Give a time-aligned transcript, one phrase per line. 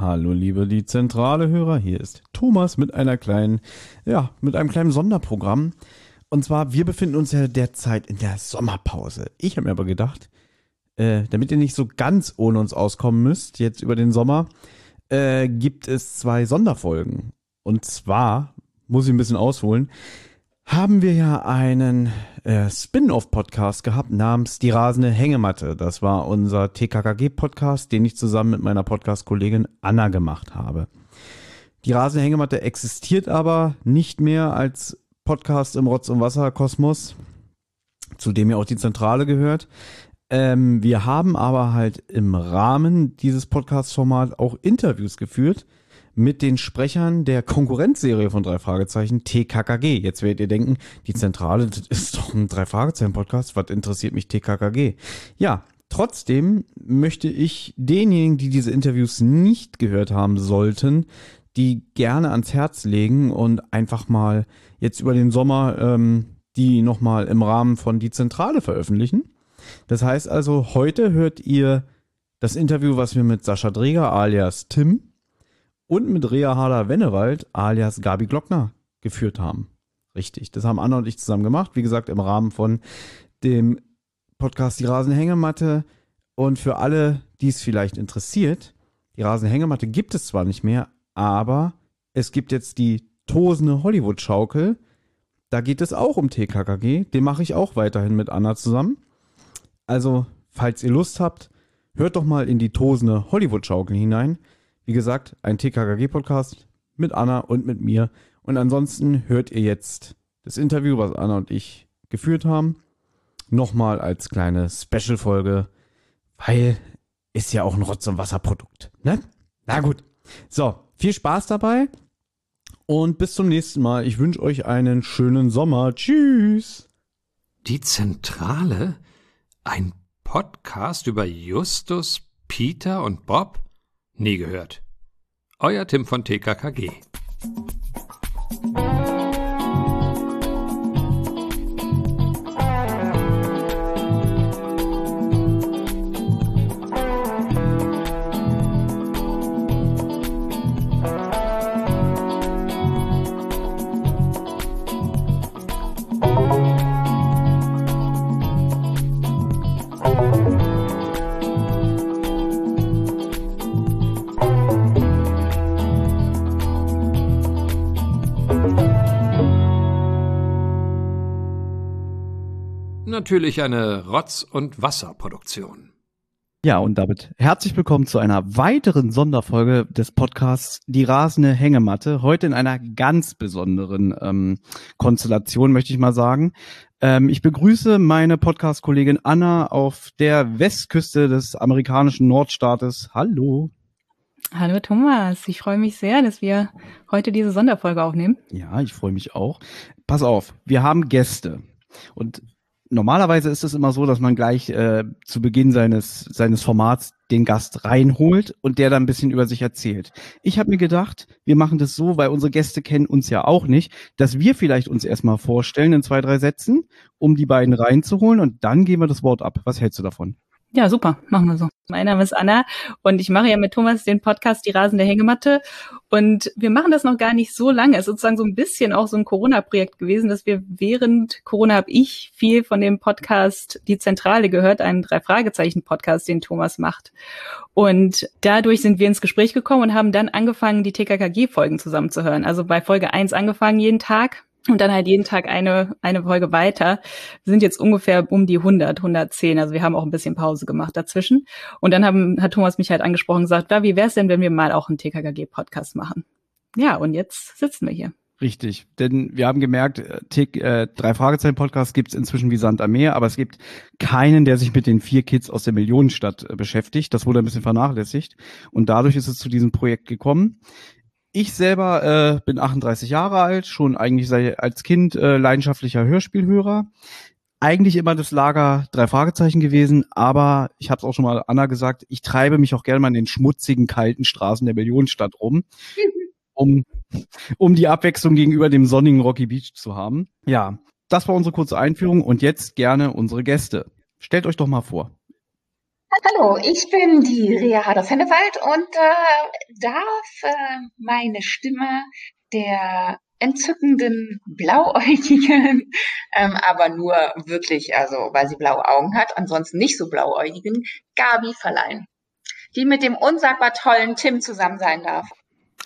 [0.00, 3.60] Hallo liebe die zentrale Hörer, hier ist Thomas mit einer kleinen,
[4.04, 5.72] ja, mit einem kleinen Sonderprogramm.
[6.28, 9.32] Und zwar, wir befinden uns ja derzeit in der Sommerpause.
[9.38, 10.30] Ich habe mir aber gedacht,
[10.94, 14.46] äh, damit ihr nicht so ganz ohne uns auskommen müsst, jetzt über den Sommer,
[15.08, 17.32] äh, gibt es zwei Sonderfolgen.
[17.64, 18.54] Und zwar,
[18.86, 19.90] muss ich ein bisschen ausholen,
[20.68, 22.12] haben wir ja einen
[22.44, 25.74] äh, Spin-off-Podcast gehabt namens Die rasende Hängematte.
[25.74, 30.86] Das war unser TKKG-Podcast, den ich zusammen mit meiner Podcast-Kollegin Anna gemacht habe.
[31.86, 37.16] Die rasende Hängematte existiert aber nicht mehr als Podcast im Rotz- und Wasser-Kosmos,
[38.18, 39.68] zu dem ja auch die Zentrale gehört.
[40.28, 45.64] Ähm, wir haben aber halt im Rahmen dieses Podcast-Formats auch Interviews geführt
[46.18, 49.98] mit den Sprechern der Konkurrenzserie von drei Fragezeichen TKKG.
[49.98, 53.56] Jetzt werdet ihr denken, die Zentrale das ist doch ein drei Fragezeichen Podcast.
[53.56, 54.96] Was interessiert mich TKKG?
[55.36, 61.06] Ja, trotzdem möchte ich denjenigen, die diese Interviews nicht gehört haben sollten,
[61.56, 64.46] die gerne ans Herz legen und einfach mal
[64.80, 69.30] jetzt über den Sommer ähm, die nochmal im Rahmen von die Zentrale veröffentlichen.
[69.86, 71.84] Das heißt also, heute hört ihr
[72.40, 75.02] das Interview, was wir mit Sascha Dreger alias Tim
[75.88, 79.68] und mit Rea Harder-Wennewald alias Gabi Glockner geführt haben.
[80.14, 81.72] Richtig, das haben Anna und ich zusammen gemacht.
[81.74, 82.80] Wie gesagt, im Rahmen von
[83.42, 83.80] dem
[84.38, 85.84] Podcast Die Rasenhängematte.
[86.34, 88.74] Und für alle, die es vielleicht interessiert,
[89.16, 91.72] die Rasenhängematte gibt es zwar nicht mehr, aber
[92.12, 94.78] es gibt jetzt die tosende Hollywood-Schaukel.
[95.50, 97.04] Da geht es auch um TKKG.
[97.04, 98.98] Den mache ich auch weiterhin mit Anna zusammen.
[99.86, 101.50] Also, falls ihr Lust habt,
[101.94, 104.38] hört doch mal in die tosende Hollywood-Schaukel hinein.
[104.88, 108.10] Wie gesagt, ein TKKG-Podcast mit Anna und mit mir.
[108.40, 112.76] Und ansonsten hört ihr jetzt das Interview, was Anna und ich geführt haben.
[113.50, 115.68] Nochmal als kleine Special-Folge,
[116.38, 116.78] weil
[117.34, 118.90] ist ja auch ein Rotz- und Wasserprodukt.
[119.02, 119.20] Ne?
[119.66, 120.04] Na gut.
[120.48, 121.88] So, viel Spaß dabei
[122.86, 124.06] und bis zum nächsten Mal.
[124.06, 125.94] Ich wünsche euch einen schönen Sommer.
[125.94, 126.88] Tschüss.
[127.66, 128.96] Die Zentrale?
[129.64, 129.92] Ein
[130.24, 133.67] Podcast über Justus, Peter und Bob?
[134.18, 134.82] Nie gehört.
[135.60, 136.90] Euer Tim von TKKG.
[173.28, 175.92] Natürlich eine Rotz- und Wasserproduktion.
[176.64, 182.22] Ja, und damit herzlich willkommen zu einer weiteren Sonderfolge des Podcasts Die rasende Hängematte.
[182.22, 184.60] Heute in einer ganz besonderen ähm,
[184.96, 186.54] Konstellation, möchte ich mal sagen.
[187.02, 193.10] Ähm, ich begrüße meine Podcast-Kollegin Anna auf der Westküste des amerikanischen Nordstaates.
[193.12, 193.68] Hallo.
[194.54, 196.70] Hallo Thomas, ich freue mich sehr, dass wir
[197.10, 198.38] heute diese Sonderfolge aufnehmen.
[198.48, 199.60] Ja, ich freue mich auch.
[200.06, 201.62] Pass auf, wir haben Gäste.
[202.14, 202.40] Und
[202.90, 207.44] normalerweise ist es immer so, dass man gleich äh, zu Beginn seines, seines Formats den
[207.44, 210.12] Gast reinholt und der dann ein bisschen über sich erzählt.
[210.42, 213.66] Ich habe mir gedacht, wir machen das so, weil unsere Gäste kennen uns ja auch
[213.66, 216.88] nicht, dass wir vielleicht uns erstmal vorstellen in zwei, drei Sätzen,
[217.18, 219.60] um die beiden reinzuholen und dann gehen wir das Wort ab.
[219.64, 220.36] Was hältst du davon?
[220.72, 221.68] Ja, super, machen wir so.
[221.88, 222.66] Mein Name ist Anna
[223.00, 225.62] und ich mache ja mit Thomas den Podcast Die rasende Hängematte
[226.10, 227.94] und wir machen das noch gar nicht so lange.
[227.94, 231.74] Es ist sozusagen so ein bisschen auch so ein Corona-Projekt gewesen, dass wir während Corona
[231.76, 237.12] habe ich viel von dem Podcast Die Zentrale gehört, einen Drei-Fragezeichen-Podcast, den Thomas macht.
[237.72, 242.44] Und dadurch sind wir ins Gespräch gekommen und haben dann angefangen, die TKKG-Folgen zusammenzuhören.
[242.44, 246.52] Also bei Folge eins angefangen jeden Tag und dann halt jeden Tag eine, eine Folge
[246.52, 247.00] weiter.
[247.44, 249.58] Wir sind jetzt ungefähr um die 100, 110.
[249.58, 251.46] Also wir haben auch ein bisschen Pause gemacht dazwischen.
[251.80, 254.28] Und dann haben, hat Thomas mich halt angesprochen und gesagt, da, wie wäre es denn,
[254.28, 256.24] wenn wir mal auch einen TKKG-Podcast machen?
[256.76, 258.12] Ja, und jetzt sitzen wir hier.
[258.40, 262.56] Richtig, denn wir haben gemerkt, äh, Tick, äh, drei Fragezeichen Podcast gibt es inzwischen wie
[262.56, 263.58] Sand am Meer, aber es gibt
[263.98, 267.12] keinen, der sich mit den vier Kids aus der Millionenstadt äh, beschäftigt.
[267.12, 268.36] Das wurde ein bisschen vernachlässigt
[268.70, 270.60] und dadurch ist es zu diesem Projekt gekommen.
[271.32, 272.02] Ich selber
[272.36, 276.86] äh, bin 38 Jahre alt, schon eigentlich seit, als Kind äh, leidenschaftlicher Hörspielhörer.
[277.60, 281.66] Eigentlich immer das Lager drei Fragezeichen gewesen, aber ich habe es auch schon mal Anna
[281.66, 285.64] gesagt, ich treibe mich auch gerne mal in den schmutzigen, kalten Straßen der Millionenstadt rum,
[286.54, 286.84] um,
[287.58, 290.28] um die Abwechslung gegenüber dem sonnigen Rocky Beach zu haben.
[290.46, 290.78] Ja,
[291.08, 293.90] das war unsere kurze Einführung und jetzt gerne unsere Gäste.
[294.18, 295.10] Stellt euch doch mal vor.
[296.10, 302.02] Hallo, ich bin die Rea Harder-Fennewald und äh, darf äh, meine Stimme
[302.50, 305.90] der entzückenden, blauäugigen,
[306.36, 307.14] ähm, aber nur
[307.44, 310.82] wirklich, also weil sie blaue Augen hat, ansonsten nicht so blauäugigen,
[311.14, 312.06] Gabi verleihen,
[312.74, 315.28] die mit dem unsagbar tollen Tim zusammen sein darf.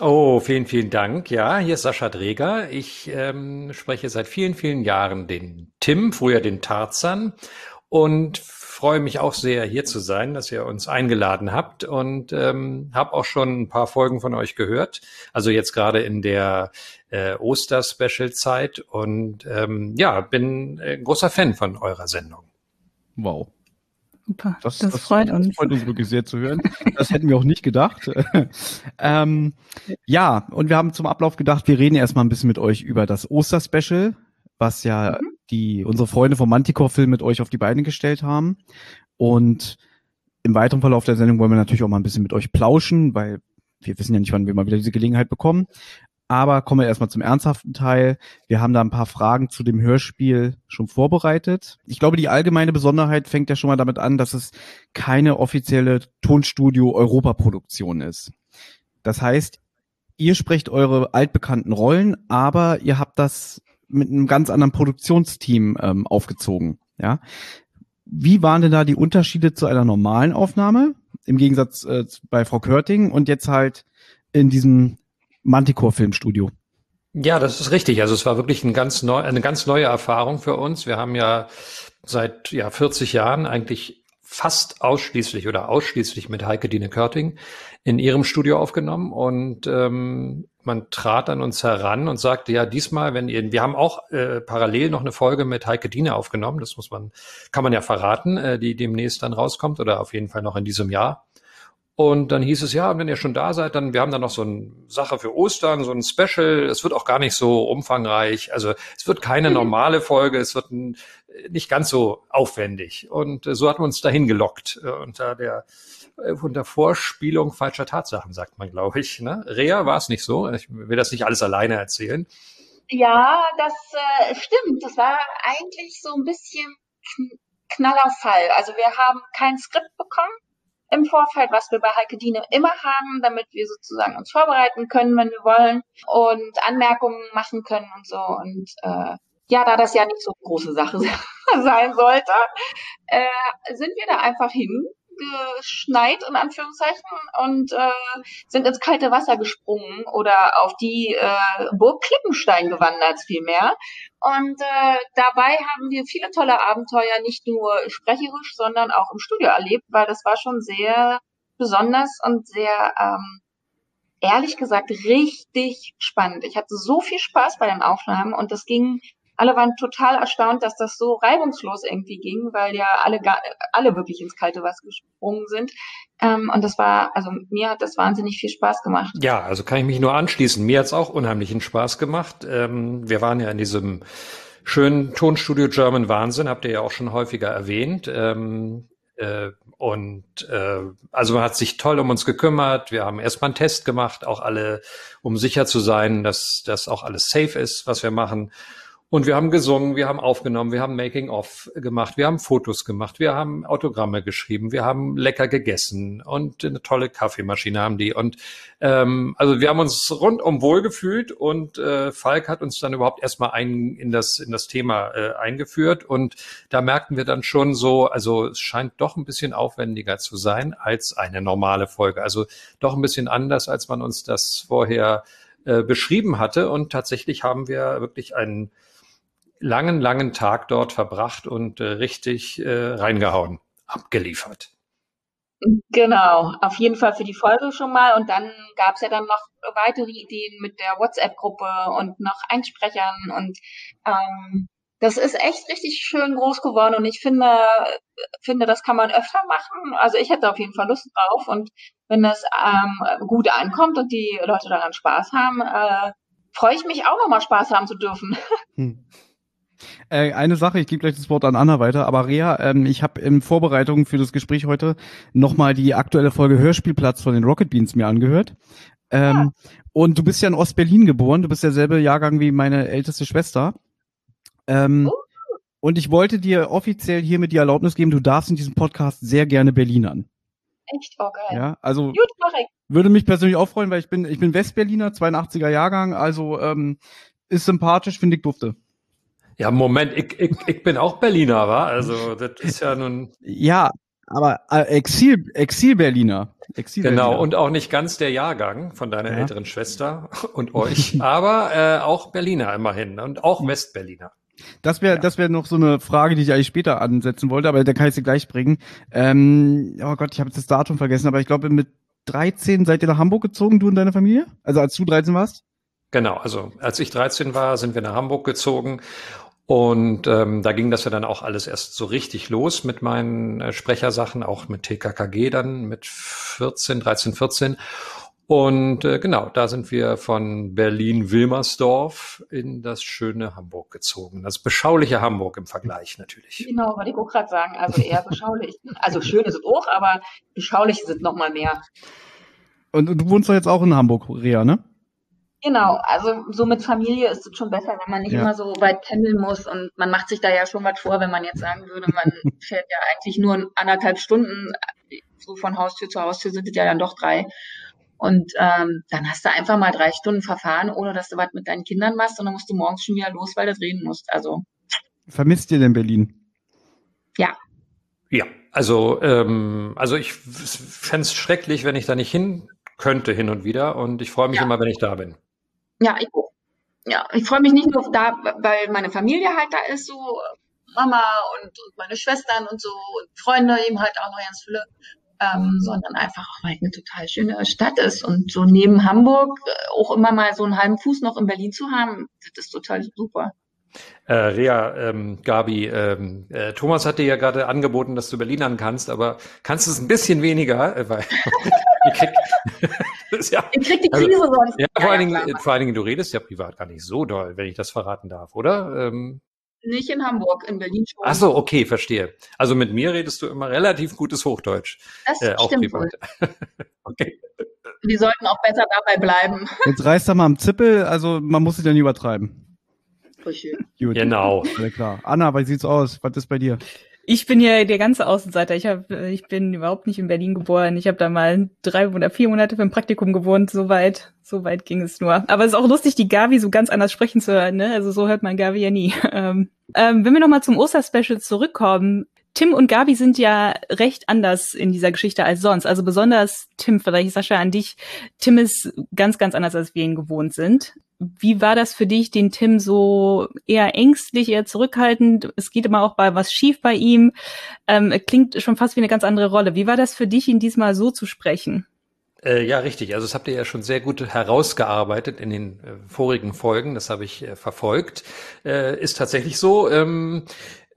[0.00, 1.30] Oh, vielen, vielen Dank.
[1.30, 2.70] Ja, hier ist Sascha Dreger.
[2.70, 7.34] Ich ähm, spreche seit vielen, vielen Jahren den Tim, früher den Tarzan
[7.92, 12.90] und freue mich auch sehr, hier zu sein, dass ihr uns eingeladen habt und ähm,
[12.94, 15.02] habe auch schon ein paar Folgen von euch gehört.
[15.34, 16.72] Also jetzt gerade in der
[17.10, 22.44] äh, Oster-Special-Zeit und ähm, ja, bin ein großer Fan von eurer Sendung.
[23.16, 23.48] Wow.
[24.26, 25.48] Super, das, das, das freut uns.
[25.48, 26.62] Das freut uns wirklich sehr zu hören.
[26.96, 28.10] Das hätten wir auch nicht gedacht.
[28.98, 29.52] ähm,
[30.06, 33.04] ja, und wir haben zum Ablauf gedacht, wir reden erstmal ein bisschen mit euch über
[33.04, 34.16] das Oster-Special,
[34.56, 35.36] was ja mhm.
[35.50, 38.58] Die unsere Freunde vom Manticore-Film mit euch auf die Beine gestellt haben.
[39.16, 39.76] Und
[40.42, 43.14] im weiteren Verlauf der Sendung wollen wir natürlich auch mal ein bisschen mit euch plauschen,
[43.14, 43.40] weil
[43.80, 45.66] wir wissen ja nicht, wann wir mal wieder diese Gelegenheit bekommen.
[46.28, 48.16] Aber kommen wir erstmal zum ernsthaften Teil.
[48.48, 51.78] Wir haben da ein paar Fragen zu dem Hörspiel schon vorbereitet.
[51.84, 54.50] Ich glaube, die allgemeine Besonderheit fängt ja schon mal damit an, dass es
[54.94, 58.32] keine offizielle Tonstudio-Europa-Produktion ist.
[59.02, 59.58] Das heißt,
[60.16, 63.60] ihr sprecht eure altbekannten Rollen, aber ihr habt das
[63.92, 66.78] mit einem ganz anderen Produktionsteam ähm, aufgezogen.
[66.98, 67.20] Ja,
[68.04, 70.94] wie waren denn da die Unterschiede zu einer normalen Aufnahme
[71.24, 73.84] im Gegensatz äh, bei Frau Körting und jetzt halt
[74.32, 74.98] in diesem
[75.42, 76.50] Manticore Filmstudio.
[77.14, 78.00] Ja, das ist richtig.
[78.00, 80.86] Also es war wirklich ein ganz neu, eine ganz neue Erfahrung für uns.
[80.86, 81.48] Wir haben ja
[82.02, 87.36] seit ja, 40 Jahren eigentlich fast ausschließlich oder ausschließlich mit Heike Dine Körting
[87.84, 93.14] in ihrem Studio aufgenommen und ähm, man trat an uns heran und sagte, ja, diesmal,
[93.14, 96.76] wenn ihr, wir haben auch äh, parallel noch eine Folge mit Heike Dine aufgenommen, das
[96.76, 97.12] muss man,
[97.50, 100.64] kann man ja verraten, äh, die demnächst dann rauskommt oder auf jeden Fall noch in
[100.64, 101.26] diesem Jahr.
[101.94, 104.30] Und dann hieß es, ja, wenn ihr schon da seid, dann, wir haben dann noch
[104.30, 106.64] so eine Sache für Ostern, so ein Special.
[106.64, 108.52] Es wird auch gar nicht so umfangreich.
[108.54, 109.54] Also es wird keine mhm.
[109.54, 110.96] normale Folge, es wird ein,
[111.50, 113.10] nicht ganz so aufwendig.
[113.10, 114.80] Und äh, so hat man uns dahin gelockt.
[114.82, 115.64] Äh, unter der,
[116.42, 119.20] unter Vorspielung falscher Tatsachen, sagt man, glaube ich.
[119.20, 119.44] Ne?
[119.46, 120.48] Rea war es nicht so.
[120.50, 122.26] Ich will das nicht alles alleine erzählen.
[122.88, 124.82] Ja, das äh, stimmt.
[124.82, 126.76] Das war eigentlich so ein bisschen
[127.74, 128.50] knaller Fall.
[128.56, 130.32] Also wir haben kein Skript bekommen
[130.90, 135.16] im Vorfeld, was wir bei Heike Diene immer haben, damit wir sozusagen uns vorbereiten können,
[135.16, 138.18] wenn wir wollen und Anmerkungen machen können und so.
[138.18, 139.16] Und äh,
[139.48, 140.98] ja, da das ja nicht so eine große Sache
[141.62, 142.32] sein sollte,
[143.06, 144.86] äh, sind wir da einfach hin
[145.16, 147.02] geschneit in Anführungszeichen
[147.42, 153.76] und äh, sind ins kalte Wasser gesprungen oder auf die äh, Burg Klippenstein gewandert vielmehr.
[154.20, 159.48] Und äh, dabei haben wir viele tolle Abenteuer, nicht nur sprecherisch, sondern auch im Studio
[159.48, 161.20] erlebt, weil das war schon sehr
[161.58, 163.40] besonders und sehr ähm,
[164.20, 166.44] ehrlich gesagt richtig spannend.
[166.44, 169.00] Ich hatte so viel Spaß bei den Aufnahmen und das ging
[169.36, 173.20] alle waren total erstaunt, dass das so reibungslos irgendwie ging, weil ja alle,
[173.72, 175.72] alle wirklich ins kalte Wasser gesprungen sind.
[176.20, 179.14] Ähm, und das war, also mir hat das wahnsinnig viel Spaß gemacht.
[179.20, 180.64] Ja, also kann ich mich nur anschließen.
[180.64, 182.46] Mir hat es auch unheimlichen Spaß gemacht.
[182.48, 184.02] Ähm, wir waren ja in diesem
[184.64, 188.10] schönen Tonstudio German Wahnsinn, habt ihr ja auch schon häufiger erwähnt.
[188.12, 190.80] Ähm, äh, und äh,
[191.10, 192.92] also man hat sich toll um uns gekümmert.
[192.92, 194.80] Wir haben erstmal einen Test gemacht, auch alle,
[195.22, 198.52] um sicher zu sein, dass das auch alles safe ist, was wir machen.
[199.12, 203.20] Und wir haben gesungen, wir haben aufgenommen, wir haben Making-of gemacht, wir haben Fotos gemacht,
[203.20, 208.14] wir haben Autogramme geschrieben, wir haben lecker gegessen und eine tolle Kaffeemaschine haben die.
[208.14, 208.38] Und
[208.80, 213.50] ähm, also wir haben uns rundum wohlgefühlt und äh, Falk hat uns dann überhaupt erstmal
[213.50, 216.04] ein, in, das, in das Thema äh, eingeführt.
[216.04, 216.36] Und
[216.70, 220.72] da merkten wir dann schon so, also es scheint doch ein bisschen aufwendiger zu sein
[220.72, 222.22] als eine normale Folge.
[222.22, 222.46] Also
[222.80, 225.24] doch ein bisschen anders, als man uns das vorher
[225.66, 226.70] äh, beschrieben hatte.
[226.70, 228.70] Und tatsächlich haben wir wirklich einen
[229.62, 234.70] langen, langen Tag dort verbracht und äh, richtig äh, reingehauen, abgeliefert.
[235.90, 238.16] Genau, auf jeden Fall für die Folge schon mal.
[238.18, 243.30] Und dann gab es ja dann noch weitere Ideen mit der WhatsApp-Gruppe und noch Einsprechern.
[243.36, 243.56] Und
[244.04, 244.66] ähm,
[244.98, 246.96] das ist echt richtig schön groß geworden.
[246.96, 247.46] Und ich finde,
[248.42, 249.94] finde, das kann man öfter machen.
[249.94, 251.46] Also ich hätte auf jeden Fall Lust drauf.
[251.46, 251.70] Und
[252.08, 256.12] wenn das ähm, gut ankommt und die Leute daran Spaß haben, äh,
[256.52, 258.36] freue ich mich auch nochmal Spaß haben zu dürfen.
[258.74, 259.06] Hm.
[260.08, 263.02] Äh, eine Sache, ich gebe gleich das Wort an Anna weiter, aber Rea, ähm, ich
[263.02, 264.96] habe in Vorbereitung für das Gespräch heute
[265.32, 268.54] nochmal die aktuelle Folge Hörspielplatz von den Rocket Beans mir angehört.
[269.10, 269.70] Ähm, ja.
[269.92, 273.74] Und du bist ja in Ostberlin geboren, du bist derselbe Jahrgang wie meine älteste Schwester.
[274.66, 275.16] Ähm, oh.
[275.80, 279.46] Und ich wollte dir offiziell hiermit die Erlaubnis geben, du darfst in diesem Podcast sehr
[279.46, 280.28] gerne Berlinern.
[280.86, 281.16] Echt?
[281.18, 281.58] Oh, geil.
[281.58, 282.66] Ja, also Gut, mach ich.
[282.88, 286.98] würde mich persönlich auch freuen, weil ich bin, ich bin Westberliner, 82er Jahrgang, also ähm,
[287.48, 288.76] ist sympathisch, finde ich dufte.
[289.62, 291.84] Ja, Moment, ich, ich, ich bin auch Berliner, wa?
[291.86, 293.92] Also das ist ja nun Ja,
[294.26, 296.52] aber äh, Exil, Exil-Berliner.
[296.74, 299.36] Exil genau und auch nicht ganz der Jahrgang von deiner Ja.
[299.38, 304.32] älteren Schwester und euch, aber äh, auch Berliner immerhin und auch Westberliner.
[304.82, 307.84] Das wäre, das wäre noch so eine Frage, die ich eigentlich später ansetzen wollte, aber
[307.84, 308.78] da kann ich sie gleich bringen.
[309.12, 311.86] Ähm, oh Gott, ich habe jetzt das Datum vergessen, aber ich glaube mit
[312.26, 314.46] 13 seid ihr nach Hamburg gezogen, du und deine Familie?
[314.64, 315.62] Also als du 13 warst?
[316.12, 319.00] Genau, also als ich 13 war, sind wir nach Hamburg gezogen
[319.66, 323.60] und ähm, da ging das ja dann auch alles erst so richtig los mit meinen
[323.60, 327.76] äh, Sprechersachen, auch mit TKKG dann mit 14, 13, 14.
[328.48, 334.42] Und äh, genau, da sind wir von Berlin-Wilmersdorf in das schöne Hamburg gezogen.
[334.42, 336.66] Das beschauliche Hamburg im Vergleich natürlich.
[336.68, 337.76] Genau, wollte ich auch gerade sagen.
[337.78, 338.78] Also eher beschaulich.
[338.96, 340.20] Also schön ist es auch, aber
[340.54, 341.80] beschaulich sind noch mal mehr.
[342.90, 344.84] Und, und du wohnst doch jetzt auch in Hamburg, Rea, ne?
[345.62, 348.40] Genau, also so mit Familie ist es schon besser, wenn man nicht Ja.
[348.40, 351.30] immer so weit pendeln muss und man macht sich da ja schon was vor, wenn
[351.30, 354.72] man jetzt sagen würde, man fährt ja eigentlich nur anderthalb Stunden,
[355.38, 357.46] so von Haustür zu Haustür sind es ja dann doch drei.
[358.16, 361.66] Und ähm, dann hast du einfach mal drei Stunden verfahren, ohne dass du was mit
[361.68, 364.32] deinen Kindern machst und dann musst du morgens schon wieder los, weil du reden musst.
[364.32, 364.62] Also
[365.28, 366.52] Vermisst ihr denn Berlin?
[367.38, 367.56] ja,
[368.30, 373.64] Ja, also, ähm, also ich fänd's schrecklich, wenn ich da nicht hin könnte hin und
[373.64, 373.96] wieder.
[373.96, 374.64] Und ich freue mich Ja.
[374.64, 375.34] immer, wenn ich da bin.
[376.02, 376.28] Ja, ich.
[377.04, 380.14] Ja, ich freue mich nicht nur da, weil meine Familie halt da ist, so
[380.94, 381.22] Mama
[381.60, 384.84] und, und meine Schwestern und so und Freunde eben halt auch noch ganz viele,
[385.40, 389.58] ähm, sondern einfach auch, weil es eine total schöne Stadt ist und so neben Hamburg
[389.66, 392.70] äh, auch immer mal so einen halben Fuß noch in Berlin zu haben, das ist
[392.70, 393.52] total super.
[394.24, 398.76] Äh, Rea, ähm, Gabi, ähm, äh, Thomas hat dir ja gerade angeboten, dass du Berlinern
[398.76, 401.24] kannst, aber kannst du es ein bisschen weniger, äh, weil
[402.80, 402.90] das
[403.46, 404.74] ist ja, Ich krieg die Also, Krise sonst.
[404.78, 407.56] ja, vor, allen Dingen, vor allen Dingen, du redest ja privat gar nicht so doll,
[407.56, 409.08] wenn ich das verraten darf, oder?
[409.08, 409.40] Ähm,
[409.82, 411.22] Nicht in Hamburg, in Berlin schon.
[411.24, 412.34] ach so, okay, verstehe.
[412.58, 416.08] Also mit mir redest du immer relativ gutes Hochdeutsch, das äh, auch stimmt wohl.
[416.38, 416.56] privat.
[417.04, 417.40] okay.
[418.08, 419.68] Die sollten auch besser dabei bleiben.
[419.86, 422.76] Jetzt reißt er mal am Zippel, also man muss es ja nie übertreiben.
[423.42, 423.76] Voll schön.
[423.98, 424.14] Gut.
[424.14, 424.62] Genau.
[424.78, 425.20] Alles klar.
[425.24, 426.18] Anna, wie sieht's aus?
[426.22, 426.78] Was ist bei dir?
[427.24, 428.74] Ich bin ja der ganze Außenseiter.
[428.74, 430.96] Ich hab, äh, ich bin überhaupt nicht in Berlin geboren.
[430.96, 433.70] Ich habe da mal drei oder vier Monate für ein Praktikum gewohnt.
[433.70, 435.48] So weit, so weit ging es nur.
[435.48, 437.76] Aber es ist auch lustig, die Gavi so ganz anders sprechen zu hören.
[437.76, 437.92] Ne?
[437.92, 439.14] Also so hört man Gavi ja nie.
[439.34, 442.26] Ähm, ähm, wenn wir nochmal zum Osterspecial zurückkommen.
[442.54, 445.86] Tim und Gabi sind ja recht anders in dieser Geschichte als sonst.
[445.86, 447.96] Also besonders Tim, vielleicht Sascha an dich.
[448.38, 450.94] Tim ist ganz, ganz anders, als wir ihn gewohnt sind.
[451.38, 455.52] Wie war das für dich, den Tim so eher ängstlich, eher zurückhaltend?
[455.56, 457.32] Es geht immer auch bei was schief bei ihm.
[457.86, 459.74] Ähm, klingt schon fast wie eine ganz andere Rolle.
[459.74, 461.86] Wie war das für dich, ihn diesmal so zu sprechen?
[462.44, 463.14] Äh, ja, richtig.
[463.14, 466.94] Also das habt ihr ja schon sehr gut herausgearbeitet in den äh, vorigen Folgen.
[466.94, 468.24] Das habe ich äh, verfolgt.
[468.64, 469.88] Äh, ist tatsächlich so.
[469.88, 470.44] Ähm,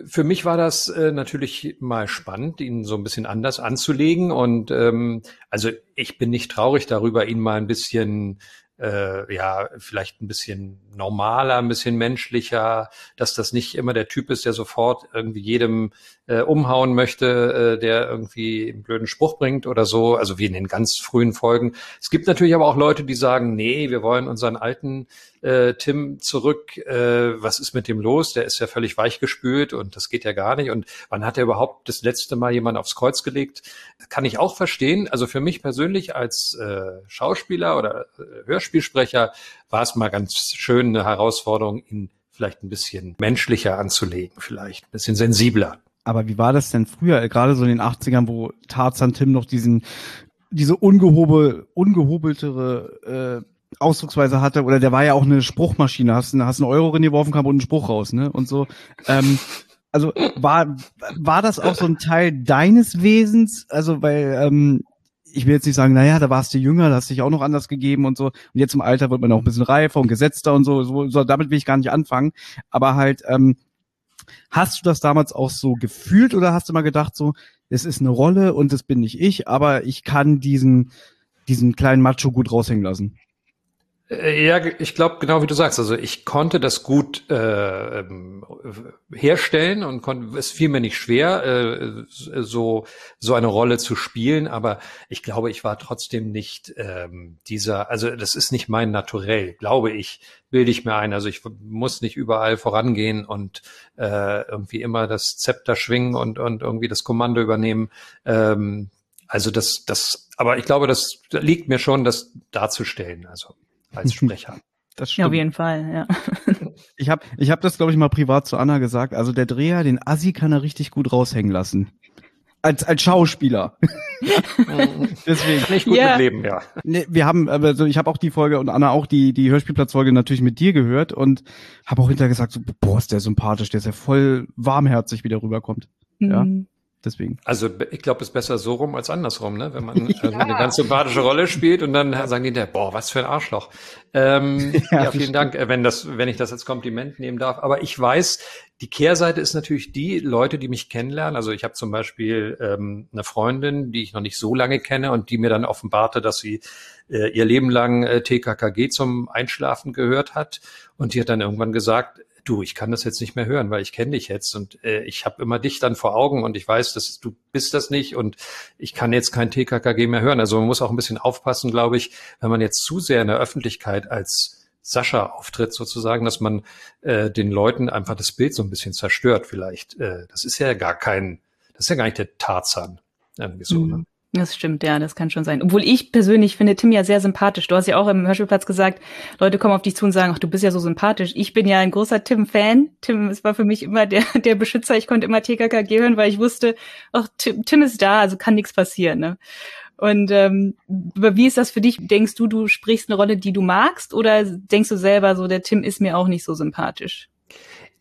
[0.03, 4.31] für mich war das äh, natürlich mal spannend, ihn so ein bisschen anders anzulegen.
[4.31, 8.39] Und ähm, also ich bin nicht traurig darüber, ihn mal ein bisschen
[8.79, 14.29] äh, ja, vielleicht ein bisschen normaler, ein bisschen menschlicher, dass das nicht immer der Typ
[14.29, 15.91] ist, der sofort irgendwie jedem
[16.27, 20.53] äh, umhauen möchte, äh, der irgendwie einen blöden Spruch bringt oder so, also wie in
[20.53, 21.73] den ganz frühen Folgen.
[22.01, 25.07] Es gibt natürlich aber auch Leute, die sagen, nee, wir wollen unseren alten
[25.41, 28.33] äh, Tim zurück, äh, was ist mit dem los?
[28.33, 30.71] Der ist ja völlig weichgespült und das geht ja gar nicht.
[30.71, 33.61] Und wann hat er überhaupt das letzte Mal jemand aufs Kreuz gelegt?
[34.09, 35.07] Kann ich auch verstehen.
[35.07, 39.33] Also für mich persönlich als äh, Schauspieler oder äh, Hörspielsprecher
[39.69, 44.91] war es mal ganz schön eine Herausforderung, ihn vielleicht ein bisschen menschlicher anzulegen, vielleicht ein
[44.91, 45.79] bisschen sensibler.
[46.03, 49.45] Aber wie war das denn früher, gerade so in den 80ern, wo Tarzan Tim noch
[49.45, 49.83] diesen,
[50.51, 56.45] diese ungehobel, ungehobeltere äh, Ausdrucksweise hatte, oder der war ja auch eine Spruchmaschine, hast, du-
[56.45, 58.31] hast einen Euro reingeworfen, kam unten ein Spruch raus, ne?
[58.31, 58.67] Und so.
[59.07, 59.39] Ähm,
[59.91, 60.75] also war,
[61.17, 63.65] war das auch so ein Teil deines Wesens?
[63.69, 64.83] Also, weil, ähm,
[65.35, 67.41] ich will jetzt nicht sagen, naja, da warst du jünger, da hast dich auch noch
[67.41, 68.25] anders gegeben und so.
[68.27, 71.07] Und jetzt im Alter wird man auch ein bisschen reifer und gesetzter und so, so,
[71.09, 72.31] so damit will ich gar nicht anfangen.
[72.69, 73.55] Aber halt, ähm,
[74.49, 77.33] Hast du das damals auch so gefühlt oder hast du mal gedacht, so,
[77.69, 80.91] es ist eine Rolle und das bin nicht ich, aber ich kann diesen,
[81.47, 83.17] diesen kleinen Macho gut raushängen lassen?
[84.09, 85.79] Äh, ja, ich glaube genau wie du sagst.
[85.79, 88.45] Also ich konnte das gut äh, ähm,
[89.11, 92.85] herstellen und konnte, es fiel mir nicht schwer, äh, so
[93.19, 94.47] so eine Rolle zu spielen.
[94.47, 97.89] Aber ich glaube, ich war trotzdem nicht ähm, dieser.
[97.89, 100.21] Also das ist nicht mein Naturell, glaube ich.
[100.51, 101.11] Bilde ich mir ein.
[101.11, 103.63] Also ich muss nicht überall vorangehen und
[103.97, 107.89] äh, irgendwie immer das Zepter schwingen und und irgendwie das Kommando übernehmen.
[108.25, 108.91] Ähm,
[109.27, 113.25] also das, das, aber ich glaube, das liegt mir schon, das darzustellen.
[113.25, 113.55] Also
[113.97, 114.59] als Sprecher.
[114.95, 115.23] Das stimmt.
[115.23, 116.07] Ja, auf jeden Fall, ja.
[116.97, 119.13] Ich habe ich hab das, glaube ich, mal privat zu Anna gesagt.
[119.13, 121.91] Also der Dreher, den Assi kann er richtig gut raushängen lassen.
[122.61, 123.77] Als, als Schauspieler.
[125.25, 125.73] Deswegen.
[125.73, 126.17] Nicht gut yeah.
[126.17, 126.61] mit Leben, ja.
[126.83, 130.11] Nee, wir haben, also ich habe auch die Folge und Anna auch die, die Hörspielplatzfolge
[130.11, 131.43] natürlich mit dir gehört und
[131.85, 135.29] habe auch hinterher gesagt, so, boah, ist der sympathisch, der ist ja voll warmherzig, wie
[135.29, 135.89] der rüberkommt.
[136.19, 136.31] Mhm.
[136.31, 136.45] Ja.
[137.05, 137.37] Deswegen.
[137.45, 139.73] Also ich glaube, es ist besser so rum als andersrum, ne?
[139.75, 140.21] Wenn man ja.
[140.21, 143.25] also eine ganz sympathische Rolle spielt und dann sagen die, der, boah, was für ein
[143.25, 143.69] Arschloch.
[144.13, 147.59] Ähm, ja, ja, vielen Dank, wenn das, wenn ich das als Kompliment nehmen darf.
[147.59, 148.39] Aber ich weiß,
[148.81, 151.35] die Kehrseite ist natürlich die Leute, die mich kennenlernen.
[151.35, 155.11] Also ich habe zum Beispiel ähm, eine Freundin, die ich noch nicht so lange kenne
[155.11, 156.59] und die mir dann offenbarte, dass sie
[157.07, 160.59] äh, ihr Leben lang äh, TKKG zum Einschlafen gehört hat.
[160.97, 163.81] Und die hat dann irgendwann gesagt, du, ich kann das jetzt nicht mehr hören, weil
[163.81, 166.67] ich kenne dich jetzt und äh, ich habe immer dich dann vor Augen und ich
[166.67, 168.37] weiß, dass du bist das nicht und
[168.77, 170.39] ich kann jetzt kein TKKG mehr hören.
[170.39, 173.27] Also man muss auch ein bisschen aufpassen, glaube ich, wenn man jetzt zu sehr in
[173.27, 176.63] der Öffentlichkeit als Sascha auftritt sozusagen, dass man
[177.01, 179.99] äh, den Leuten einfach das Bild so ein bisschen zerstört vielleicht.
[179.99, 181.41] Äh, das ist ja gar kein,
[181.73, 183.01] das ist ja gar nicht der Tarzan.
[183.37, 183.91] Irgendwie so, mhm.
[183.91, 184.05] ne?
[184.35, 185.61] Das stimmt, ja, das kann schon sein.
[185.61, 187.67] Obwohl ich persönlich finde Tim ja sehr sympathisch.
[187.67, 189.01] Du hast ja auch im Hörspielplatz gesagt,
[189.39, 191.31] Leute kommen auf dich zu und sagen, ach, du bist ja so sympathisch.
[191.35, 192.89] Ich bin ja ein großer Tim-Fan.
[192.99, 194.97] Tim, es war für mich immer der, der Beschützer.
[194.97, 196.75] Ich konnte immer TKKG hören, weil ich wusste,
[197.13, 199.19] ach, Tim, Tim ist da, also kann nichts passieren.
[199.19, 199.37] Ne?
[199.95, 201.97] Und ähm, wie ist das für dich?
[202.01, 205.61] Denkst du, du sprichst eine Rolle, die du magst, oder denkst du selber so, der
[205.61, 207.29] Tim ist mir auch nicht so sympathisch?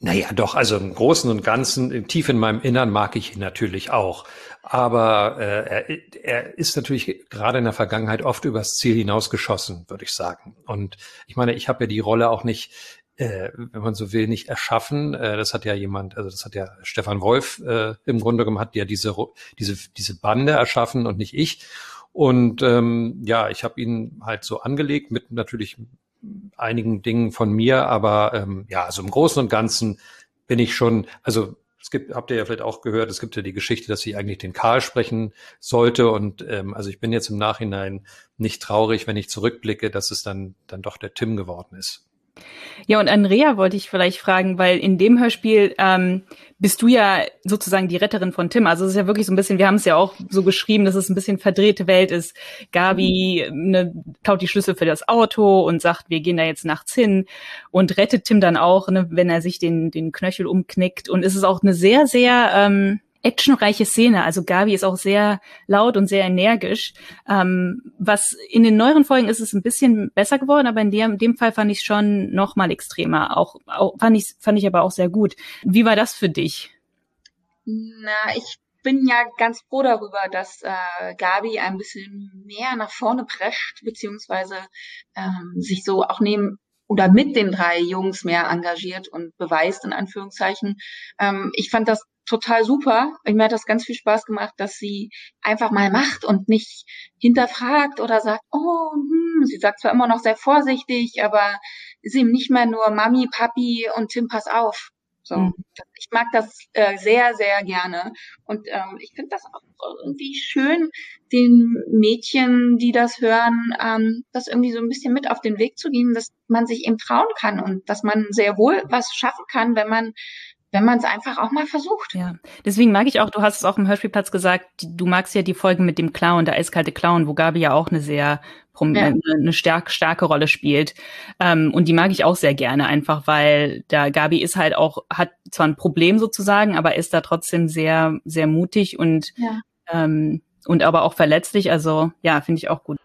[0.04, 3.90] Naja, doch, also im Großen und Ganzen, tief in meinem Innern mag ich ihn natürlich
[3.90, 4.26] auch.
[4.62, 10.04] Aber äh, er, er ist natürlich gerade in der Vergangenheit oft übers Ziel hinausgeschossen, würde
[10.04, 10.56] ich sagen.
[10.66, 12.74] Und ich meine, ich habe ja die Rolle auch nicht,
[13.16, 15.14] äh, wenn man so will, nicht erschaffen.
[15.14, 18.60] Äh, das hat ja jemand, also das hat ja Stefan Wolf äh, im Grunde genommen,
[18.60, 19.16] hat ja diese,
[19.58, 21.64] diese, diese Bande erschaffen und nicht ich.
[22.12, 25.78] Und ähm, ja, ich habe ihn halt so angelegt mit natürlich
[26.56, 29.98] einigen Dingen von mir, aber ähm, ja, also im Großen und Ganzen
[30.46, 33.42] bin ich schon, also es gibt, habt ihr ja vielleicht auch gehört, es gibt ja
[33.42, 36.10] die Geschichte, dass sie eigentlich den Karl sprechen sollte.
[36.10, 38.06] Und ähm, also ich bin jetzt im Nachhinein
[38.38, 42.06] nicht traurig, wenn ich zurückblicke, dass es dann, dann doch der Tim geworden ist.
[42.86, 46.24] Ja, und Andrea wollte ich vielleicht fragen, weil in dem Hörspiel ähm,
[46.58, 48.66] bist du ja sozusagen die Retterin von Tim.
[48.66, 50.84] Also es ist ja wirklich so ein bisschen, wir haben es ja auch so geschrieben,
[50.84, 52.36] dass es ein bisschen verdrehte Welt ist.
[52.72, 53.92] Gabi ne,
[54.22, 57.26] klaut die Schlüssel für das Auto und sagt, wir gehen da jetzt nachts hin
[57.70, 61.08] und rettet Tim dann auch, ne, wenn er sich den, den Knöchel umknickt.
[61.08, 64.22] Und es ist auch eine sehr, sehr ähm, actionreiche Szene.
[64.22, 66.92] Also Gabi ist auch sehr laut und sehr energisch.
[67.28, 71.12] Ähm, was in den neueren Folgen ist es ein bisschen besser geworden, aber in dem,
[71.12, 73.36] in dem Fall fand ich schon noch mal extremer.
[73.36, 75.34] Auch, auch fand ich fand ich aber auch sehr gut.
[75.62, 76.70] Wie war das für dich?
[77.64, 83.24] Na, ich bin ja ganz froh darüber, dass äh, Gabi ein bisschen mehr nach vorne
[83.24, 84.56] prescht, beziehungsweise
[85.16, 89.94] ähm, sich so auch neben oder mit den drei Jungs mehr engagiert und beweist in
[89.94, 90.76] Anführungszeichen.
[91.18, 93.12] Ähm, ich fand das total super.
[93.24, 95.10] Mir hat das ganz viel Spaß gemacht, dass sie
[95.42, 96.84] einfach mal macht und nicht
[97.18, 99.44] hinterfragt oder sagt, oh, hm.
[99.44, 101.58] sie sagt zwar immer noch sehr vorsichtig, aber
[102.02, 104.90] ist eben nicht mehr nur Mami, Papi und Tim, pass auf.
[105.26, 105.54] So, mhm.
[105.98, 108.12] ich mag das äh, sehr, sehr gerne.
[108.44, 109.62] Und ähm, ich finde das auch
[110.04, 110.90] irgendwie schön,
[111.32, 115.78] den Mädchen, die das hören, ähm, das irgendwie so ein bisschen mit auf den Weg
[115.78, 119.46] zu geben, dass man sich eben trauen kann und dass man sehr wohl was schaffen
[119.50, 120.12] kann, wenn man
[120.74, 122.14] wenn man es einfach auch mal versucht.
[122.14, 122.34] Ja,
[122.64, 125.54] deswegen mag ich auch, du hast es auch im Hörspielplatz gesagt, du magst ja die
[125.54, 128.40] Folgen mit dem Clown, der eiskalte Clown, wo Gabi ja auch eine sehr
[128.80, 129.12] ja.
[129.36, 130.94] eine stark, starke Rolle spielt.
[131.38, 135.04] Ähm, und die mag ich auch sehr gerne, einfach weil da Gabi ist halt auch,
[135.08, 139.60] hat zwar ein Problem sozusagen, aber ist da trotzdem sehr, sehr mutig und, ja.
[139.92, 141.70] ähm, und aber auch verletzlich.
[141.70, 142.98] Also ja, finde ich auch gut.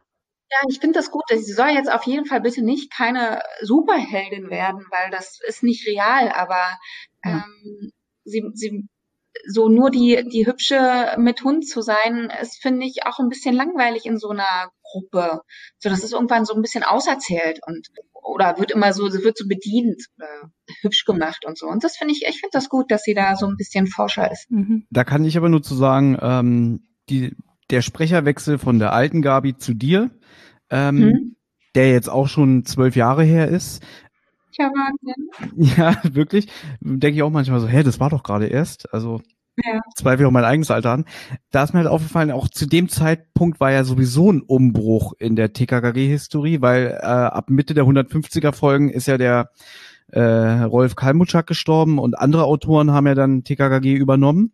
[0.51, 1.25] Ja, ich finde das gut.
[1.29, 5.88] Sie soll jetzt auf jeden Fall bitte nicht keine Superheldin werden, weil das ist nicht
[5.88, 6.75] real, aber
[7.23, 7.45] ja.
[7.63, 7.91] ähm,
[8.23, 8.88] sie, sie
[9.47, 13.55] so nur die, die hübsche mit Hund zu sein, ist, finde ich, auch ein bisschen
[13.55, 15.41] langweilig in so einer Gruppe.
[15.77, 19.38] So, das ist irgendwann so ein bisschen auserzählt und oder wird immer so, sie wird
[19.38, 20.51] so bedient oder
[20.82, 21.67] hübsch gemacht und so.
[21.67, 24.29] Und das finde ich, ich finde das gut, dass sie da so ein bisschen Forscher
[24.29, 24.51] ist.
[24.51, 24.86] Mhm.
[24.89, 27.36] Da kann ich aber nur zu sagen, ähm, die,
[27.69, 30.12] der Sprecherwechsel von der alten Gabi zu dir,
[30.69, 31.36] ähm, mhm
[31.75, 33.84] der jetzt auch schon zwölf Jahre her ist.
[34.59, 35.29] Ja, Wahnsinn.
[35.77, 36.47] Ja, wirklich.
[36.81, 38.93] Denke ich auch manchmal so, hä, das war doch gerade erst.
[38.93, 39.21] Also
[39.63, 39.79] Ja.
[39.95, 41.05] zweifle ich auch mein eigenes Alter an.
[41.51, 45.35] Da ist mir halt aufgefallen, auch zu dem Zeitpunkt war ja sowieso ein Umbruch in
[45.35, 49.51] der TKKG-Historie, weil äh, ab Mitte der 150er Folgen ist ja der
[50.11, 54.51] äh, Rolf Kalmutschak gestorben und andere Autoren haben ja dann TKKG übernommen.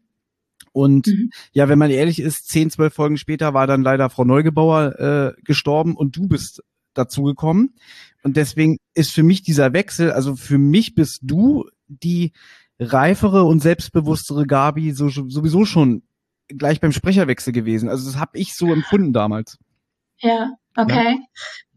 [0.74, 1.30] Und Mhm.
[1.54, 5.00] ja, wenn man ehrlich ist, 10, 12 Folgen später war dann leider Frau Neugebauer
[5.38, 6.64] äh, gestorben und du bist
[6.94, 7.76] dazugekommen.
[8.26, 12.34] Und deswegen ist für mich dieser Wechsel, also für mich bist du die
[12.80, 16.02] reifere und selbstbewusstere Gabi so, sowieso schon
[16.48, 17.88] gleich beim Sprecherwechsel gewesen.
[17.88, 19.60] Also das habe ich so empfunden damals.
[20.18, 21.20] Ja, okay.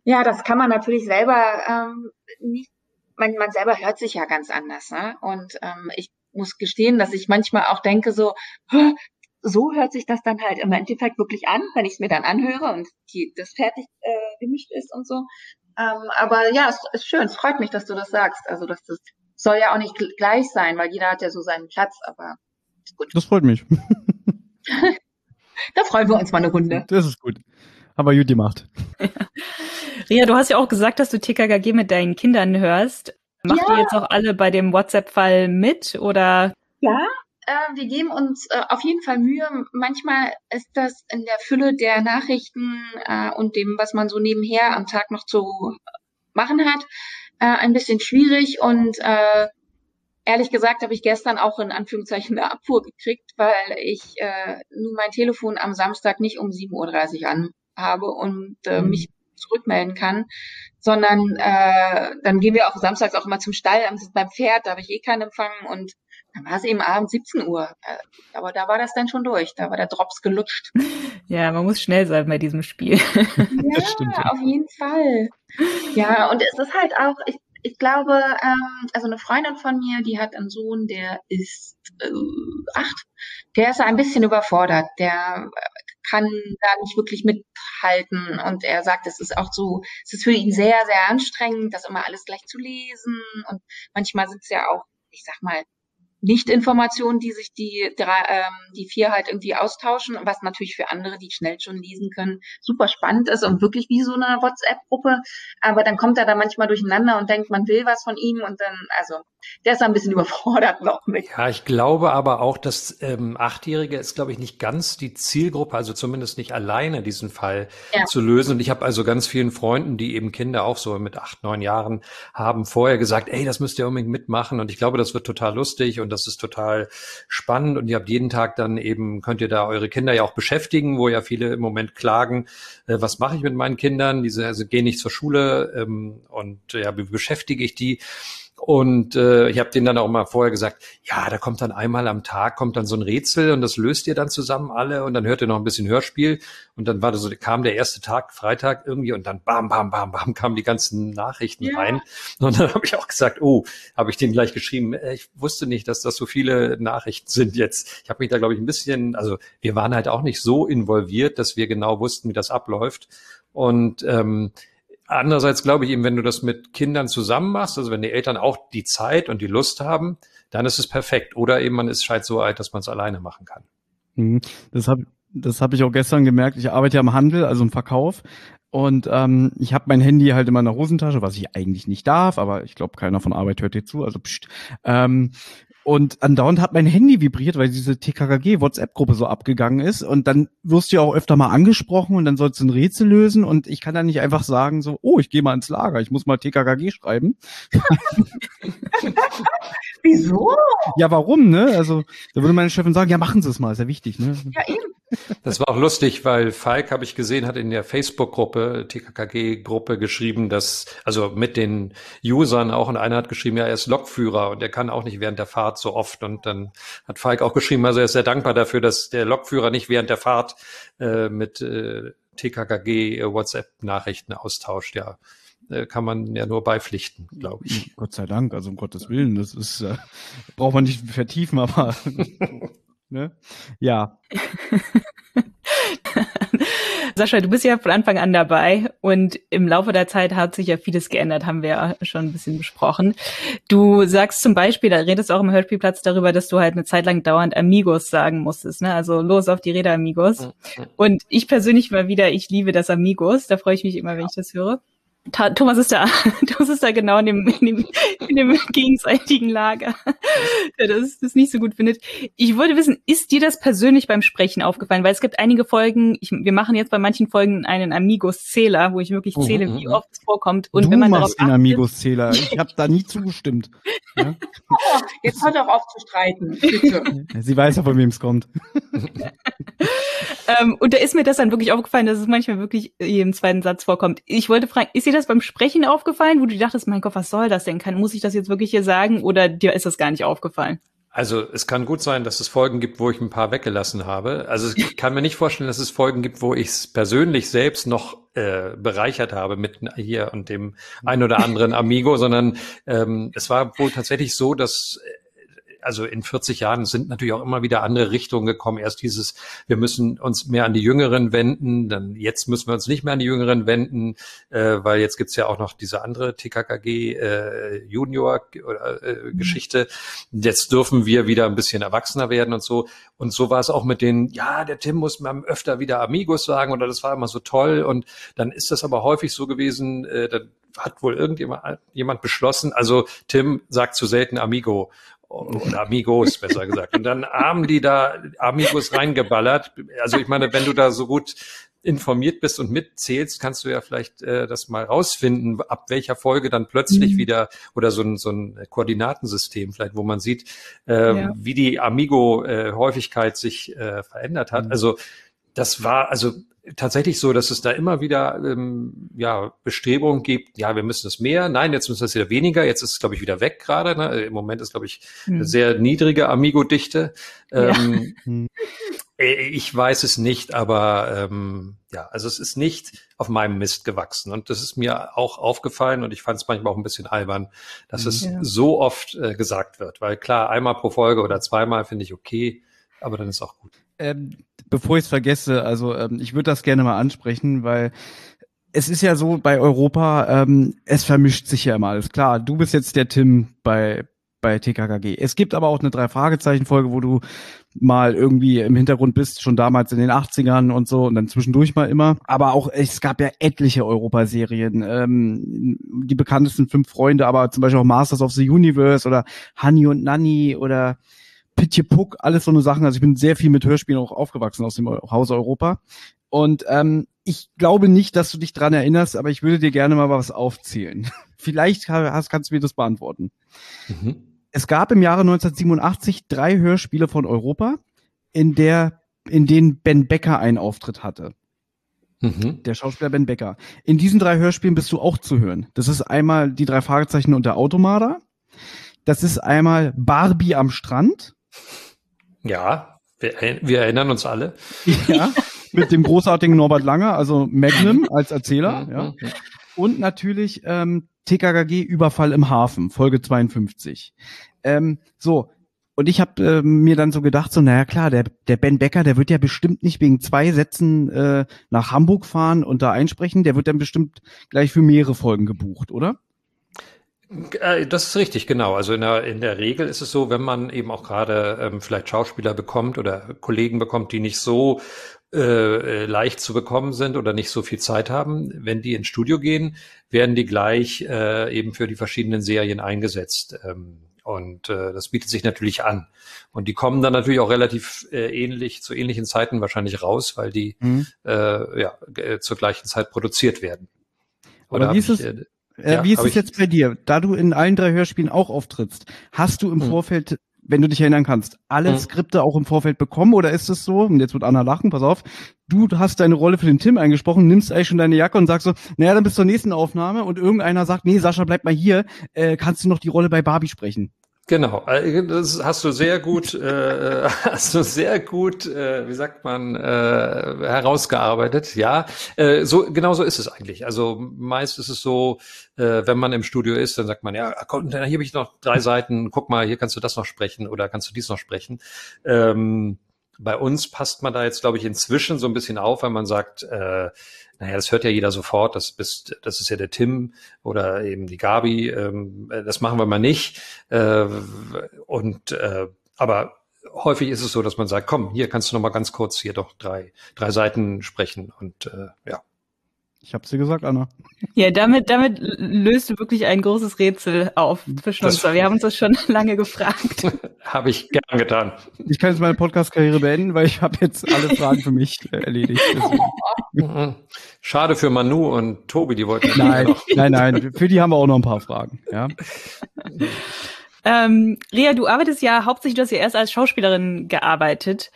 [0.05, 1.37] Ja, das kann man natürlich selber
[1.69, 2.71] ähm, nicht.
[3.19, 5.17] Man, man selber hört sich ja ganz anders, ne?
[5.21, 8.33] Und ähm, ich muss gestehen, dass ich manchmal auch denke so,
[8.71, 8.95] "Hä,
[9.43, 12.25] so hört sich das dann halt im Endeffekt wirklich an, wenn ich es mir dann
[12.25, 15.25] anhöre und die, das fertig äh, gemischt ist und so.
[15.79, 17.23] Ähm, aber ja, es ist schön.
[17.23, 18.43] Es freut mich, dass du das sagst.
[18.49, 18.99] Also dass das
[19.37, 21.97] soll ja auch nicht gl- gleich sein, weil jeder hat ja so seinen Platz.
[22.05, 22.35] Aber
[22.97, 23.09] gut.
[23.15, 23.65] Das freut mich.
[25.75, 26.85] Da freuen wir uns mal eine Runde.
[26.89, 27.37] Das ist gut.
[27.97, 28.69] Aber gut gemacht.
[30.09, 33.19] Ria, du hast ja auch gesagt, dass du TKKG mit deinen Kindern hörst.
[33.43, 33.75] Macht Ja.
[33.75, 36.53] ihr jetzt auch alle bei dem WhatsApp-Fall mit oder?
[36.81, 36.99] Ja,
[37.49, 39.49] äh, wir geben uns äh, auf jeden Fall Mühe.
[39.73, 44.77] Manchmal ist das in der Fülle der Nachrichten äh, und dem, was man so nebenher
[44.77, 45.45] am Tag noch zu
[46.35, 46.85] machen hat,
[47.41, 48.61] äh, ein bisschen schwierig.
[48.61, 49.49] Und äh,
[50.25, 54.95] ehrlich gesagt habe ich gestern auch in Anführungszeichen eine Abfuhr gekriegt, weil ich äh, nun
[54.97, 58.91] mein Telefon am Samstag nicht um 7.30 Uhr an habe und äh, Mhm.
[58.91, 60.25] mich zurückmelden kann,
[60.81, 64.73] sondern äh, dann gehen wir auch samstags auch immer zum Stall am- beim Pferd, da
[64.73, 65.93] habe ich eh keinen Empfang und
[66.39, 67.69] dann war es eben abends 17 Uhr.
[67.83, 67.97] Äh,
[68.33, 70.73] Aber da war das dann schon durch, da war der Drops gelutscht.
[71.31, 72.97] Ja, man muss schnell sein bei diesem Spiel.
[73.19, 74.31] Ja, stimmt, ja.
[74.31, 75.29] auf jeden Fall.
[75.95, 80.03] Ja, und es ist halt auch, ich, ich glaube, ähm, also eine Freundin von mir,
[80.03, 82.09] die hat einen Sohn, der ist äh,
[82.73, 83.05] acht,
[83.57, 89.07] der ist ein bisschen überfordert, der äh, kann da nicht wirklich mithalten und er sagt,
[89.07, 92.47] es ist auch so, es ist für ihn sehr, sehr anstrengend, das immer alles gleich
[92.47, 93.61] zu lesen und
[93.93, 95.63] manchmal sind es ja auch, ich sag mal,
[96.21, 101.19] nicht-Informationen, die sich die drei, ähm, die vier halt irgendwie austauschen, was natürlich für andere,
[101.19, 105.19] die schnell schon lesen können, super spannend ist und wirklich wie so eine WhatsApp-Gruppe.
[105.61, 108.61] Aber dann kommt er da manchmal durcheinander und denkt, man will was von ihm und
[108.61, 109.17] dann, also,
[109.65, 111.27] der ist ein bisschen überfordert noch mit.
[111.37, 115.77] Ja, ich glaube aber auch, dass ähm, Achtjährige ist, glaube ich, nicht ganz die Zielgruppe,
[115.77, 118.05] also zumindest nicht alleine diesen Fall Ja.
[118.05, 118.53] zu lösen.
[118.53, 121.63] Und ich habe also ganz vielen Freunden, die eben Kinder auch so mit acht, neun
[121.63, 122.03] Jahren
[122.35, 124.61] haben, vorher gesagt, ey, das müsst ihr unbedingt mitmachen.
[124.61, 126.89] Und ich glaube, das wird total lustig und das ist total
[127.29, 127.79] spannend.
[127.79, 130.99] Und ihr habt jeden Tag dann eben, könnt ihr da eure Kinder ja auch beschäftigen,
[130.99, 132.47] wo ja viele im Moment klagen,
[132.87, 134.23] äh, was mache ich mit meinen Kindern?
[134.23, 138.01] Diese also gehen nicht zur Schule ähm, und ja, wie beschäftige ich die?
[138.59, 142.09] Und äh, ich habe denen dann auch mal vorher gesagt, ja, da kommt dann einmal
[142.09, 145.15] am Tag kommt dann so ein Rätsel und das löst ihr dann zusammen alle und
[145.15, 146.41] dann hört ihr noch ein bisschen Hörspiel
[146.77, 149.91] und dann war das so, kam der erste Tag, Freitag irgendwie und dann bam, bam,
[149.91, 151.79] bam, bam kamen die ganzen Nachrichten Ja.
[151.79, 152.03] rein
[152.41, 153.65] und dann habe ich auch gesagt, oh,
[153.97, 157.57] habe ich denen gleich geschrieben, äh, ich wusste nicht, dass das so viele Nachrichten sind
[157.57, 158.03] jetzt.
[158.05, 160.67] Ich habe mich da glaube ich ein bisschen, also wir waren halt auch nicht so
[160.67, 163.09] involviert, dass wir genau wussten, wie das abläuft
[163.53, 164.53] und ähm,
[165.09, 168.37] Andererseits glaube ich eben, wenn du das mit Kindern zusammen machst, also wenn die Eltern
[168.37, 170.19] auch die Zeit und die Lust haben,
[170.51, 171.35] dann ist es perfekt.
[171.35, 173.65] Oder eben man ist halt so alt, dass man es alleine machen kann.
[174.17, 174.41] Mhm.
[174.71, 176.57] Das habe das hab ich auch gestern gemerkt.
[176.57, 178.23] Ich arbeite ja im Handel, also im Verkauf.
[178.71, 182.39] Und ähm, ich habe mein Handy halt in meiner Hosentasche, was ich eigentlich nicht darf,
[182.39, 184.47] aber ich glaube, keiner von Arbeit hört dir zu, also pst.
[184.85, 185.33] Ähm,
[185.89, 190.03] und andauernd hat mein Handy vibriert, weil diese TKKG-WhatsApp-Gruppe so abgegangen ist.
[190.03, 193.09] Und dann wirst du ja auch öfter mal angesprochen und dann sollst du ein Rätsel
[193.09, 193.43] lösen.
[193.43, 196.11] Und ich kann dann nicht einfach sagen so, oh, ich gehe mal ins Lager, ich
[196.11, 197.39] muss mal TKKG schreiben.
[200.03, 200.51] Wieso?
[200.99, 201.69] Ja, warum, ne?
[201.75, 202.03] Also
[202.35, 204.37] da würde meine Chefin sagen, ja, machen Sie es mal, ist ja wichtig, ne?
[204.53, 204.93] Ja, eben.
[205.43, 210.49] Das war auch lustig, weil Falk, habe ich gesehen, hat in der Facebook-Gruppe, TKKG-Gruppe geschrieben,
[210.49, 211.95] dass, also mit den
[212.25, 215.21] Usern auch, und einer hat geschrieben, ja, er ist Lokführer und er kann auch nicht
[215.21, 216.23] während der Fahrt so oft.
[216.23, 216.73] Und dann
[217.07, 220.11] hat Falk auch geschrieben, also er ist sehr dankbar dafür, dass der Lokführer nicht während
[220.11, 220.57] der Fahrt
[221.01, 224.95] äh, mit äh, TKKG äh, WhatsApp-Nachrichten austauscht.
[224.97, 225.19] Ja,
[225.71, 227.95] äh, kann man ja nur beipflichten, glaube ich.
[227.97, 229.97] Gott sei Dank, also um Gottes Willen, das ist, äh,
[230.57, 231.95] braucht man nicht vertiefen, aber
[233.11, 233.33] ne?
[233.81, 234.19] Ja.
[237.15, 240.69] Sascha, du bist ja von Anfang an dabei und im Laufe der Zeit hat sich
[240.69, 243.15] ja vieles geändert, haben wir ja schon ein bisschen besprochen.
[243.69, 246.85] Du sagst zum Beispiel, da redest du auch im Hörspielplatz darüber, dass du halt eine
[246.85, 248.95] Zeit lang dauernd Amigos sagen musstest, ne?
[248.95, 250.49] Also los auf die Räder, Amigos.
[250.97, 254.27] Und ich persönlich mal wieder, ich liebe das Amigos, da freue ich mich immer, wenn
[254.27, 254.81] ich das höre.
[255.33, 256.07] Thomas ist da,
[256.47, 257.87] Thomas ist da genau in dem, in dem,
[258.29, 259.95] in dem gegenseitigen Lager,
[260.79, 262.03] der das, das nicht so gut findet.
[262.37, 265.05] Ich wollte wissen, ist dir das persönlich beim Sprechen aufgefallen?
[265.05, 269.01] Weil es gibt einige Folgen, ich, wir machen jetzt bei manchen Folgen einen Amigos-Zähler, wo
[269.01, 270.69] ich wirklich oh, zähle, wie oft es vorkommt.
[270.73, 272.31] Und du wenn man machst den Amigos-Zähler.
[272.31, 273.71] Ich habe da nie zugestimmt.
[274.17, 274.35] Ja?
[274.69, 276.59] Oh, jetzt hört doch auf zu streiten.
[276.61, 277.27] Bitte.
[277.41, 278.49] Sie weiß ja, von wem es kommt.
[280.61, 283.63] ähm, und da ist mir das dann wirklich aufgefallen, dass es manchmal wirklich jedem zweiten
[283.63, 284.23] Satz vorkommt.
[284.27, 287.31] Ich wollte fragen, ist dir das beim Sprechen aufgefallen, wo du dachtest, mein Gott, was
[287.31, 287.79] soll das denn?
[287.79, 290.81] Kann, muss ich das jetzt wirklich hier sagen oder dir ist das gar nicht aufgefallen?
[291.11, 294.47] Also es kann gut sein, dass es Folgen gibt, wo ich ein paar weggelassen habe.
[294.49, 297.87] Also ich kann mir nicht vorstellen, dass es Folgen gibt, wo ich es persönlich selbst
[297.87, 303.51] noch äh, bereichert habe mit hier und dem ein oder anderen Amigo, sondern ähm, es
[303.51, 305.01] war wohl tatsächlich so, dass
[305.89, 308.77] also in 40 Jahren sind natürlich auch immer wieder andere Richtungen gekommen.
[308.77, 309.35] Erst dieses,
[309.67, 313.15] wir müssen uns mehr an die Jüngeren wenden, dann jetzt müssen wir uns nicht mehr
[313.15, 314.15] an die Jüngeren wenden,
[314.51, 319.39] äh, weil jetzt gibt's ja auch noch diese andere TKKG äh, Junior äh, mhm.
[319.39, 319.89] Geschichte.
[320.31, 322.87] Jetzt dürfen wir wieder ein bisschen erwachsener werden und so.
[323.17, 326.45] Und so war es auch mit den, ja, der Tim muss mir öfter wieder Amigos
[326.45, 327.83] sagen oder das war immer so toll.
[327.83, 328.05] Und
[328.37, 333.07] dann ist das aber häufig so gewesen, äh, dann hat wohl irgendjemand jemand beschlossen, also
[333.27, 334.91] Tim sagt zu selten Amigo
[335.29, 336.97] oder Amigos, besser gesagt.
[336.97, 339.73] Und dann haben die da Amigos reingeballert.
[340.03, 341.35] Also ich meine, wenn du da so gut
[341.83, 346.51] informiert bist und mitzählst, kannst du ja vielleicht äh, das mal rausfinden, ab welcher Folge
[346.51, 347.19] dann plötzlich mhm.
[347.19, 350.45] wieder oder so ein, so ein Koordinatensystem vielleicht, wo man sieht,
[350.87, 351.33] äh, ja.
[351.37, 354.67] wie die Amigo-Häufigkeit äh, sich äh, verändert hat.
[354.67, 354.73] Mhm.
[354.73, 354.99] Also
[355.55, 356.33] das war, also
[356.77, 361.21] tatsächlich so, dass es da immer wieder ähm, ja, Bestrebungen gibt, ja, wir müssen es
[361.21, 363.61] mehr, nein, jetzt müssen wir es wieder weniger, jetzt ist es, glaube ich, wieder weg
[363.61, 363.97] gerade.
[363.97, 364.23] Ne?
[364.23, 365.45] Im Moment ist, glaube ich, eine hm.
[365.45, 367.13] sehr niedrige Amigo-Dichte.
[367.53, 368.23] Ähm, ja.
[368.25, 368.49] Hm.
[369.19, 373.85] Äh, ich weiß es nicht, aber ähm, ja, also es ist nicht auf meinem Mist
[373.85, 374.33] gewachsen.
[374.33, 377.51] Und das ist mir auch aufgefallen und ich fand es manchmal auch ein bisschen albern,
[377.89, 378.39] dass es ja.
[378.43, 380.01] so oft äh, gesagt wird.
[380.01, 382.63] Weil klar, einmal pro Folge oder zweimal finde ich okay,
[383.01, 383.73] aber dann ist auch gut.
[383.99, 387.93] Ähm, bevor ich es vergesse, also ähm, ich würde das gerne mal ansprechen, weil
[388.73, 392.11] es ist ja so bei Europa, ähm, es vermischt sich ja immer alles.
[392.11, 394.05] Klar, du bist jetzt der Tim bei
[394.41, 395.17] bei TKKG.
[395.19, 397.21] Es gibt aber auch eine drei Fragezeichen Folge, wo du
[397.75, 401.75] mal irgendwie im Hintergrund bist, schon damals in den 80ern und so und dann zwischendurch
[401.75, 402.17] mal immer.
[402.25, 407.81] Aber auch es gab ja etliche Europaserien, ähm, die bekanntesten fünf Freunde, aber zum Beispiel
[407.81, 409.25] auch Masters of the Universe oder
[409.61, 410.99] Honey und Nanny oder
[411.59, 412.85] Pitje Puck, alles so eine Sachen.
[412.85, 415.81] Also ich bin sehr viel mit Hörspielen auch aufgewachsen aus dem Hause Europa.
[416.31, 419.95] Und ähm, ich glaube nicht, dass du dich dran erinnerst, aber ich würde dir gerne
[419.95, 421.11] mal was aufzählen.
[421.37, 423.31] Vielleicht hast, kannst du mir das beantworten.
[423.89, 424.17] Mhm.
[424.51, 427.77] Es gab im Jahre 1987 drei Hörspiele von Europa,
[428.33, 431.33] in der, in denen Ben Becker einen Auftritt hatte.
[432.21, 432.63] Mhm.
[432.63, 433.57] Der Schauspieler Ben Becker.
[433.85, 435.67] In diesen drei Hörspielen bist du auch zu hören.
[435.75, 437.57] Das ist einmal die drei Fragezeichen und der.
[439.05, 441.35] Das ist einmal Barbie am Strand.
[442.43, 444.55] Ja, wir, wir erinnern uns alle.
[445.07, 445.33] Ja,
[445.73, 448.87] mit dem großartigen Norbert Langer, also Magnum als Erzähler.
[448.87, 449.03] Mhm, ja.
[449.03, 449.17] Mhm.
[449.77, 454.15] Und natürlich ähm, TKKG Überfall im Hafen, Folge 52.
[454.65, 455.51] Ähm, so,
[455.95, 459.03] und ich habe äh, mir dann so gedacht, so, naja klar, der, der Ben Becker,
[459.03, 463.43] der wird ja bestimmt nicht wegen zwei Sätzen äh, nach Hamburg fahren und da einsprechen,
[463.43, 466.21] der wird dann bestimmt gleich für mehrere Folgen gebucht, oder?
[467.31, 468.75] Äh, das ist richtig, genau.
[468.75, 471.81] Also in der, in der Regel ist es so, wenn man eben auch gerade ähm,
[471.81, 474.81] vielleicht Schauspieler bekommt oder Kollegen bekommt, die nicht so
[475.33, 479.39] äh, leicht zu bekommen sind oder nicht so viel Zeit haben, wenn die ins Studio
[479.39, 479.77] gehen,
[480.09, 483.59] werden die gleich äh, eben für die verschiedenen Serien eingesetzt.
[483.63, 486.07] Ähm, und äh, das bietet sich natürlich an.
[486.53, 490.51] Und die kommen dann natürlich auch relativ äh, ähnlich, zu ähnlichen Zeiten wahrscheinlich raus, weil
[490.51, 491.07] die mhm.
[491.25, 493.89] äh, ja, äh, zur gleichen Zeit produziert werden.
[494.69, 495.21] Oder Aber wie ist es?
[495.21, 495.45] Äh,
[495.79, 496.97] äh, ja, wie ist es jetzt bei dir?
[497.05, 499.89] Da du in allen drei Hörspielen auch auftrittst, hast du im hm.
[499.89, 501.99] Vorfeld, wenn du dich erinnern kannst, alle hm.
[501.99, 505.03] Skripte auch im Vorfeld bekommen oder ist es so, und jetzt wird Anna lachen, pass
[505.03, 505.23] auf,
[505.69, 508.65] du hast deine Rolle für den Tim eingesprochen, nimmst eigentlich schon deine Jacke und sagst
[508.65, 512.05] so, naja, dann bis zur nächsten Aufnahme und irgendeiner sagt, nee, Sascha, bleib mal hier,
[512.35, 514.13] äh, kannst du noch die Rolle bei Barbie sprechen?
[514.49, 519.45] Genau, äh, das hast du sehr gut, äh, hast du sehr gut, äh, wie sagt
[519.45, 521.77] man, äh, herausgearbeitet.
[521.77, 522.07] Ja,
[522.37, 523.85] äh, so genau so ist es eigentlich.
[523.85, 525.39] Also meist ist es so,
[525.77, 528.59] äh, wenn man im Studio ist, dann sagt man, ja, komm, hier habe ich noch
[528.61, 529.31] drei Seiten.
[529.31, 531.81] Guck mal, hier kannst du das noch sprechen oder kannst du dies noch sprechen.
[532.25, 532.99] Ähm,
[533.39, 536.27] bei uns passt man da jetzt, glaube ich, inzwischen so ein bisschen auf, wenn man
[536.27, 537.11] sagt, äh,
[537.59, 541.27] naja, das hört ja jeder sofort, das bist, das ist ja der Tim oder eben
[541.27, 543.61] die Gabi, ähm, das machen wir mal nicht.
[543.89, 544.27] Äh,
[545.07, 546.59] und äh, aber
[546.93, 549.39] häufig ist es so, dass man sagt, komm, hier kannst du noch mal ganz kurz
[549.39, 552.43] hier doch drei, drei Seiten sprechen und äh, ja.
[553.21, 554.09] Ich hab's dir gesagt, Anna.
[554.55, 558.43] Ja, damit, damit löst du wirklich ein großes Rätsel auf zwischen uns.
[558.45, 560.25] Wir haben uns das schon lange gefragt.
[560.65, 561.73] habe ich gern getan.
[562.07, 565.39] Ich kann jetzt meine Podcast-Karriere beenden, weil ich habe jetzt alle Fragen für mich äh,
[565.39, 565.83] erledigt.
[567.61, 569.51] Schade für Manu und Tobi, die wollten.
[569.57, 570.73] Nein, nein, nein.
[570.75, 572.01] Für die haben wir auch noch ein paar Fragen.
[572.13, 572.29] Ja.
[574.05, 578.11] Ähm, Rea, du arbeitest ja hauptsächlich, du hast ja erst als Schauspielerin gearbeitet.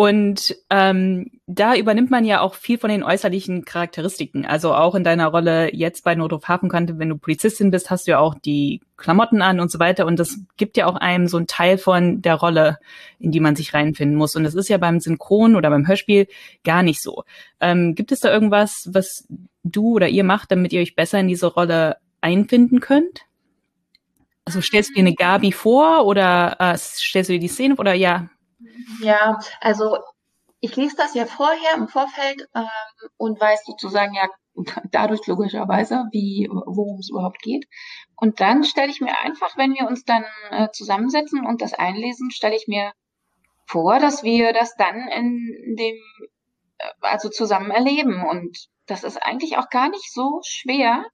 [0.00, 4.46] Und ähm, da übernimmt man ja auch viel von den äußerlichen Charakteristiken.
[4.46, 8.12] Also auch in deiner Rolle jetzt bei Notruf Hafenkante, wenn du Polizistin bist, hast du
[8.12, 10.06] ja auch die Klamotten an und so weiter.
[10.06, 12.78] Und das gibt ja auch einem so einen Teil von der Rolle,
[13.18, 14.34] in die man sich reinfinden muss.
[14.36, 16.28] Und das ist ja beim Synchron oder beim Hörspiel
[16.64, 17.24] gar nicht so.
[17.60, 19.28] Ähm, gibt es da irgendwas, was
[19.64, 23.26] du oder ihr macht, damit ihr euch besser in diese Rolle einfinden könnt?
[24.46, 27.82] Also stellst du dir eine Gabi vor oder äh, stellst du dir die Szene vor
[27.82, 28.30] oder ja?
[29.02, 29.98] Ja, also
[30.60, 32.66] ich lese das ja vorher im Vorfeld ähm,
[33.16, 34.28] und weiß sozusagen ja
[34.90, 37.66] dadurch logischerweise, wie worum es überhaupt geht.
[38.16, 42.30] Und dann stelle ich mir einfach, wenn wir uns dann äh, zusammensetzen und das einlesen,
[42.30, 42.92] stelle ich mir
[43.66, 45.96] vor, dass wir das dann in dem
[46.78, 48.24] äh, also zusammen erleben.
[48.26, 51.06] Und das ist eigentlich auch gar nicht so schwer,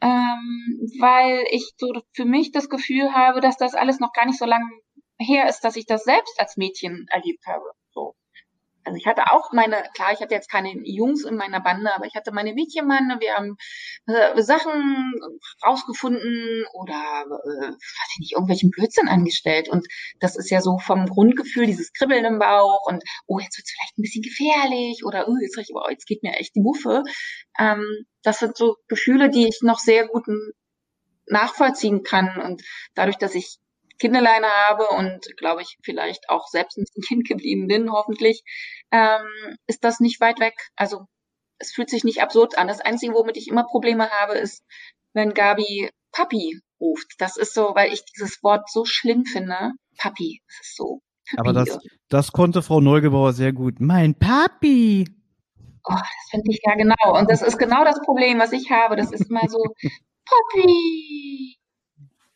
[0.00, 4.38] ähm, weil ich so für mich das Gefühl habe, dass das alles noch gar nicht
[4.38, 4.70] so lange
[5.22, 7.64] her ist, dass ich das selbst als Mädchen erlebt habe.
[7.90, 8.14] So.
[8.84, 12.06] Also ich hatte auch meine, klar, ich hatte jetzt keine Jungs in meiner Bande, aber
[12.06, 13.56] ich hatte meine Mädchenbande, wir haben
[14.06, 15.14] äh, Sachen
[15.64, 19.68] rausgefunden oder äh, weiß ich nicht, irgendwelchen Blödsinn angestellt.
[19.68, 19.86] Und
[20.18, 23.98] das ist ja so vom Grundgefühl, dieses Kribbeln im Bauch und oh, jetzt wird's vielleicht
[23.98, 27.04] ein bisschen gefährlich oder oh, jetzt, oh, jetzt geht mir echt die Muffe.
[27.58, 27.84] Ähm,
[28.22, 30.24] das sind so Gefühle, die ich noch sehr gut
[31.26, 32.40] nachvollziehen kann.
[32.40, 32.62] Und
[32.94, 33.58] dadurch, dass ich
[33.98, 38.42] Kinderleine habe und glaube ich vielleicht auch selbst ein Kind geblieben bin, hoffentlich,
[38.90, 40.54] ähm, ist das nicht weit weg.
[40.76, 41.06] Also
[41.58, 42.68] es fühlt sich nicht absurd an.
[42.68, 44.64] Das Einzige, womit ich immer Probleme habe, ist,
[45.12, 47.14] wenn Gabi Papi ruft.
[47.18, 49.72] Das ist so, weil ich dieses Wort so schlimm finde.
[49.98, 51.00] Papi, das ist so.
[51.30, 51.40] Papi.
[51.40, 51.78] Aber das,
[52.08, 53.80] das konnte Frau Neugebauer sehr gut.
[53.80, 55.06] Mein Papi.
[55.84, 57.18] Oh, das finde ich ja genau.
[57.18, 58.96] Und das ist genau das Problem, was ich habe.
[58.96, 59.58] Das ist mal so,
[60.54, 61.56] Papi.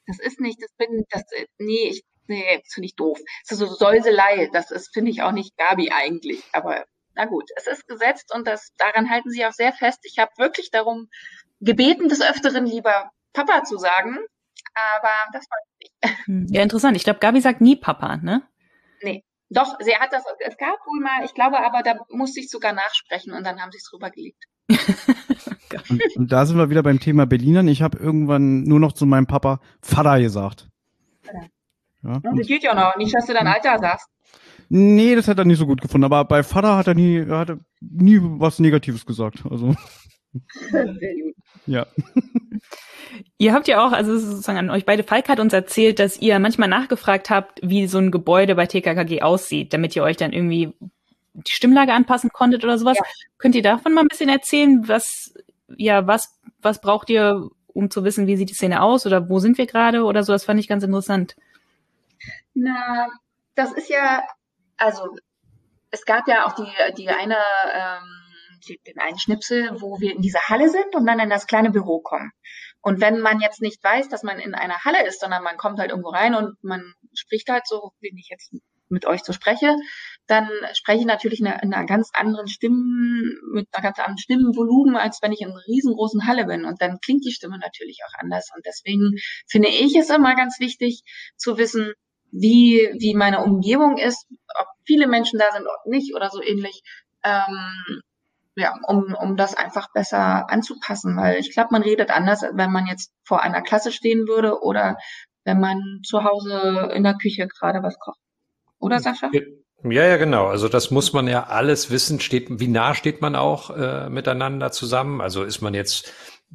[0.07, 3.19] Das ist nicht, das bin, das, äh, nee, ich, nee, das finde ich doof.
[3.49, 7.51] Das ist so Säuselei, das ist, finde ich auch nicht Gabi eigentlich, aber na gut,
[7.57, 10.01] es ist gesetzt und das, daran halten sie auch sehr fest.
[10.03, 11.09] Ich habe wirklich darum
[11.61, 14.19] gebeten, des Öfteren lieber Papa zu sagen,
[14.75, 16.27] aber das war nicht.
[16.27, 16.97] Hm, ja, interessant.
[16.97, 18.47] Ich glaube, Gabi sagt nie Papa, ne?
[19.01, 19.25] Nee.
[19.49, 22.73] Doch, sie hat das, es gab wohl mal, ich glaube aber, da musste ich sogar
[22.73, 24.45] nachsprechen und dann haben sie es drüber gelegt.
[25.91, 27.69] und, und, da sind wir wieder beim Thema Berlinern.
[27.69, 30.69] Ich habe irgendwann nur noch zu meinem Papa Vater gesagt.
[32.03, 32.97] Ja, das geht ja noch.
[32.97, 34.09] Nicht, dass du dein Alter sagst.
[34.69, 36.05] Nee, das hat er nicht so gut gefunden.
[36.05, 39.45] Aber bei Vater hat er nie, er hat nie was Negatives gesagt.
[39.49, 39.75] Also.
[40.71, 41.35] Sehr gut.
[41.67, 41.87] Ja.
[43.39, 46.39] Ihr habt ja auch, also sozusagen an euch beide, Falk hat uns erzählt, dass ihr
[46.39, 50.75] manchmal nachgefragt habt, wie so ein Gebäude bei TKKG aussieht, damit ihr euch dann irgendwie
[51.37, 52.99] die Stimmlage anpassen konntet oder sowas.
[52.99, 53.05] Ja.
[53.39, 54.89] Könnt ihr davon mal ein bisschen erzählen?
[54.89, 55.35] Was,
[55.77, 59.39] ja, was, was braucht ihr, um zu wissen, wie sieht die Szene aus oder wo
[59.39, 60.33] sind wir gerade oder so?
[60.33, 61.37] Das fand ich ganz interessant.
[62.55, 63.09] Na,
[63.55, 64.23] das ist ja,
[64.77, 65.09] also
[65.91, 67.37] es gab ja auch die, die eine,
[67.73, 71.71] ähm, den einen Schnipsel, wo wir in dieser Halle sind und dann in das kleine
[71.71, 72.33] Büro kommen.
[72.81, 75.79] Und wenn man jetzt nicht weiß, dass man in einer Halle ist, sondern man kommt
[75.79, 78.55] halt irgendwo rein und man spricht halt so, wie ich jetzt
[78.89, 79.75] mit euch so spreche,
[80.27, 84.19] dann spreche ich natürlich in einer, in einer ganz anderen Stimmen, mit einer ganz anderen
[84.19, 86.65] Stimmenvolumen, als wenn ich in einer riesengroßen Halle bin.
[86.65, 88.51] Und dann klingt die Stimme natürlich auch anders.
[88.55, 89.13] Und deswegen
[89.49, 91.03] finde ich es immer ganz wichtig
[91.37, 91.93] zu wissen,
[92.33, 94.27] wie, wie meine Umgebung ist,
[94.61, 96.83] ob viele Menschen da sind oder nicht oder so ähnlich.
[97.23, 98.03] Ähm,
[98.57, 102.87] ja, um, um das einfach besser anzupassen, weil ich glaube, man redet anders, wenn man
[102.87, 104.97] jetzt vor einer Klasse stehen würde oder
[105.45, 108.19] wenn man zu Hause in der Küche gerade was kocht.
[108.79, 109.31] Oder Sascha?
[109.85, 110.47] Ja, ja, genau.
[110.47, 112.19] Also das muss man ja alles wissen.
[112.21, 115.21] Steht, wie nah steht man auch äh, miteinander zusammen?
[115.21, 116.13] Also ist man jetzt,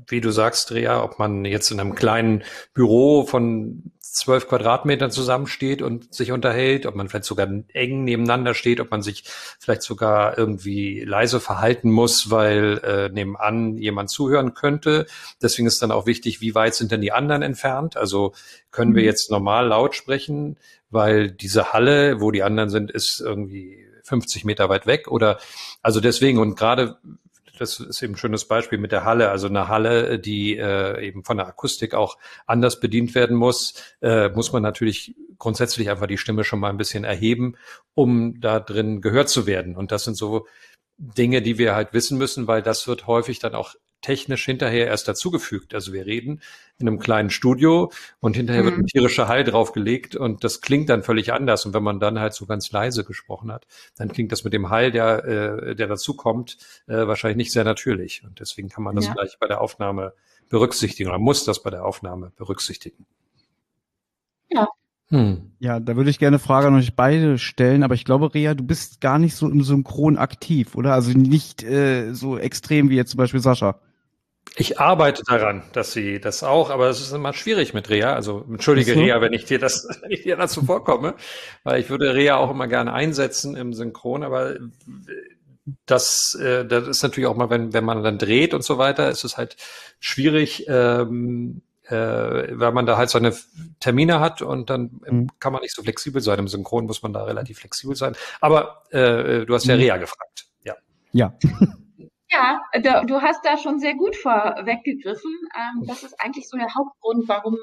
[0.07, 5.82] wie du sagst, Drea, ob man jetzt in einem kleinen Büro von zwölf Quadratmetern zusammensteht
[5.82, 9.24] und sich unterhält, ob man vielleicht sogar eng nebeneinander steht, ob man sich
[9.60, 15.06] vielleicht sogar irgendwie leise verhalten muss, weil äh, nebenan jemand zuhören könnte.
[15.41, 17.95] Deswegen ist dann auch wichtig, wie weit sind denn die anderen entfernt?
[17.95, 18.34] Also
[18.69, 19.08] können wir mhm.
[19.08, 20.58] jetzt normal laut sprechen,
[20.89, 25.39] weil diese Halle, wo die anderen sind, ist irgendwie 50 Meter weit weg oder
[25.82, 26.97] also deswegen und gerade
[27.62, 29.30] das ist eben ein schönes Beispiel mit der Halle.
[29.30, 34.30] Also eine Halle, die äh, eben von der Akustik auch anders bedient werden muss, äh,
[34.30, 37.55] muss man natürlich grundsätzlich einfach die Stimme schon mal ein bisschen erheben,
[37.93, 39.76] um da drin gehört zu werden.
[39.76, 40.47] Und das sind so
[40.97, 45.08] Dinge, die wir halt wissen müssen, weil das wird häufig dann auch technisch hinterher erst
[45.08, 45.74] dazugefügt.
[45.74, 46.41] Also wir reden
[46.80, 48.66] in einem kleinen Studio und hinterher mhm.
[48.68, 51.66] wird ein tierischer Hall draufgelegt und das klingt dann völlig anders.
[51.66, 54.70] Und wenn man dann halt so ganz leise gesprochen hat, dann klingt das mit dem
[54.70, 58.24] Hall, der, äh, der dazukommt, äh, wahrscheinlich nicht sehr natürlich.
[58.26, 59.14] Und deswegen kann man das ja.
[59.14, 60.14] gleich bei der Aufnahme
[60.49, 63.06] berücksichtigen oder muss das bei der Aufnahme berücksichtigen.
[64.49, 64.68] Ja.
[65.08, 65.52] Hm.
[65.60, 68.64] Ja, da würde ich gerne Frage an euch beide stellen, aber ich glaube, Rea, du
[68.64, 70.93] bist gar nicht so im Synchron aktiv, oder?
[70.93, 73.80] Also nicht äh, so extrem wie jetzt zum Beispiel Sascha.
[74.57, 78.13] Ich arbeite daran, dass sie das auch, aber es ist immer schwierig mit Rea.
[78.13, 78.99] Also entschuldige so.
[78.99, 81.15] Rea, wenn ich dir das, wenn ich dir dazu vorkomme,
[81.63, 84.55] weil ich würde Rea auch immer gerne einsetzen im Synchron, aber
[85.85, 89.09] das, äh, das ist natürlich auch mal, wenn, wenn man dann dreht und so weiter,
[89.09, 89.55] ist es halt
[89.99, 93.33] schwierig, ähm, äh, weil man da halt seine
[93.79, 95.27] Termine hat und dann mhm.
[95.39, 96.39] kann man nicht so flexibel sein.
[96.39, 98.15] Im Synchron muss man da relativ flexibel sein.
[98.39, 99.81] Aber äh, du hast ja mhm.
[99.81, 100.47] Rea gefragt.
[100.63, 100.75] Ja.
[101.13, 101.37] Ja.
[102.34, 102.61] Ja,
[103.03, 105.32] du hast da schon sehr gut vorweggegriffen.
[105.53, 107.57] Ähm, das ist eigentlich so der Hauptgrund, warum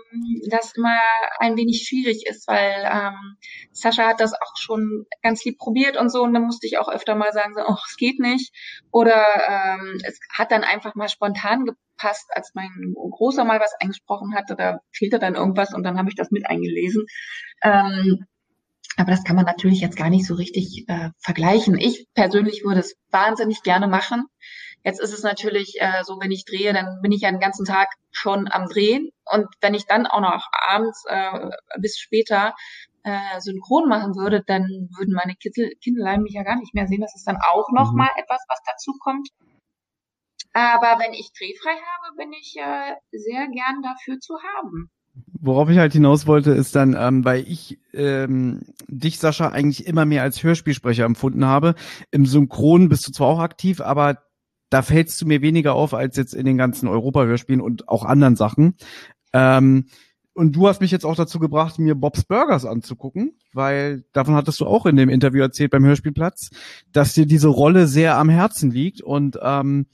[0.50, 0.98] das immer
[1.38, 3.36] ein wenig schwierig ist, weil ähm,
[3.72, 6.88] Sascha hat das auch schon ganz lieb probiert und so, und dann musste ich auch
[6.90, 8.52] öfter mal sagen, so, oh, es geht nicht.
[8.90, 14.34] Oder ähm, es hat dann einfach mal spontan gepasst, als mein Großer mal was eingesprochen
[14.34, 17.06] hatte, da fehlte dann irgendwas und dann habe ich das mit eingelesen.
[17.62, 18.26] Ähm,
[18.98, 21.78] aber das kann man natürlich jetzt gar nicht so richtig äh, vergleichen.
[21.78, 24.26] Ich persönlich würde es wahnsinnig gerne machen.
[24.82, 27.64] Jetzt ist es natürlich äh, so, wenn ich drehe, dann bin ich ja den ganzen
[27.64, 29.10] Tag schon am Drehen.
[29.24, 32.54] Und wenn ich dann auch noch abends äh, bis später
[33.04, 34.64] äh, synchron machen würde, dann
[34.96, 37.00] würden meine Kindlein mich ja gar nicht mehr sehen.
[37.00, 37.98] Das ist dann auch noch mhm.
[37.98, 39.28] mal etwas, was dazu kommt.
[40.54, 44.90] Aber wenn ich drehfrei habe, bin ich äh, sehr gern dafür zu haben.
[45.40, 50.04] Worauf ich halt hinaus wollte, ist dann, ähm, weil ich ähm, dich, Sascha, eigentlich immer
[50.04, 51.74] mehr als Hörspielsprecher empfunden habe.
[52.10, 54.18] Im Synchron bist du zwar auch aktiv, aber
[54.70, 58.36] da fällst du mir weniger auf als jetzt in den ganzen Europa-Hörspielen und auch anderen
[58.36, 58.74] Sachen.
[59.32, 59.86] Ähm,
[60.34, 64.60] und du hast mich jetzt auch dazu gebracht, mir Bob's Burgers anzugucken, weil davon hattest
[64.60, 66.50] du auch in dem Interview erzählt beim Hörspielplatz,
[66.92, 69.86] dass dir diese Rolle sehr am Herzen liegt und ähm,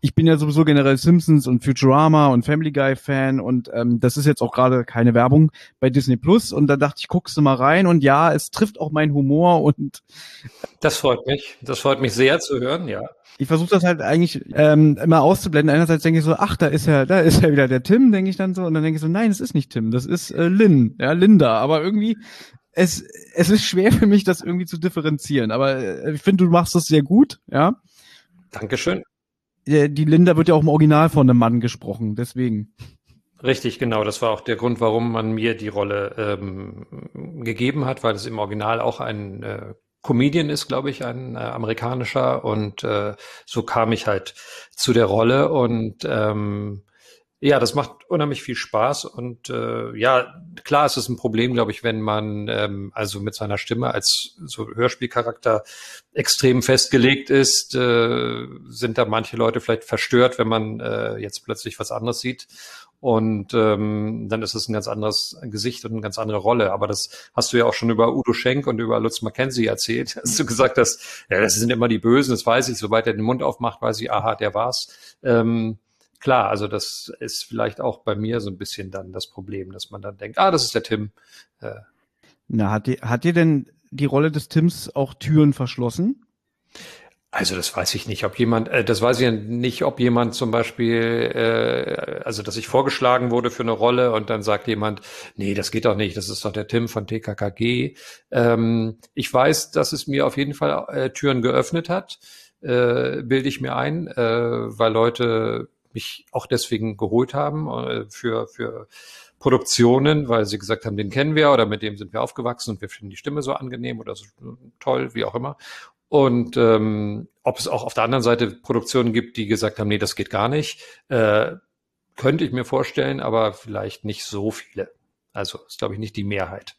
[0.00, 4.16] ich bin ja sowieso generell Simpsons und Futurama und Family Guy Fan und ähm, das
[4.16, 7.42] ist jetzt auch gerade keine Werbung bei Disney Plus und da dachte ich, guckst du
[7.42, 10.02] mal rein und ja, es trifft auch meinen Humor und
[10.80, 13.02] das freut mich, das freut mich sehr zu hören, ja.
[13.38, 15.74] Ich versuche das halt eigentlich ähm, immer auszublenden.
[15.74, 18.28] Einerseits denke ich so, ach, da ist ja, da ist ja wieder der Tim, denke
[18.28, 20.30] ich dann so, und dann denke ich so, nein, es ist nicht Tim, das ist
[20.30, 21.58] äh, Lynn, ja, Linda.
[21.58, 22.18] Aber irgendwie,
[22.72, 23.02] es,
[23.34, 25.52] es ist schwer für mich, das irgendwie zu differenzieren.
[25.52, 27.76] Aber äh, ich finde, du machst das sehr gut, ja.
[28.50, 29.04] Dankeschön
[29.66, 32.74] die Linda wird ja auch im Original von einem Mann gesprochen, deswegen.
[33.42, 34.04] Richtig, genau.
[34.04, 38.26] Das war auch der Grund, warum man mir die Rolle ähm, gegeben hat, weil es
[38.26, 42.44] im Original auch ein äh, Comedian ist, glaube ich, ein äh, amerikanischer.
[42.44, 43.14] Und äh,
[43.46, 44.34] so kam ich halt
[44.72, 45.50] zu der Rolle.
[45.50, 46.82] Und ähm,
[47.42, 51.70] ja, das macht unheimlich viel Spaß und äh, ja, klar ist es ein Problem, glaube
[51.70, 55.64] ich, wenn man ähm, also mit seiner Stimme als so Hörspielcharakter
[56.12, 61.78] extrem festgelegt ist, äh, sind da manche Leute vielleicht verstört, wenn man äh, jetzt plötzlich
[61.78, 62.46] was anderes sieht.
[63.00, 66.70] Und ähm, dann ist es ein ganz anderes Gesicht und eine ganz andere Rolle.
[66.70, 70.16] Aber das hast du ja auch schon über Udo Schenk und über Lutz Mackenzie erzählt.
[70.22, 72.76] Hast du gesagt, dass ja, das sind immer die Bösen, das weiß ich.
[72.76, 75.16] Sobald er den Mund aufmacht, weiß ich, aha, der war's.
[75.22, 75.78] Ähm,
[76.20, 79.90] klar, also das ist vielleicht auch bei mir so ein bisschen dann das Problem, dass
[79.90, 81.10] man dann denkt, ah, das ist der Tim.
[81.60, 81.74] Äh.
[82.48, 86.26] Na, hat dir, hat dir denn die Rolle des Tims auch Türen verschlossen?
[87.32, 90.34] Also das weiß ich nicht, ob jemand, äh, das weiß ich ja nicht, ob jemand
[90.34, 95.00] zum Beispiel, äh, also dass ich vorgeschlagen wurde für eine Rolle und dann sagt jemand,
[95.36, 97.94] nee, das geht doch nicht, das ist doch der Tim von TKKG.
[98.32, 102.18] Ähm, ich weiß, dass es mir auf jeden Fall äh, Türen geöffnet hat,
[102.62, 108.46] äh, bilde ich mir ein, äh, weil Leute mich auch deswegen geholt haben äh, für,
[108.48, 108.88] für
[109.38, 112.80] Produktionen, weil sie gesagt haben, den kennen wir oder mit dem sind wir aufgewachsen und
[112.80, 114.26] wir finden die Stimme so angenehm oder so
[114.78, 115.56] toll, wie auch immer.
[116.08, 119.98] Und ähm, ob es auch auf der anderen Seite Produktionen gibt, die gesagt haben, nee,
[119.98, 121.52] das geht gar nicht, äh,
[122.16, 124.92] könnte ich mir vorstellen, aber vielleicht nicht so viele.
[125.32, 126.76] Also ist, glaube ich, nicht die Mehrheit.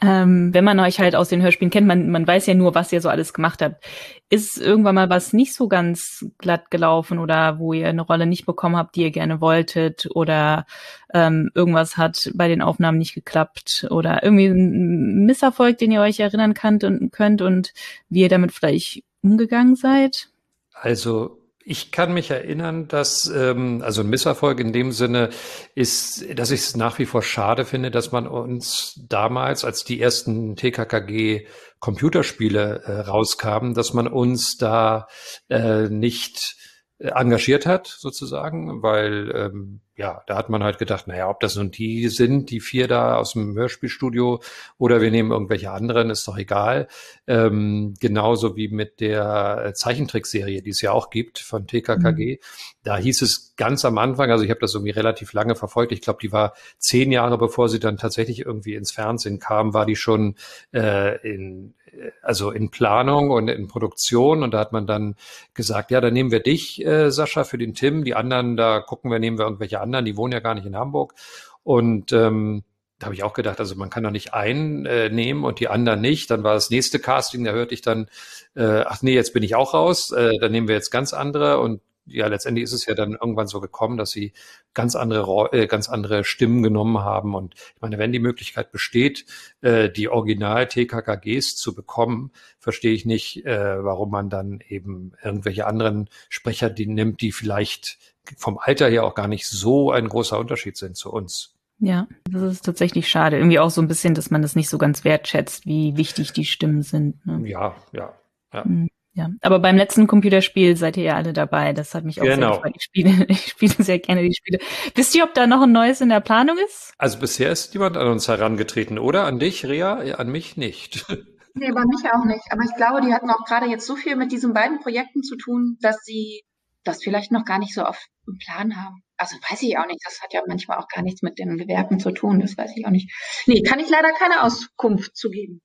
[0.00, 2.92] Ähm, wenn man euch halt aus den Hörspielen kennt, man, man weiß ja nur, was
[2.92, 3.84] ihr so alles gemacht habt.
[4.30, 8.46] Ist irgendwann mal was nicht so ganz glatt gelaufen oder wo ihr eine Rolle nicht
[8.46, 10.66] bekommen habt, die ihr gerne wolltet oder
[11.12, 16.20] ähm, irgendwas hat bei den Aufnahmen nicht geklappt oder irgendwie ein Misserfolg, den ihr euch
[16.20, 17.72] erinnern könnt und, könnt und
[18.08, 20.28] wie ihr damit vielleicht umgegangen seid?
[20.74, 21.37] Also
[21.70, 25.28] Ich kann mich erinnern, dass ähm, also ein Misserfolg in dem Sinne
[25.74, 30.00] ist, dass ich es nach wie vor schade finde, dass man uns damals, als die
[30.00, 31.46] ersten TKKG
[31.78, 35.08] Computerspiele äh, rauskamen, dass man uns da
[35.50, 36.56] äh, nicht
[36.98, 41.70] engagiert hat, sozusagen, weil ähm, ja, da hat man halt gedacht, naja, ob das nun
[41.70, 44.40] die sind, die vier da aus dem Hörspielstudio
[44.78, 46.86] oder wir nehmen irgendwelche anderen, ist doch egal.
[47.26, 52.36] Ähm, genauso wie mit der Zeichentrickserie, die es ja auch gibt von TKKG.
[52.36, 52.38] Mhm.
[52.82, 56.00] Da hieß es ganz am Anfang, also ich habe das irgendwie relativ lange verfolgt, ich
[56.00, 59.96] glaube, die war zehn Jahre bevor sie dann tatsächlich irgendwie ins Fernsehen kam, war die
[59.96, 60.36] schon
[60.72, 61.74] äh, in
[62.22, 64.42] also in Planung und in Produktion.
[64.42, 65.16] Und da hat man dann
[65.54, 68.04] gesagt, ja, dann nehmen wir dich, äh, Sascha, für den Tim.
[68.04, 70.76] Die anderen, da gucken wir, nehmen wir irgendwelche anderen, die wohnen ja gar nicht in
[70.76, 71.14] Hamburg.
[71.62, 72.64] Und ähm,
[72.98, 75.68] da habe ich auch gedacht, also man kann doch nicht einen äh, nehmen und die
[75.68, 76.30] anderen nicht.
[76.30, 78.08] Dann war das nächste Casting, da hörte ich dann,
[78.56, 81.60] äh, ach nee, jetzt bin ich auch raus, äh, dann nehmen wir jetzt ganz andere
[81.60, 84.32] und ja, letztendlich ist es ja dann irgendwann so gekommen, dass sie
[84.74, 87.34] ganz andere, äh, ganz andere Stimmen genommen haben.
[87.34, 89.26] Und ich meine, wenn die Möglichkeit besteht,
[89.60, 96.08] äh, die Original-TKKGs zu bekommen, verstehe ich nicht, äh, warum man dann eben irgendwelche anderen
[96.28, 97.98] Sprecher die nimmt, die vielleicht
[98.36, 101.54] vom Alter her auch gar nicht so ein großer Unterschied sind zu uns.
[101.80, 103.36] Ja, das ist tatsächlich schade.
[103.36, 106.44] Irgendwie auch so ein bisschen, dass man das nicht so ganz wertschätzt, wie wichtig die
[106.44, 107.24] Stimmen sind.
[107.24, 107.48] Ne?
[107.48, 108.14] Ja, ja,
[108.52, 108.64] ja.
[108.64, 108.88] Mhm.
[109.18, 111.72] Ja, aber beim letzten Computerspiel seid ihr ja alle dabei.
[111.72, 112.52] Das hat mich auch genau.
[112.52, 112.72] sehr gefreut.
[112.76, 114.60] Ich spiele, ich spiele sehr gerne die Spiele.
[114.94, 116.92] Wisst ihr, ob da noch ein neues in der Planung ist?
[116.98, 119.24] Also bisher ist niemand an uns herangetreten, oder?
[119.24, 120.14] An dich, Rea?
[120.16, 121.04] An mich nicht.
[121.60, 122.44] Nee, bei mich auch nicht.
[122.52, 125.34] Aber ich glaube, die hatten auch gerade jetzt so viel mit diesen beiden Projekten zu
[125.34, 126.42] tun, dass sie
[126.84, 127.98] das vielleicht noch gar nicht so auf
[128.28, 129.02] dem Plan haben.
[129.16, 129.98] Also weiß ich auch nicht.
[130.04, 132.38] Das hat ja manchmal auch gar nichts mit den Gewerken zu tun.
[132.38, 133.10] Das weiß ich auch nicht.
[133.46, 135.60] Nee, kann ich leider keine Auskunft zu geben.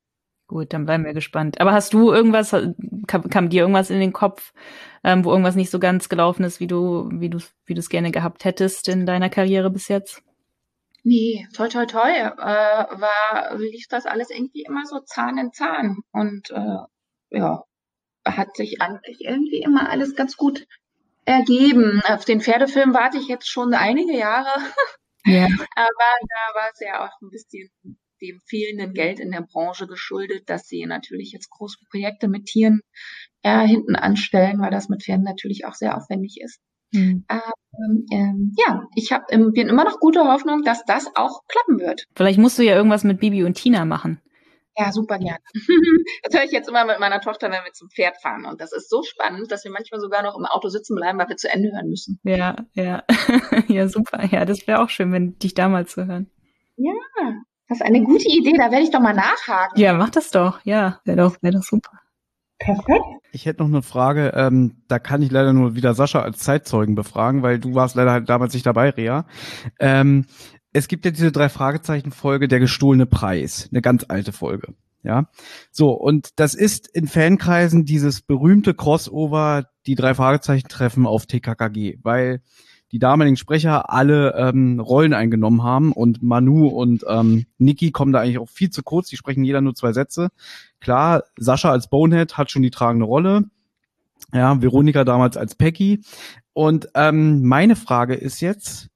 [0.48, 1.62] Gut, dann bleiben wir gespannt.
[1.62, 2.52] Aber hast du irgendwas,
[3.08, 4.54] kam, kam dir irgendwas in den Kopf,
[5.04, 7.89] ähm, wo irgendwas nicht so ganz gelaufen ist, wie du, wie du, wie du es
[7.89, 10.22] gerne gehabt hättest in deiner Karriere bis jetzt?
[11.04, 12.12] Nee, toll, toll, toll.
[12.12, 15.98] Äh, war, lief das alles irgendwie immer so Zahn in Zahn.
[16.12, 16.78] Und äh,
[17.38, 17.64] ja,
[18.26, 20.66] hat sich eigentlich irgendwie immer alles ganz gut
[21.26, 22.02] ergeben.
[22.06, 24.50] Auf den Pferdefilm warte ich jetzt schon einige Jahre.
[25.26, 25.46] Ja.
[25.76, 27.70] Aber da war es ja auch ein bisschen
[28.24, 32.82] dem fehlenden Geld in der Branche geschuldet, dass sie natürlich jetzt große Projekte mit Tieren
[33.42, 36.60] äh, hinten anstellen, weil das mit Pferden natürlich auch sehr aufwendig ist.
[36.94, 37.26] Mhm.
[37.30, 42.06] Ähm, ähm, ja, ich habe bin immer noch gute Hoffnung, dass das auch klappen wird.
[42.16, 44.22] Vielleicht musst du ja irgendwas mit Bibi und Tina machen.
[44.78, 45.40] Ja, super gerne.
[46.24, 48.46] Das höre ich jetzt immer mit meiner Tochter, wenn wir zum Pferd fahren.
[48.46, 51.30] Und das ist so spannend, dass wir manchmal sogar noch im Auto sitzen bleiben, weil
[51.30, 52.20] wir zu Ende hören müssen.
[52.24, 53.04] Ja, ja.
[53.68, 54.26] ja, super.
[54.32, 56.30] Ja, das wäre auch schön, wenn dich da mal zu hören.
[56.78, 56.94] Ja,
[57.74, 59.80] das ist eine gute Idee, da werde ich doch mal nachhaken.
[59.80, 60.60] Ja, mach das doch.
[60.64, 61.90] Ja, wäre doch, wäre doch super.
[62.60, 63.04] Perfekt.
[63.32, 66.94] Ich hätte noch eine Frage, ähm, da kann ich leider nur wieder Sascha als Zeitzeugen
[66.94, 69.26] befragen, weil du warst leider halt damals nicht dabei, Rea.
[69.80, 70.28] Ähm,
[70.72, 74.76] es gibt ja diese drei Fragezeichen-Folge, der gestohlene Preis, eine ganz alte Folge.
[75.02, 75.30] Ja,
[75.72, 81.98] so und das ist in Fankreisen dieses berühmte Crossover, die drei Fragezeichen treffen auf TKKG,
[82.04, 82.42] weil
[82.94, 88.22] die damaligen Sprecher alle ähm, Rollen eingenommen haben und Manu und ähm, Niki kommen da
[88.22, 90.30] eigentlich auch viel zu kurz, die sprechen jeder nur zwei Sätze.
[90.80, 93.46] Klar, Sascha als Bonehead hat schon die tragende Rolle,
[94.32, 96.02] ja, Veronika damals als Peggy.
[96.54, 98.89] Und ähm, meine Frage ist jetzt,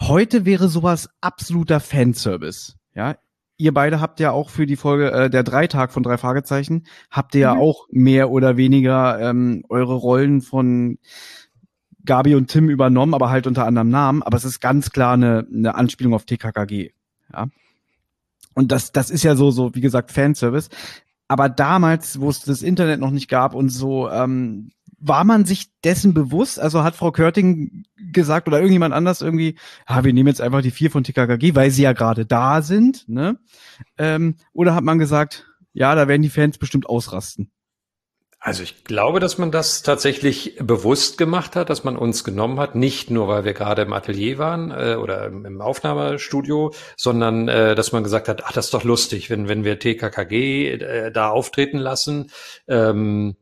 [0.00, 2.74] heute wäre sowas absoluter Fanservice.
[2.92, 3.14] Ja,
[3.56, 7.36] ihr beide habt ja auch für die Folge äh, der Dreitag von drei Fragezeichen, habt
[7.36, 7.56] ihr mhm.
[7.56, 10.98] ja auch mehr oder weniger ähm, eure Rollen von
[12.04, 14.22] Gabi und Tim übernommen, aber halt unter anderem Namen.
[14.22, 16.92] Aber es ist ganz klar eine, eine Anspielung auf TKKG.
[17.32, 17.46] Ja.
[18.54, 20.68] Und das, das ist ja so, so, wie gesagt, Fanservice.
[21.28, 25.70] Aber damals, wo es das Internet noch nicht gab und so, ähm, war man sich
[25.82, 26.60] dessen bewusst?
[26.60, 30.70] Also hat Frau Körting gesagt oder irgendjemand anders irgendwie, ah, wir nehmen jetzt einfach die
[30.70, 33.38] vier von TKKG, weil sie ja gerade da sind, ne?
[33.98, 37.50] Ähm, oder hat man gesagt, ja, da werden die Fans bestimmt ausrasten?
[38.44, 42.74] Also ich glaube, dass man das tatsächlich bewusst gemacht hat, dass man uns genommen hat,
[42.74, 47.92] nicht nur weil wir gerade im Atelier waren äh, oder im, Aufnahmestudio, sondern äh, dass
[47.92, 51.78] man gesagt hat, ach, das ist doch lustig, wenn wenn wir TKKG äh, da auftreten
[51.78, 52.32] lassen.
[52.66, 53.36] Ähm,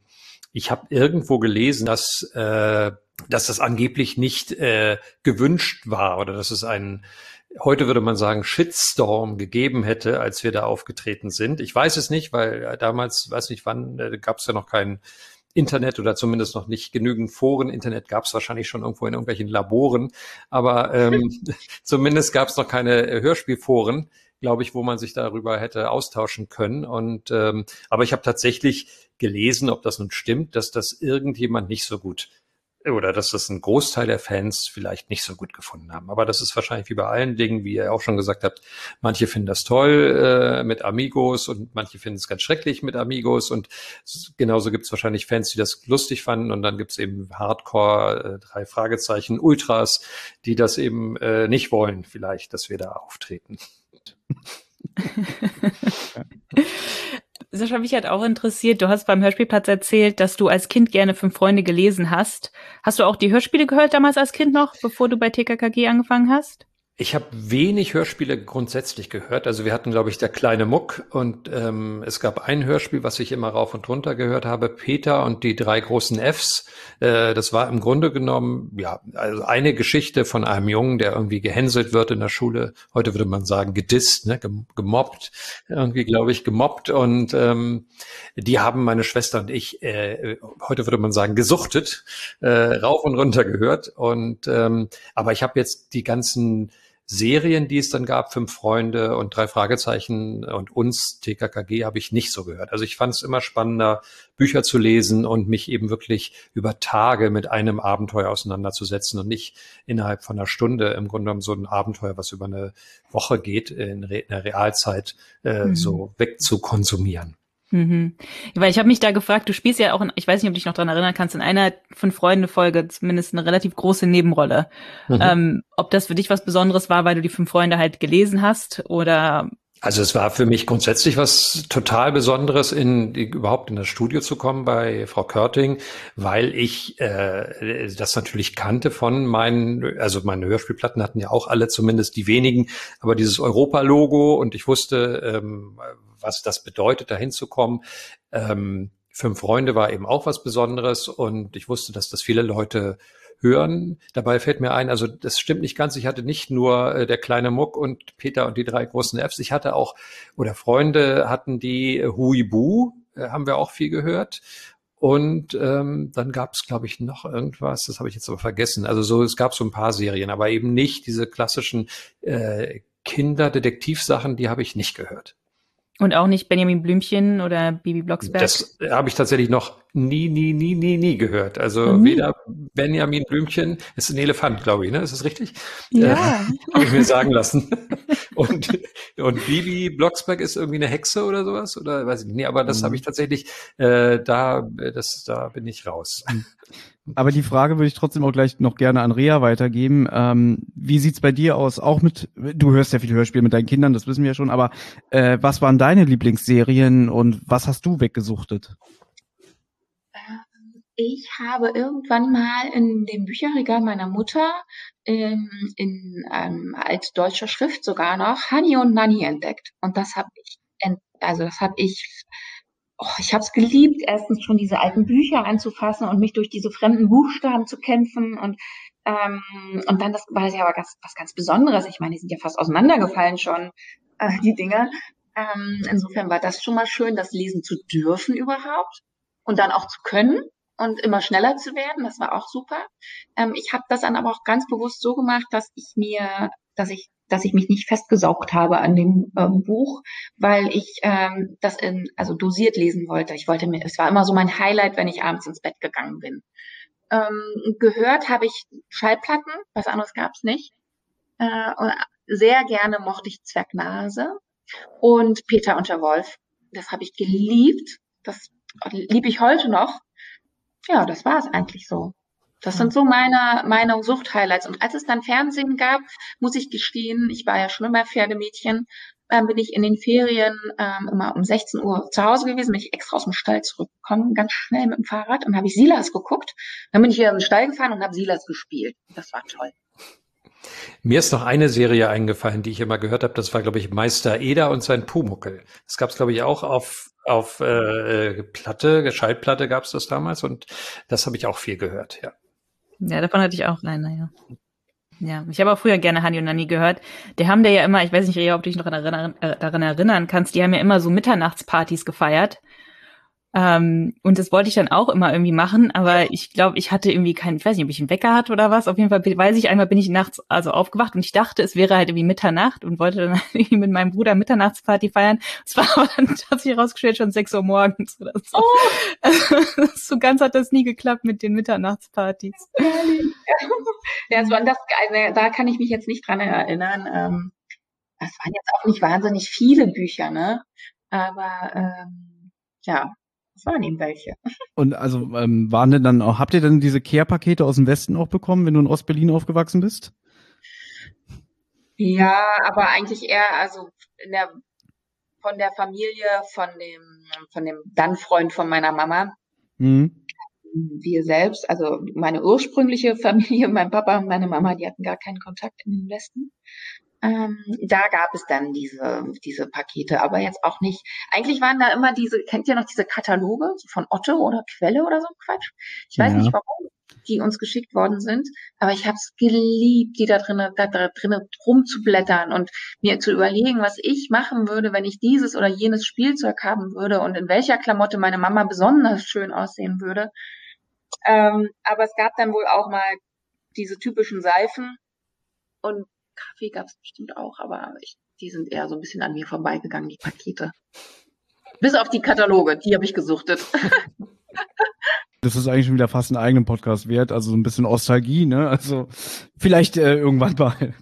[0.52, 2.92] ich habe irgendwo gelesen, dass äh,
[3.30, 7.06] dass das angeblich nicht äh, gewünscht war oder dass es ein
[7.58, 11.60] heute würde man sagen, Shitstorm gegeben hätte, als wir da aufgetreten sind.
[11.60, 14.66] Ich weiß es nicht, weil äh, damals, weiß nicht wann, äh, gab es ja noch
[14.66, 15.00] kein
[15.52, 17.70] Internet oder zumindest noch nicht genügend Foren.
[17.70, 20.12] Internet gab es wahrscheinlich schon irgendwo in irgendwelchen Laboren,
[20.48, 21.28] aber ähm,
[21.82, 26.48] zumindest gab es noch keine äh, Hörspielforen, glaube ich, wo man sich darüber hätte austauschen
[26.48, 26.84] können.
[26.84, 28.86] Und ähm, aber ich habe tatsächlich
[29.18, 32.28] gelesen, ob das nun stimmt, dass das irgendjemand nicht so gut
[32.86, 36.10] oder dass das ein Großteil der Fans vielleicht nicht so gut gefunden haben.
[36.10, 38.62] Aber das ist wahrscheinlich wie bei allen Dingen, wie ihr auch schon gesagt habt,
[39.02, 43.50] manche finden das toll äh, mit Amigos und manche finden es ganz schrecklich mit Amigos
[43.50, 43.68] und
[44.38, 48.36] genauso gibt es wahrscheinlich Fans, die das lustig fanden und dann gibt es eben Hardcore,
[48.36, 50.00] äh, drei Fragezeichen, Ultras,
[50.46, 53.58] die das eben äh, nicht wollen, vielleicht, dass wir da auftreten.
[57.52, 61.14] Sascha, mich hat auch interessiert, du hast beim Hörspielplatz erzählt, dass du als Kind gerne
[61.14, 62.52] Fünf Freunde gelesen hast.
[62.84, 66.30] Hast du auch die Hörspiele gehört damals als Kind noch, bevor du bei TKKG angefangen
[66.30, 66.66] hast?
[67.00, 69.46] Ich habe wenig Hörspiele grundsätzlich gehört.
[69.46, 73.18] Also wir hatten, glaube ich, der kleine Muck und ähm, es gab ein Hörspiel, was
[73.20, 76.66] ich immer rauf und runter gehört habe, Peter und die drei großen Fs.
[77.00, 81.40] Äh, das war im Grunde genommen ja also eine Geschichte von einem Jungen, der irgendwie
[81.40, 82.74] gehänselt wird in der Schule.
[82.92, 84.38] Heute würde man sagen gedisst, ne?
[84.76, 85.32] gemobbt,
[85.70, 87.86] irgendwie glaube ich gemobbt und ähm,
[88.36, 90.36] die haben meine Schwester und ich äh,
[90.68, 92.04] heute würde man sagen gesuchtet,
[92.42, 96.70] äh, rauf und runter gehört und ähm, aber ich habe jetzt die ganzen
[97.12, 102.12] Serien, die es dann gab, Fünf Freunde und drei Fragezeichen und uns, TKKG, habe ich
[102.12, 102.70] nicht so gehört.
[102.70, 104.02] Also ich fand es immer spannender,
[104.36, 109.56] Bücher zu lesen und mich eben wirklich über Tage mit einem Abenteuer auseinanderzusetzen und nicht
[109.86, 112.74] innerhalb von einer Stunde im Grunde genommen so ein Abenteuer, was über eine
[113.10, 115.74] Woche geht, in, der Realzeit äh, mhm.
[115.74, 117.34] so wegzukonsumieren.
[117.70, 118.16] Mhm.
[118.54, 120.54] Weil ich habe mich da gefragt, du spielst ja auch, in, ich weiß nicht, ob
[120.54, 124.68] du dich noch dran erinnern kannst, in einer von Freunde-Folge zumindest eine relativ große Nebenrolle.
[125.08, 125.18] Mhm.
[125.20, 128.42] Ähm, ob das für dich was Besonderes war, weil du die fünf Freunde halt gelesen
[128.42, 129.50] hast oder
[129.82, 134.36] also es war für mich grundsätzlich was total Besonderes, in überhaupt in das Studio zu
[134.36, 135.78] kommen bei Frau Körting,
[136.16, 141.68] weil ich äh, das natürlich kannte von meinen, also meine Hörspielplatten hatten ja auch alle
[141.68, 142.68] zumindest die wenigen,
[143.00, 145.78] aber dieses Europa-Logo und ich wusste, ähm,
[146.20, 147.84] was das bedeutet, dahin zu kommen.
[148.32, 152.96] Ähm, Fünf Freunde war eben auch was Besonderes und ich wusste, dass das viele Leute
[153.40, 153.98] hören.
[154.12, 155.96] Dabei fällt mir ein, also das stimmt nicht ganz.
[155.96, 159.38] Ich hatte nicht nur äh, der kleine Muck und Peter und die drei großen Fs.
[159.40, 159.94] Ich hatte auch,
[160.36, 164.42] oder Freunde hatten die äh, Huibu, äh, haben wir auch viel gehört.
[164.96, 168.84] Und ähm, dann gab es, glaube ich, noch irgendwas, das habe ich jetzt aber vergessen.
[168.84, 171.88] Also so, es gab so ein paar Serien, aber eben nicht diese klassischen
[172.20, 175.36] äh, Kinderdetektivsachen, die habe ich nicht gehört.
[176.00, 178.40] Und auch nicht Benjamin Blümchen oder Bibi Blocksberg?
[178.40, 181.58] Das habe ich tatsächlich noch nie, nie, nie, nie, nie gehört.
[181.58, 182.04] Also mhm.
[182.04, 185.02] weder Benjamin Blümchen, ist ein Elefant, glaube ich, ne?
[185.02, 185.52] Ist das richtig?
[185.90, 186.12] Ja.
[186.12, 187.70] Äh, habe ich mir sagen lassen.
[188.34, 188.80] und,
[189.18, 191.76] und Bibi Blocksberg ist irgendwie eine Hexe oder sowas?
[191.76, 192.36] Oder weiß ich nicht.
[192.36, 192.86] Nee, aber das mhm.
[192.86, 193.46] habe ich tatsächlich,
[193.76, 196.24] äh, da, das, da bin ich raus.
[197.14, 200.08] Aber die Frage würde ich trotzdem auch gleich noch gerne an Rea weitergeben.
[200.10, 201.78] Ähm, wie sieht's bei dir aus?
[201.78, 204.50] Auch mit, du hörst ja viele Hörspiele mit deinen Kindern, das wissen wir ja schon,
[204.50, 204.70] aber
[205.10, 208.76] äh, was waren deine Lieblingsserien und was hast du weggesuchtet?
[210.14, 214.52] Ähm, ich habe irgendwann mal in dem Bücherregal meiner Mutter
[215.06, 219.70] ähm, in ähm, als deutscher Schrift sogar noch Honey und Nanny entdeckt.
[219.80, 220.58] Und das habe ich,
[221.20, 222.24] also das habe ich
[223.00, 226.70] oh, ich habe es geliebt, erstens schon diese alten Bücher anzufassen und mich durch diese
[226.70, 228.60] fremden Buchstaben zu kämpfen und
[229.06, 229.42] ähm,
[229.86, 231.86] und dann das war ja aber ganz, was ganz Besonderes.
[231.86, 233.70] Ich meine, die sind ja fast auseinandergefallen schon
[234.18, 234.90] äh, die Dinge.
[235.34, 239.00] Ähm, insofern war das schon mal schön, das lesen zu dürfen überhaupt
[239.44, 240.42] und dann auch zu können
[240.76, 242.04] und immer schneller zu werden.
[242.04, 242.86] Das war auch super.
[243.36, 246.90] Ähm, ich habe das dann aber auch ganz bewusst so gemacht, dass ich mir, dass
[246.90, 250.02] ich dass ich mich nicht festgesaugt habe an dem ähm, Buch,
[250.36, 253.34] weil ich ähm, das in, also dosiert lesen wollte.
[253.34, 256.18] Ich wollte mir, es war immer so mein Highlight, wenn ich abends ins Bett gegangen
[256.18, 256.42] bin.
[257.10, 260.72] Ähm, gehört habe ich Schallplatten, was anderes gab's nicht.
[261.38, 261.72] Äh,
[262.26, 264.38] sehr gerne mochte ich Zwergnase
[265.00, 266.36] und Peter und der Wolf.
[266.72, 267.98] Das habe ich geliebt.
[268.22, 268.50] Das
[268.90, 270.00] liebe ich heute noch.
[270.88, 272.14] Ja, das war es eigentlich so.
[272.60, 274.66] Das sind so meine, meine Sucht-Highlights.
[274.66, 276.00] Und als es dann Fernsehen gab,
[276.38, 278.86] muss ich gestehen, ich war ja schon immer Pferdemädchen,
[279.30, 282.80] ähm, bin ich in den Ferien ähm, immer um 16 Uhr zu Hause gewesen, bin
[282.80, 286.12] ich extra aus dem Stall zurückgekommen, ganz schnell mit dem Fahrrad und habe ich Silas
[286.12, 286.54] geguckt.
[286.92, 288.96] Dann bin ich wieder in den Stall gefahren und habe Silas gespielt.
[289.14, 289.70] Das war toll.
[291.02, 293.32] Mir ist noch eine Serie eingefallen, die ich immer gehört habe.
[293.34, 295.64] Das war, glaube ich, Meister Eder und sein Pumuckel.
[295.86, 300.42] Das gab es, glaube ich, auch auf auf äh, Platte, Schallplatte gab es das damals
[300.42, 300.66] und
[301.08, 302.32] das habe ich auch viel gehört, ja.
[303.00, 304.30] Ja, davon hatte ich auch eine, ja.
[305.20, 307.02] Ja, ich habe auch früher gerne Hani und Nani gehört.
[307.38, 309.34] Die haben da ja immer, ich weiß nicht, Rea, ob du dich noch daran erinnern,
[309.42, 312.58] äh, daran erinnern kannst, die haben ja immer so Mitternachtspartys gefeiert.
[313.52, 317.10] Ähm, und das wollte ich dann auch immer irgendwie machen, aber ich glaube, ich hatte
[317.10, 318.86] irgendwie keinen, ich weiß nicht, ob ich einen Wecker hatte oder was.
[318.86, 321.74] Auf jeden Fall weiß ich, einmal bin ich nachts also aufgewacht und ich dachte, es
[321.74, 325.40] wäre halt irgendwie Mitternacht und wollte dann irgendwie mit meinem Bruder Mitternachtsparty feiern.
[325.66, 328.58] Es war aber dann, hat sich herausgestellt, schon sechs Uhr morgens oder so.
[328.58, 328.64] Oh.
[329.20, 329.56] Also,
[329.94, 332.54] so ganz hat das nie geklappt mit den Mitternachtspartys.
[334.28, 334.76] Ja, so an das,
[335.08, 337.08] also, da kann ich mich jetzt nicht dran erinnern.
[337.12, 337.52] Ähm,
[338.20, 340.62] das waren jetzt auch nicht wahnsinnig viele Bücher, ne?
[341.10, 342.52] Aber ähm,
[342.84, 343.12] ja,
[343.66, 344.34] waren eben welche.
[344.74, 348.16] Und also ähm, waren denn dann auch, habt ihr denn diese Care-Pakete aus dem Westen
[348.16, 350.12] auch bekommen, wenn du in Ostberlin aufgewachsen bist?
[351.96, 353.88] Ja, aber eigentlich eher, also
[354.32, 354.50] der,
[355.42, 357.02] von der Familie, von dem,
[357.52, 359.34] von dem Dann-Freund von meiner Mama.
[359.78, 360.26] Mhm.
[360.72, 365.40] Wir selbst, also meine ursprüngliche Familie, mein Papa und meine Mama, die hatten gar keinen
[365.40, 366.52] Kontakt in den Westen.
[367.22, 371.02] Ähm, da gab es dann diese, diese Pakete, aber jetzt auch nicht.
[371.30, 375.20] Eigentlich waren da immer diese, kennt ihr noch diese Kataloge von Otto oder Quelle oder
[375.20, 375.70] so Quatsch?
[376.08, 376.38] Ich weiß ja.
[376.38, 376.90] nicht warum
[377.28, 378.48] die uns geschickt worden sind,
[378.78, 382.70] aber ich habe es geliebt, die da drinnen da, da drinnen rumzublättern und
[383.02, 387.20] mir zu überlegen, was ich machen würde, wenn ich dieses oder jenes Spielzeug haben würde
[387.20, 390.30] und in welcher Klamotte meine Mama besonders schön aussehen würde.
[391.26, 393.16] Ähm, aber es gab dann wohl auch mal
[393.76, 394.96] diese typischen Seifen
[395.82, 396.06] und
[396.40, 399.46] Kaffee gab es bestimmt auch, aber ich, die sind eher so ein bisschen an mir
[399.46, 400.72] vorbeigegangen, die Pakete.
[401.80, 403.64] Bis auf die Kataloge, die habe ich gesuchtet.
[405.42, 408.44] Das ist eigentlich schon wieder fast einen eigenen Podcast wert, also so ein bisschen Nostalgie,
[408.44, 408.68] ne?
[408.68, 409.08] Also
[409.56, 410.92] vielleicht äh, irgendwann mal.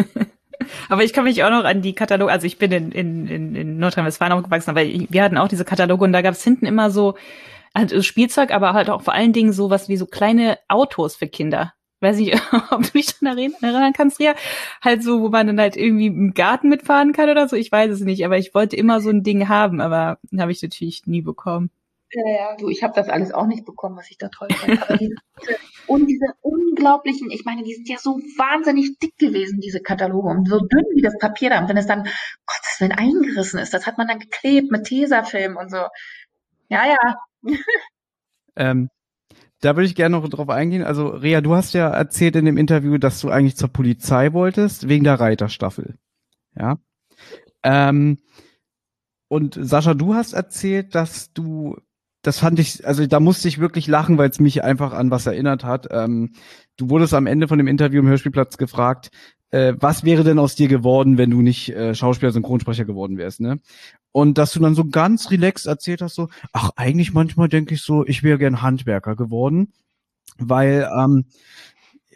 [0.88, 3.78] aber ich kann mich auch noch an die Kataloge, also ich bin in, in, in
[3.78, 7.14] Nordrhein-Westfalen aufgewachsen, aber wir hatten auch diese Kataloge und da gab es hinten immer so
[7.74, 11.74] also Spielzeug, aber halt auch vor allen Dingen sowas wie so kleine Autos für Kinder
[12.00, 12.34] weiß nicht,
[12.70, 14.34] ob du dich daran erinnern kannst, Ria,
[14.82, 17.90] halt so, wo man dann halt irgendwie im Garten mitfahren kann oder so, ich weiß
[17.90, 21.22] es nicht, aber ich wollte immer so ein Ding haben, aber habe ich natürlich nie
[21.22, 21.70] bekommen.
[22.10, 24.82] Ja, ja, du, ich habe das alles auch nicht bekommen, was ich da toll fand.
[24.82, 25.14] Aber diese,
[25.86, 30.48] und diese unglaublichen, ich meine, die sind ja so wahnsinnig dick gewesen, diese Kataloge, und
[30.48, 31.60] so dünn wie das Papier da.
[31.60, 32.04] Und wenn es dann,
[32.46, 35.86] Gottes Willen, eingerissen ist, das hat man dann geklebt mit Tesafilm und so.
[36.70, 37.52] Ja, ja.
[38.56, 38.88] Ähm,
[39.60, 40.82] da würde ich gerne noch drauf eingehen.
[40.82, 44.88] Also, Rea, du hast ja erzählt in dem Interview, dass du eigentlich zur Polizei wolltest,
[44.88, 45.96] wegen der Reiterstaffel.
[46.56, 46.78] Ja.
[47.62, 48.18] Ähm,
[49.28, 51.76] und Sascha, du hast erzählt, dass du,
[52.22, 55.26] das fand ich, also da musste ich wirklich lachen, weil es mich einfach an was
[55.26, 55.88] erinnert hat.
[55.90, 56.32] Ähm,
[56.76, 59.10] du wurdest am Ende von dem Interview im Hörspielplatz gefragt,
[59.50, 63.40] äh, was wäre denn aus dir geworden, wenn du nicht äh, Schauspieler, Synchronsprecher geworden wärst,
[63.40, 63.60] ne?
[64.12, 67.82] Und dass du dann so ganz relaxed erzählt hast, so, ach, eigentlich manchmal denke ich
[67.82, 69.72] so, ich wäre gern Handwerker geworden,
[70.38, 71.26] weil, ähm,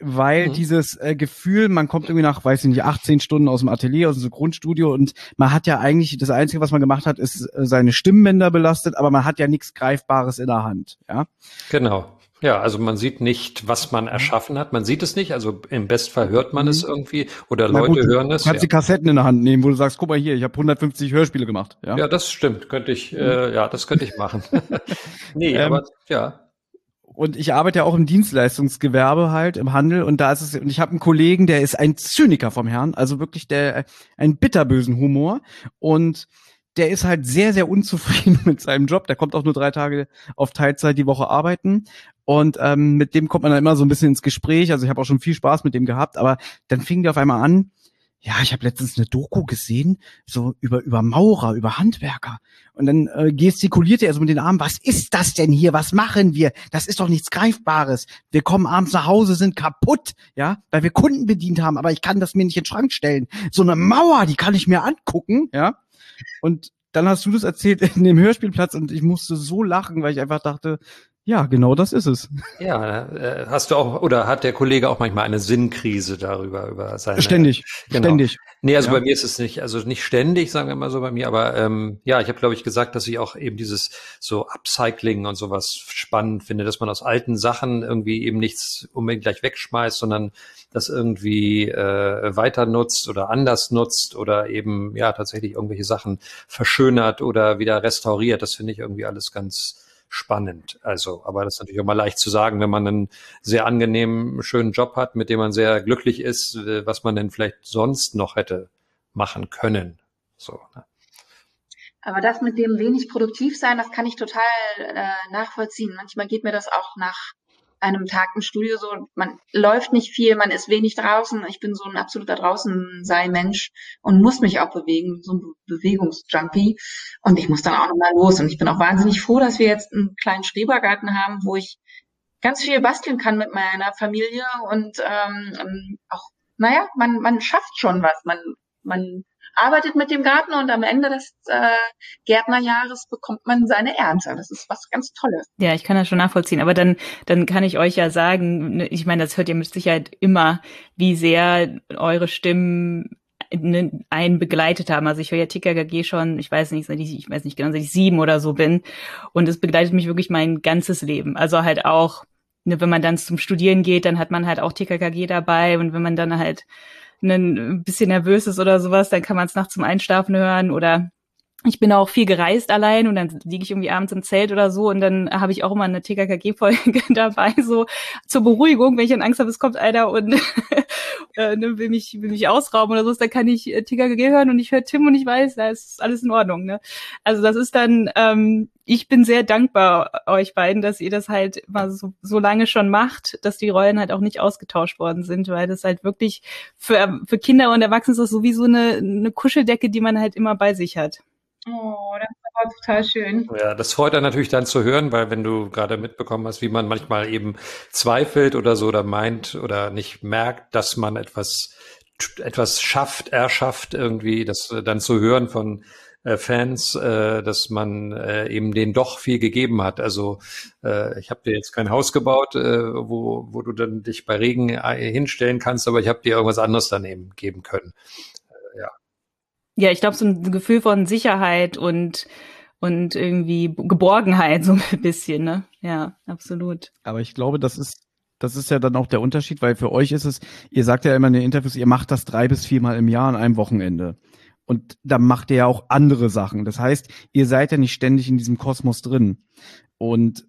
[0.00, 0.52] weil mhm.
[0.54, 4.10] dieses äh, Gefühl, man kommt irgendwie nach, weiß ich nicht, 18 Stunden aus dem Atelier,
[4.10, 7.42] aus dem Grundstudio und man hat ja eigentlich, das Einzige, was man gemacht hat, ist
[7.42, 11.26] äh, seine Stimmbänder belastet, aber man hat ja nichts Greifbares in der Hand, ja.
[11.70, 12.08] Genau.
[12.42, 14.10] Ja, also man sieht nicht, was man mhm.
[14.10, 14.72] erschaffen hat.
[14.72, 15.32] Man sieht es nicht.
[15.32, 16.70] Also im Bestfall hört man mhm.
[16.72, 18.42] es irgendwie oder Na Leute gut, hören es.
[18.42, 18.66] Du kannst ja.
[18.66, 21.12] die Kassetten in der Hand nehmen, wo du sagst, guck mal hier, ich habe 150
[21.12, 21.78] Hörspiele gemacht.
[21.86, 22.68] Ja, ja das stimmt.
[22.68, 23.54] Könnte ich, äh, mhm.
[23.54, 24.42] ja, das könnte ich machen.
[25.34, 26.40] nee, ähm, aber ja.
[27.14, 30.02] Und ich arbeite ja auch im Dienstleistungsgewerbe halt, im Handel.
[30.02, 32.94] Und da ist es, und ich habe einen Kollegen, der ist ein Zyniker vom Herrn,
[32.94, 33.84] also wirklich der,
[34.16, 35.42] ein bitterbösen Humor.
[35.78, 36.26] Und
[36.76, 39.06] der ist halt sehr, sehr unzufrieden mit seinem Job.
[39.06, 41.84] Der kommt auch nur drei Tage auf Teilzeit die Woche arbeiten.
[42.24, 44.70] Und ähm, mit dem kommt man dann immer so ein bisschen ins Gespräch.
[44.72, 47.16] Also ich habe auch schon viel Spaß mit dem gehabt, aber dann fing der auf
[47.16, 47.70] einmal an,
[48.24, 52.38] ja, ich habe letztens eine Doku gesehen, so über über Maurer, über Handwerker.
[52.72, 55.72] Und dann äh, gestikulierte er so mit den Armen, was ist das denn hier?
[55.72, 56.52] Was machen wir?
[56.70, 58.06] Das ist doch nichts Greifbares.
[58.30, 62.00] Wir kommen abends nach Hause, sind kaputt, ja, weil wir Kunden bedient haben, aber ich
[62.00, 63.26] kann das mir nicht in den Schrank stellen.
[63.50, 65.81] So eine Mauer, die kann ich mir angucken, ja.
[66.40, 70.12] Und dann hast du das erzählt in dem Hörspielplatz und ich musste so lachen, weil
[70.12, 70.78] ich einfach dachte,
[71.24, 72.28] ja, genau das ist es.
[72.58, 76.98] Ja, äh, hast du auch, oder hat der Kollege auch manchmal eine Sinnkrise darüber, über
[76.98, 77.22] seine.
[77.22, 78.08] Ständig, genau.
[78.08, 78.38] ständig.
[78.60, 78.94] Nee, also ja.
[78.94, 81.56] bei mir ist es nicht, also nicht ständig, sagen wir mal so bei mir, aber
[81.56, 85.36] ähm, ja, ich habe, glaube ich, gesagt, dass ich auch eben dieses so Upcycling und
[85.36, 90.32] sowas spannend finde, dass man aus alten Sachen irgendwie eben nichts unbedingt gleich wegschmeißt, sondern
[90.72, 96.18] das irgendwie äh, weiter nutzt oder anders nutzt oder eben ja tatsächlich irgendwelche Sachen
[96.48, 98.42] verschönert oder wieder restauriert.
[98.42, 100.78] Das finde ich irgendwie alles ganz spannend.
[100.82, 103.08] Also, aber das ist natürlich auch mal leicht zu sagen, wenn man einen
[103.40, 107.30] sehr angenehmen, schönen Job hat, mit dem man sehr glücklich ist, äh, was man denn
[107.30, 108.68] vielleicht sonst noch hätte
[109.14, 109.98] machen können.
[110.36, 110.60] So.
[110.74, 110.84] Ne?
[112.02, 114.42] Aber das mit dem wenig produktiv sein, das kann ich total
[114.78, 115.94] äh, nachvollziehen.
[115.96, 117.32] Manchmal geht mir das auch nach
[117.82, 121.44] einem Tag im Studio so, man läuft nicht viel, man ist wenig draußen.
[121.48, 123.72] Ich bin so ein absoluter draußen sei Mensch
[124.02, 126.76] und muss mich auch bewegen, so ein Bewegungsjunkie.
[127.22, 128.40] Und ich muss dann auch nochmal los.
[128.40, 131.78] Und ich bin auch wahnsinnig froh, dass wir jetzt einen kleinen Schrebergarten haben, wo ich
[132.40, 138.02] ganz viel basteln kann mit meiner Familie und ähm, auch, naja, man, man schafft schon
[138.02, 138.20] was.
[138.24, 138.38] Man,
[138.82, 139.24] man
[139.54, 141.76] arbeitet mit dem Garten und am Ende des äh,
[142.26, 144.34] Gärtnerjahres bekommt man seine Ernte.
[144.36, 145.48] Das ist was ganz Tolles.
[145.58, 146.60] Ja, ich kann das schon nachvollziehen.
[146.60, 146.96] Aber dann,
[147.26, 150.60] dann kann ich euch ja sagen, ne, ich meine, das hört ihr mit Sicherheit immer,
[150.96, 153.16] wie sehr eure Stimmen
[153.54, 155.06] ne, einen begleitet haben.
[155.06, 157.72] Also ich höre ja TKKG schon, ich weiß nicht, seit ich, ich weiß nicht genau,
[157.72, 158.82] seit ich sieben oder so bin.
[159.32, 161.36] Und es begleitet mich wirklich mein ganzes Leben.
[161.36, 162.24] Also halt auch,
[162.64, 165.78] ne, wenn man dann zum Studieren geht, dann hat man halt auch TKKG dabei.
[165.78, 166.64] Und wenn man dann halt
[167.22, 171.10] ein bisschen nervös ist oder sowas, dann kann man es nachts zum Einschlafen hören oder
[171.64, 174.70] ich bin auch viel gereist allein und dann liege ich irgendwie abends im Zelt oder
[174.70, 177.86] so und dann habe ich auch immer eine TKKG-Folge dabei, so
[178.26, 180.34] zur Beruhigung, wenn ich dann Angst habe, es kommt einer und
[181.36, 184.50] äh, ne, will, mich, will mich ausrauben oder so, dann kann ich äh, TKKG hören
[184.50, 186.64] und ich höre Tim und ich weiß, da ist alles in Ordnung.
[186.64, 186.80] Ne?
[187.22, 191.62] Also das ist dann, ähm, ich bin sehr dankbar euch beiden, dass ihr das halt
[191.68, 195.46] mal so, so lange schon macht, dass die Rollen halt auch nicht ausgetauscht worden sind,
[195.48, 196.42] weil das halt wirklich
[196.76, 200.56] für, für Kinder und Erwachsene ist das sowieso eine, eine Kuscheldecke, die man halt immer
[200.56, 201.20] bei sich hat.
[201.68, 203.48] Oh, das war total schön.
[203.58, 206.68] Ja, das freut dann natürlich dann zu hören, weil wenn du gerade mitbekommen hast, wie
[206.68, 207.56] man manchmal eben
[207.90, 211.76] zweifelt oder so oder meint oder nicht merkt, dass man etwas
[212.38, 215.84] etwas schafft, erschafft irgendwie, das äh, dann zu hören von
[216.24, 218.12] äh, Fans, äh, dass man
[218.48, 219.98] eben denen doch viel gegeben hat.
[220.00, 220.38] Also
[220.82, 225.58] ich habe dir jetzt kein Haus gebaut, wo, wo du dann dich bei Regen hinstellen
[225.58, 227.92] kannst, aber ich habe dir irgendwas anderes daneben geben können.
[229.76, 229.86] Ja.
[229.86, 232.26] Ja, ich glaube, so ein Gefühl von Sicherheit und
[232.80, 235.64] und irgendwie Geborgenheit so ein bisschen, ne?
[235.80, 236.92] Ja, absolut.
[237.04, 238.02] Aber ich glaube, das ist
[238.42, 241.14] das ist ja dann auch der Unterschied, weil für euch ist es, ihr sagt ja
[241.14, 244.18] immer in den Interviews, ihr macht das drei bis viermal im Jahr an einem Wochenende.
[244.64, 246.64] Und da macht ihr ja auch andere Sachen.
[246.64, 249.44] Das heißt, ihr seid ja nicht ständig in diesem Kosmos drin.
[249.96, 250.44] Und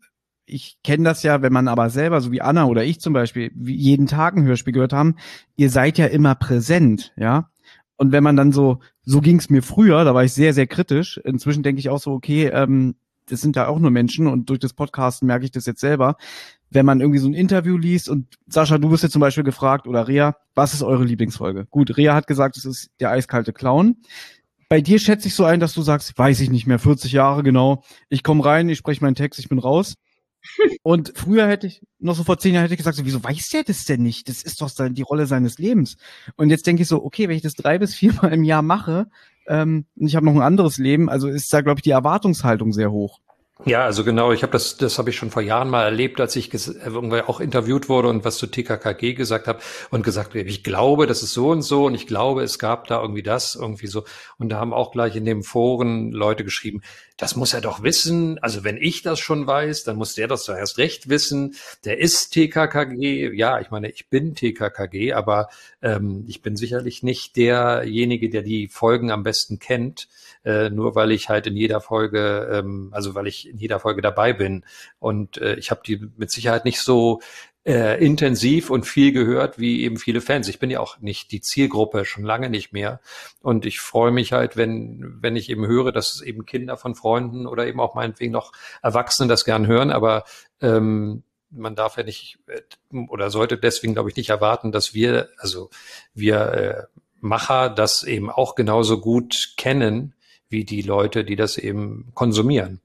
[0.45, 3.51] ich kenne das ja, wenn man aber selber, so wie Anna oder ich zum Beispiel,
[3.55, 5.15] jeden Tag ein Hörspiel gehört haben,
[5.55, 7.49] ihr seid ja immer präsent, ja.
[8.03, 10.67] Und wenn man dann so, so ging es mir früher, da war ich sehr, sehr
[10.67, 11.15] kritisch.
[11.23, 12.95] Inzwischen denke ich auch so, okay, ähm,
[13.27, 16.17] das sind ja auch nur Menschen und durch das Podcasten merke ich das jetzt selber.
[16.69, 19.87] Wenn man irgendwie so ein Interview liest und Sascha, du wirst jetzt zum Beispiel gefragt
[19.87, 21.65] oder Rea, was ist eure Lieblingsfolge?
[21.69, 23.95] Gut, Rea hat gesagt, es ist der eiskalte Clown.
[24.67, 27.41] Bei dir schätze ich so ein, dass du sagst, weiß ich nicht mehr, 40 Jahre
[27.41, 27.85] genau.
[28.09, 29.93] Ich komme rein, ich spreche meinen Text, ich bin raus.
[30.83, 33.49] Und früher hätte ich, noch so vor zehn Jahren hätte ich gesagt, so, wieso weiß
[33.49, 34.27] der das denn nicht?
[34.29, 35.97] Das ist doch die Rolle seines Lebens.
[36.35, 39.07] Und jetzt denke ich so, okay, wenn ich das drei bis viermal im Jahr mache,
[39.47, 42.73] ähm, und ich habe noch ein anderes Leben, also ist da, glaube ich, die Erwartungshaltung
[42.73, 43.19] sehr hoch.
[43.65, 46.35] Ja, also genau, ich habe das, das habe ich schon vor Jahren mal erlebt, als
[46.35, 51.07] ich irgendwann auch interviewt wurde und was zu TKKG gesagt habe und gesagt, ich glaube,
[51.07, 54.03] das ist so und so und ich glaube, es gab da irgendwie das, irgendwie so.
[54.37, 56.81] Und da haben auch gleich in dem Foren Leute geschrieben,
[57.17, 58.39] das muss er doch wissen.
[58.39, 61.55] Also wenn ich das schon weiß, dann muss der das doch erst recht wissen.
[61.85, 63.33] Der ist TKKG.
[63.35, 65.49] Ja, ich meine, ich bin TKKG, aber
[65.81, 70.07] ähm, ich bin sicherlich nicht derjenige, der die Folgen am besten kennt
[70.45, 74.01] äh, nur weil ich halt in jeder Folge, ähm, also weil ich in jeder Folge
[74.01, 74.65] dabei bin.
[74.99, 77.21] Und äh, ich habe die mit Sicherheit nicht so
[77.65, 80.47] äh, intensiv und viel gehört wie eben viele Fans.
[80.47, 82.99] Ich bin ja auch nicht die Zielgruppe, schon lange nicht mehr.
[83.41, 86.95] Und ich freue mich halt, wenn, wenn ich eben höre, dass es eben Kinder von
[86.95, 88.51] Freunden oder eben auch meinetwegen noch
[88.81, 90.25] Erwachsene das gern hören, aber
[90.61, 92.61] ähm, man darf ja nicht äh,
[93.07, 95.69] oder sollte deswegen, glaube ich, nicht erwarten, dass wir, also
[96.13, 96.83] wir äh,
[97.21, 100.13] Macher das eben auch genauso gut kennen
[100.49, 102.81] wie die Leute, die das eben konsumieren.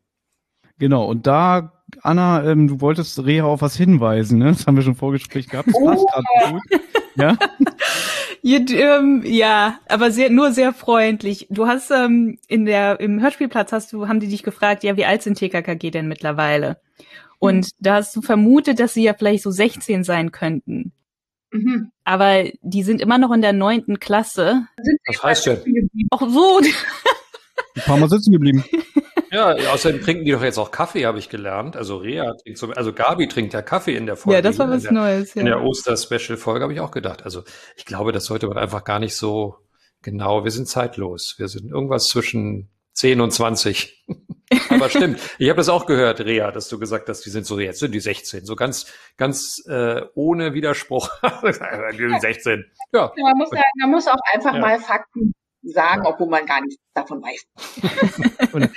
[0.78, 4.46] Genau, und da, Anna, ähm, du wolltest Reha auf was hinweisen, ne?
[4.46, 5.68] Das haben wir schon Vorgespräch gehabt.
[5.68, 6.06] Das passt oh.
[6.06, 6.80] gerade gut.
[7.16, 7.36] Ja?
[8.42, 8.58] ja,
[8.98, 11.46] ähm, ja, aber sehr, nur sehr freundlich.
[11.50, 15.04] Du hast ähm, in der im Hörspielplatz hast du haben die dich gefragt, ja, wie
[15.04, 16.80] alt sind TKKG denn mittlerweile?
[17.38, 17.70] Und mhm.
[17.80, 20.92] da hast du vermutet, dass sie ja vielleicht so 16 sein könnten.
[21.50, 21.90] Mhm.
[22.04, 24.66] Aber die sind immer noch in der neunten Klasse.
[25.06, 25.90] Was heißt denn?
[26.10, 26.60] Auch so.
[27.74, 28.64] Ein paar Mal sitzen geblieben.
[29.30, 31.76] Ja, außerdem trinken die doch jetzt auch Kaffee, habe ich gelernt.
[31.76, 34.36] Also Rea trinkt so, also Gabi trinkt ja Kaffee in der Folge.
[34.36, 35.34] Ja, das war was der, Neues.
[35.34, 35.40] Ja.
[35.40, 37.24] In der Oster-Special-Folge habe ich auch gedacht.
[37.24, 37.44] Also
[37.76, 39.56] ich glaube, das sollte man einfach gar nicht so
[40.02, 40.44] genau.
[40.44, 41.34] Wir sind zeitlos.
[41.38, 44.04] Wir sind irgendwas zwischen 10 und 20.
[44.70, 45.20] Aber stimmt.
[45.38, 47.92] Ich habe das auch gehört, Rea, dass du gesagt hast, die sind so, jetzt sind
[47.92, 48.44] die 16.
[48.44, 51.08] So ganz, ganz äh, ohne Widerspruch.
[51.42, 52.64] die 16.
[52.92, 53.12] Ja.
[53.16, 54.60] Man muss, ja, man muss auch einfach ja.
[54.60, 56.10] mal Fakten sagen, ja.
[56.10, 58.52] obwohl man gar nichts davon weiß.
[58.52, 58.70] und,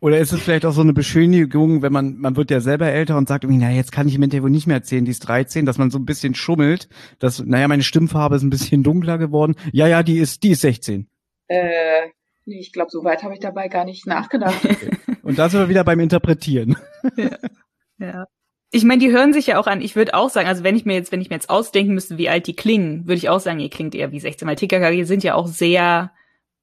[0.00, 3.16] Oder ist es vielleicht auch so eine Beschönigung, wenn man, man wird ja selber älter
[3.16, 5.66] und sagt irgendwie, naja, jetzt kann ich im Interview nicht mehr erzählen, die ist 13,
[5.66, 6.88] dass man so ein bisschen schummelt,
[7.18, 9.56] dass, naja, meine Stimmfarbe ist ein bisschen dunkler geworden.
[9.72, 11.08] Ja, ja, die ist, die ist 16.
[11.48, 12.08] Äh,
[12.44, 14.64] nee, ich glaube, so weit habe ich dabei gar nicht nachgedacht.
[14.68, 14.90] Okay.
[15.22, 16.76] Und da sind wir wieder beim Interpretieren.
[17.16, 17.30] Ja.
[17.98, 18.24] ja.
[18.70, 19.80] Ich meine, die hören sich ja auch an.
[19.80, 22.16] Ich würde auch sagen, also wenn ich mir jetzt, wenn ich mir jetzt ausdenken müsste,
[22.18, 25.04] wie alt die klingen, würde ich auch sagen, ihr klingt eher wie 16, weil TKKG
[25.04, 26.12] sind ja auch sehr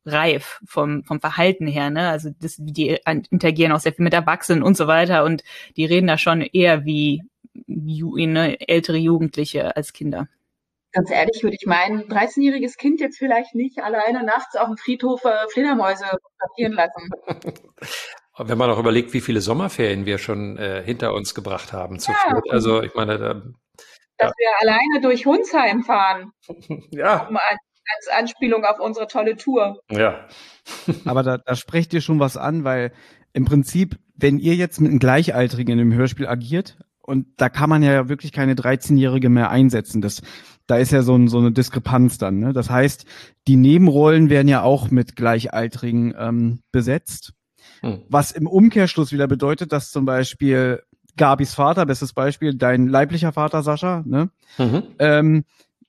[0.06, 2.10] reif vom, vom Verhalten her, ne?
[2.10, 3.00] Also das, die
[3.32, 5.44] interagieren auch sehr viel mit Erwachsenen und so weiter und
[5.76, 7.24] die reden da schon eher wie,
[7.68, 10.28] wie ne, ältere Jugendliche als Kinder.
[10.92, 15.26] Ganz ehrlich würde ich meinen, 13-jähriges Kind jetzt vielleicht nicht alleine nachts auf dem Friedhof
[15.26, 17.10] äh, Fledermäuse fotografieren lassen.
[18.38, 22.12] Wenn man auch überlegt, wie viele Sommerferien wir schon äh, hinter uns gebracht haben zu
[22.12, 22.42] ja.
[22.50, 23.34] Also ich meine, da,
[24.18, 24.34] dass ja.
[24.38, 26.32] wir alleine durch Hunsheim fahren.
[26.92, 27.28] ja.
[27.28, 27.38] Um
[27.98, 29.80] als Anspielung auf unsere tolle Tour.
[29.92, 30.28] Ja.
[31.06, 32.92] Aber da, da sprecht ihr schon was an, weil
[33.34, 37.70] im Prinzip, wenn ihr jetzt mit einem Gleichaltrigen in einem Hörspiel agiert, und da kann
[37.70, 40.02] man ja wirklich keine 13-Jährige mehr einsetzen.
[40.02, 40.24] Das,
[40.66, 42.40] da ist ja so, ein, so eine Diskrepanz dann.
[42.40, 42.52] Ne?
[42.52, 43.06] Das heißt,
[43.48, 47.34] die Nebenrollen werden ja auch mit Gleichaltrigen ähm, besetzt.
[47.82, 48.02] Hm.
[48.10, 50.82] Was im Umkehrschluss wieder bedeutet, dass zum Beispiel
[51.16, 54.30] Gabis Vater, bestes Beispiel, dein leiblicher Vater Sascha, ne?
[54.58, 54.84] Mhm.
[55.00, 55.44] Ähm,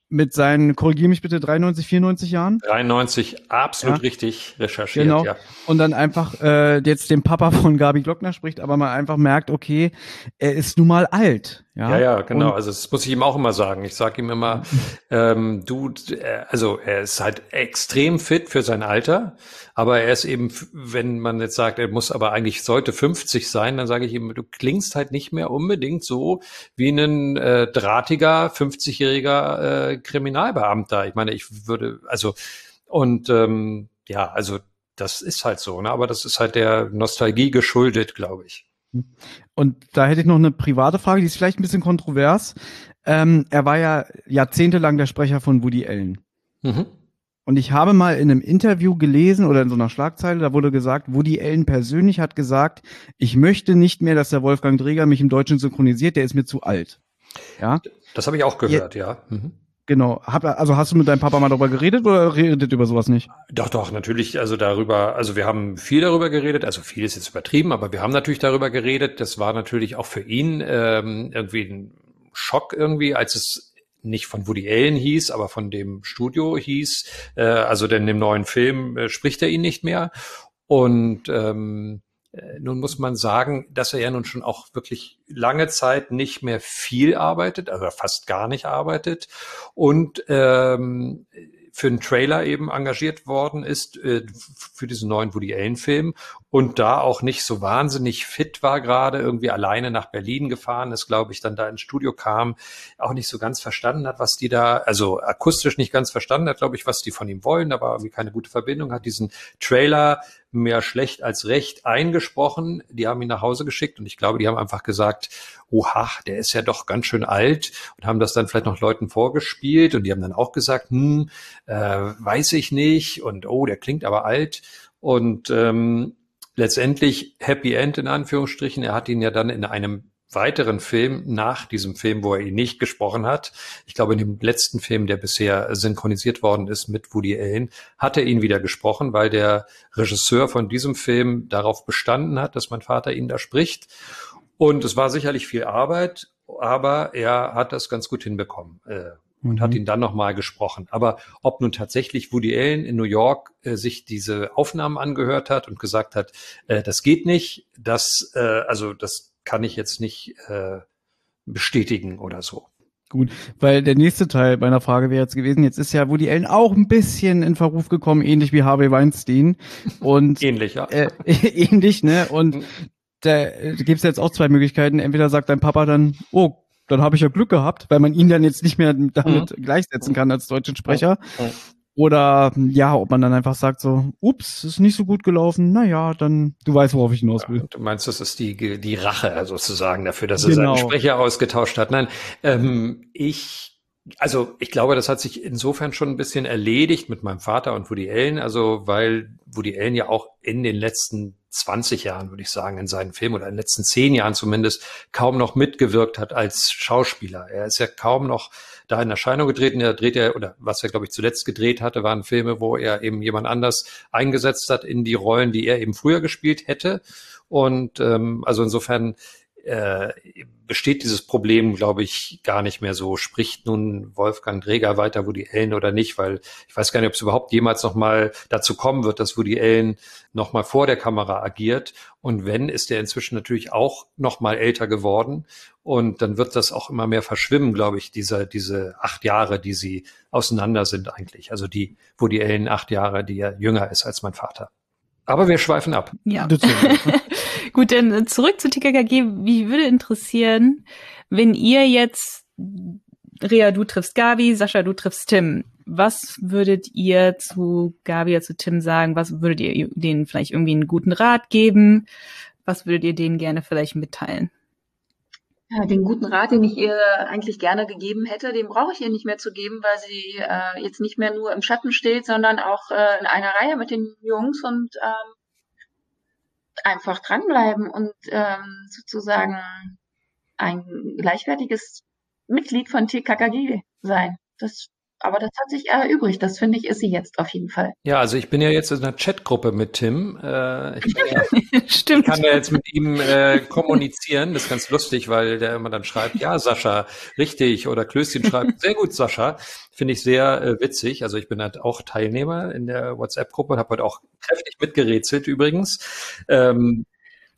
[0.09, 2.59] mit seinen, korrigiere mich bitte, 93, 94 Jahren?
[2.59, 4.01] 93, absolut ja.
[4.01, 5.25] richtig recherchiert, genau.
[5.25, 5.35] ja.
[5.65, 9.51] Und dann einfach äh, jetzt den Papa von Gabi Glockner spricht, aber man einfach merkt,
[9.51, 9.91] okay,
[10.37, 11.65] er ist nun mal alt.
[11.75, 12.47] Ja, ja, ja genau.
[12.47, 13.85] Und also das muss ich ihm auch immer sagen.
[13.85, 14.63] Ich sage ihm immer,
[15.11, 19.35] ähm, du, äh, also er ist halt extrem fit für sein Alter,
[19.77, 23.77] aber er ist eben, wenn man jetzt sagt, er muss aber eigentlich sollte 50 sein,
[23.77, 26.41] dann sage ich ihm, du klingst halt nicht mehr unbedingt so
[26.75, 31.05] wie ein äh, drahtiger 50-jähriger äh, Kriminalbeamter.
[31.05, 32.33] Ich meine, ich würde, also
[32.85, 34.57] und ähm, ja, also
[34.95, 35.91] das ist halt so, ne?
[35.91, 38.65] aber das ist halt der Nostalgie geschuldet, glaube ich.
[39.53, 42.55] Und da hätte ich noch eine private Frage, die ist vielleicht ein bisschen kontrovers.
[43.05, 46.17] Ähm, er war ja jahrzehntelang der Sprecher von Woody Allen.
[46.63, 46.87] Mhm.
[47.47, 50.69] Und ich habe mal in einem Interview gelesen oder in so einer Schlagzeile, da wurde
[50.69, 52.81] gesagt, Woody Allen persönlich hat gesagt,
[53.17, 56.43] ich möchte nicht mehr, dass der Wolfgang Dreger mich im Deutschen synchronisiert, der ist mir
[56.43, 56.99] zu alt.
[57.61, 57.79] Ja.
[58.13, 59.11] Das habe ich auch gehört, ja.
[59.11, 59.17] ja.
[59.29, 59.53] Mhm.
[59.85, 60.21] Genau.
[60.25, 63.29] Hab, also hast du mit deinem Papa mal darüber geredet oder redet über sowas nicht?
[63.49, 64.37] Doch, doch, natürlich.
[64.39, 66.65] Also darüber, also wir haben viel darüber geredet.
[66.65, 69.21] Also viel ist jetzt übertrieben, aber wir haben natürlich darüber geredet.
[69.21, 71.91] Das war natürlich auch für ihn ähm, irgendwie ein
[72.33, 73.66] Schock irgendwie, als es
[74.01, 77.05] nicht von Woody Allen hieß, aber von dem Studio hieß.
[77.35, 80.11] Äh, also denn im neuen Film äh, spricht er ihn nicht mehr.
[80.67, 85.67] Und ähm, äh, nun muss man sagen, dass er ja nun schon auch wirklich lange
[85.67, 89.27] Zeit nicht mehr viel arbeitet, also fast gar nicht arbeitet
[89.73, 91.25] und ähm,
[91.77, 94.25] für einen Trailer eben engagiert worden ist äh,
[94.73, 96.15] für diesen neuen Woody Allen Film
[96.49, 101.05] und da auch nicht so wahnsinnig fit war gerade irgendwie alleine nach Berlin gefahren ist,
[101.05, 102.55] glaube ich, dann da ins Studio kam,
[102.97, 106.57] auch nicht so ganz verstanden hat, was die da, also akustisch nicht ganz verstanden hat,
[106.57, 109.05] glaube ich, was die von ihm wollen, war irgendwie keine gute Verbindung, hat.
[109.05, 110.21] Diesen Trailer
[110.51, 112.83] mehr schlecht als recht eingesprochen.
[112.89, 115.29] Die haben ihn nach Hause geschickt und ich glaube, die haben einfach gesagt,
[115.69, 119.09] oha, der ist ja doch ganz schön alt und haben das dann vielleicht noch Leuten
[119.09, 121.29] vorgespielt und die haben dann auch gesagt, hm,
[121.65, 124.61] äh, weiß ich nicht und oh, der klingt aber alt
[124.99, 126.15] und ähm,
[126.55, 128.83] letztendlich Happy End in Anführungsstrichen.
[128.83, 132.55] Er hat ihn ja dann in einem weiteren Film nach diesem Film, wo er ihn
[132.55, 133.53] nicht gesprochen hat.
[133.85, 138.17] Ich glaube, in dem letzten Film, der bisher synchronisiert worden ist mit Woody Allen, hat
[138.17, 139.65] er ihn wieder gesprochen, weil der
[139.95, 143.87] Regisseur von diesem Film darauf bestanden hat, dass mein Vater ihn da spricht.
[144.57, 146.27] Und es war sicherlich viel Arbeit,
[146.59, 148.81] aber er hat das ganz gut hinbekommen.
[148.85, 149.11] Äh,
[149.43, 149.61] und mhm.
[149.61, 150.87] hat ihn dann nochmal gesprochen.
[150.89, 155.67] Aber ob nun tatsächlich Woody Allen in New York äh, sich diese Aufnahmen angehört hat
[155.67, 156.31] und gesagt hat,
[156.67, 160.79] äh, das geht nicht, das, äh, also das kann ich jetzt nicht äh,
[161.45, 162.67] bestätigen oder so.
[163.09, 163.29] Gut,
[163.61, 166.73] weil der nächste Teil meiner Frage wäre jetzt gewesen, jetzt ist ja Woody Allen auch
[166.73, 169.55] ein bisschen in Verruf gekommen, ähnlich wie Harvey Weinstein.
[170.01, 170.83] Und ähnlich, ja.
[170.89, 172.27] Äh, ähnlich, ne?
[172.27, 172.63] Und mhm.
[173.21, 174.99] da äh, gibt es jetzt auch zwei Möglichkeiten.
[174.99, 178.27] Entweder sagt dein Papa dann, oh, dann habe ich ja Glück gehabt, weil man ihn
[178.27, 179.63] dann jetzt nicht mehr damit mhm.
[179.63, 181.17] gleichsetzen kann als deutschen Sprecher.
[181.39, 181.51] Mhm.
[181.97, 186.13] Oder ja, ob man dann einfach sagt so, ups, ist nicht so gut gelaufen, naja,
[186.13, 187.61] dann, du weißt, worauf ich hinaus will.
[187.61, 190.75] Ja, du meinst, das ist die, die Rache sozusagen dafür, dass er genau.
[190.75, 191.89] seinen Sprecher ausgetauscht hat.
[191.89, 192.07] Nein,
[192.43, 193.79] ähm, ich,
[194.19, 197.89] also ich glaube, das hat sich insofern schon ein bisschen erledigt mit meinem Vater und
[197.89, 202.51] Woody Allen, also weil Woody Allen ja auch in den letzten 20 Jahren, würde ich
[202.51, 206.31] sagen, in seinen Filmen oder in den letzten zehn Jahren zumindest kaum noch mitgewirkt hat
[206.31, 207.47] als Schauspieler.
[207.49, 208.51] Er ist ja kaum noch
[208.87, 209.81] da in Erscheinung getreten.
[209.81, 213.03] Er dreht ja, oder was er, glaube ich, zuletzt gedreht hatte, waren Filme, wo er
[213.03, 217.01] eben jemand anders eingesetzt hat in die Rollen, die er eben früher gespielt hätte.
[217.49, 219.15] Und ähm, also insofern
[219.67, 220.13] äh,
[220.65, 223.17] besteht dieses Problem, glaube ich, gar nicht mehr so.
[223.17, 227.13] Spricht nun Wolfgang Dreger weiter Woody Allen oder nicht, weil ich weiß gar nicht, ob
[227.13, 229.97] es überhaupt jemals nochmal dazu kommen wird, dass Woody Allen
[230.33, 231.93] nochmal vor der Kamera agiert.
[232.21, 235.45] Und wenn, ist er inzwischen natürlich auch nochmal älter geworden.
[235.83, 239.73] Und dann wird das auch immer mehr verschwimmen, glaube ich, diese, diese acht Jahre, die
[239.73, 241.51] sie auseinander sind eigentlich.
[241.51, 244.69] Also die Woody Allen acht Jahre, die er jünger ist als mein Vater.
[245.25, 246.11] Aber wir schweifen ab.
[246.23, 246.47] Ja.
[247.77, 249.23] Gut, dann zurück zu TKKG.
[249.45, 250.83] Wie würde interessieren,
[251.29, 252.43] wenn ihr jetzt,
[253.39, 255.63] Rea, du triffst Gabi, Sascha, du triffst Tim.
[255.85, 259.15] Was würdet ihr zu Gabi oder zu Tim sagen?
[259.15, 262.07] Was würdet ihr denen vielleicht irgendwie einen guten Rat geben?
[262.65, 264.49] Was würdet ihr denen gerne vielleicht mitteilen?
[265.69, 269.11] Ja, den guten Rat, den ich ihr eigentlich gerne gegeben hätte, den brauche ich ihr
[269.11, 272.57] nicht mehr zu geben, weil sie äh, jetzt nicht mehr nur im Schatten steht, sondern
[272.57, 275.36] auch äh, in einer Reihe mit den Jungs und ähm,
[276.83, 279.57] einfach dranbleiben und ähm, sozusagen
[280.57, 282.03] ein gleichwertiges
[282.47, 284.37] Mitglied von TKKG sein.
[284.57, 284.87] Das
[285.19, 286.41] aber das hat sich erübrigt.
[286.43, 287.93] Das finde ich, ist sie jetzt auf jeden Fall.
[288.03, 290.39] Ja, also ich bin ja jetzt in einer Chatgruppe mit Tim.
[290.41, 292.25] Äh, ich, ja, Stimmt.
[292.25, 294.53] kann ja jetzt mit ihm äh, kommunizieren.
[294.53, 297.07] Das ist ganz lustig, weil der immer dann schreibt, ja, Sascha,
[297.37, 297.87] richtig.
[297.87, 299.57] Oder Klößchen schreibt, sehr gut, Sascha.
[299.91, 301.23] Finde ich sehr äh, witzig.
[301.23, 305.47] Also ich bin halt auch Teilnehmer in der WhatsApp-Gruppe und habe heute auch kräftig mitgerätselt
[305.47, 305.99] übrigens.
[306.47, 307.05] Ähm,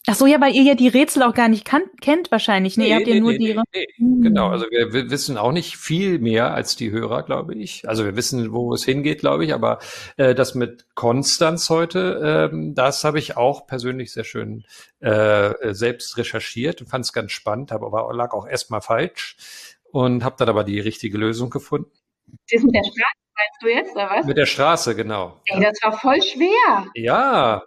[0.07, 2.77] Ach so, ja, weil ihr ja die Rätsel auch gar nicht kan kennt wahrscheinlich.
[2.77, 2.83] Ne?
[2.83, 3.53] Nee, ihr habt ja nee, nur nee, die.
[3.53, 4.21] Nee, hm.
[4.21, 7.87] Genau, also wir, wir, wissen auch nicht viel mehr als die Hörer, glaube ich.
[7.87, 9.53] Also wir wissen, wo es hingeht, glaube ich.
[9.53, 9.79] Aber
[10.15, 14.65] äh, das mit Konstanz heute, ähm, das habe ich auch persönlich sehr schön
[14.99, 19.35] äh, selbst recherchiert und fand es ganz spannend, aber lag auch erstmal falsch
[19.91, 21.91] und habe dann aber die richtige Lösung gefunden.
[22.51, 24.25] Das mit der Straße meinst du jetzt, oder was?
[24.25, 25.41] Mit der Straße, genau.
[25.45, 26.87] Ey, das war voll schwer.
[26.95, 27.63] Ja,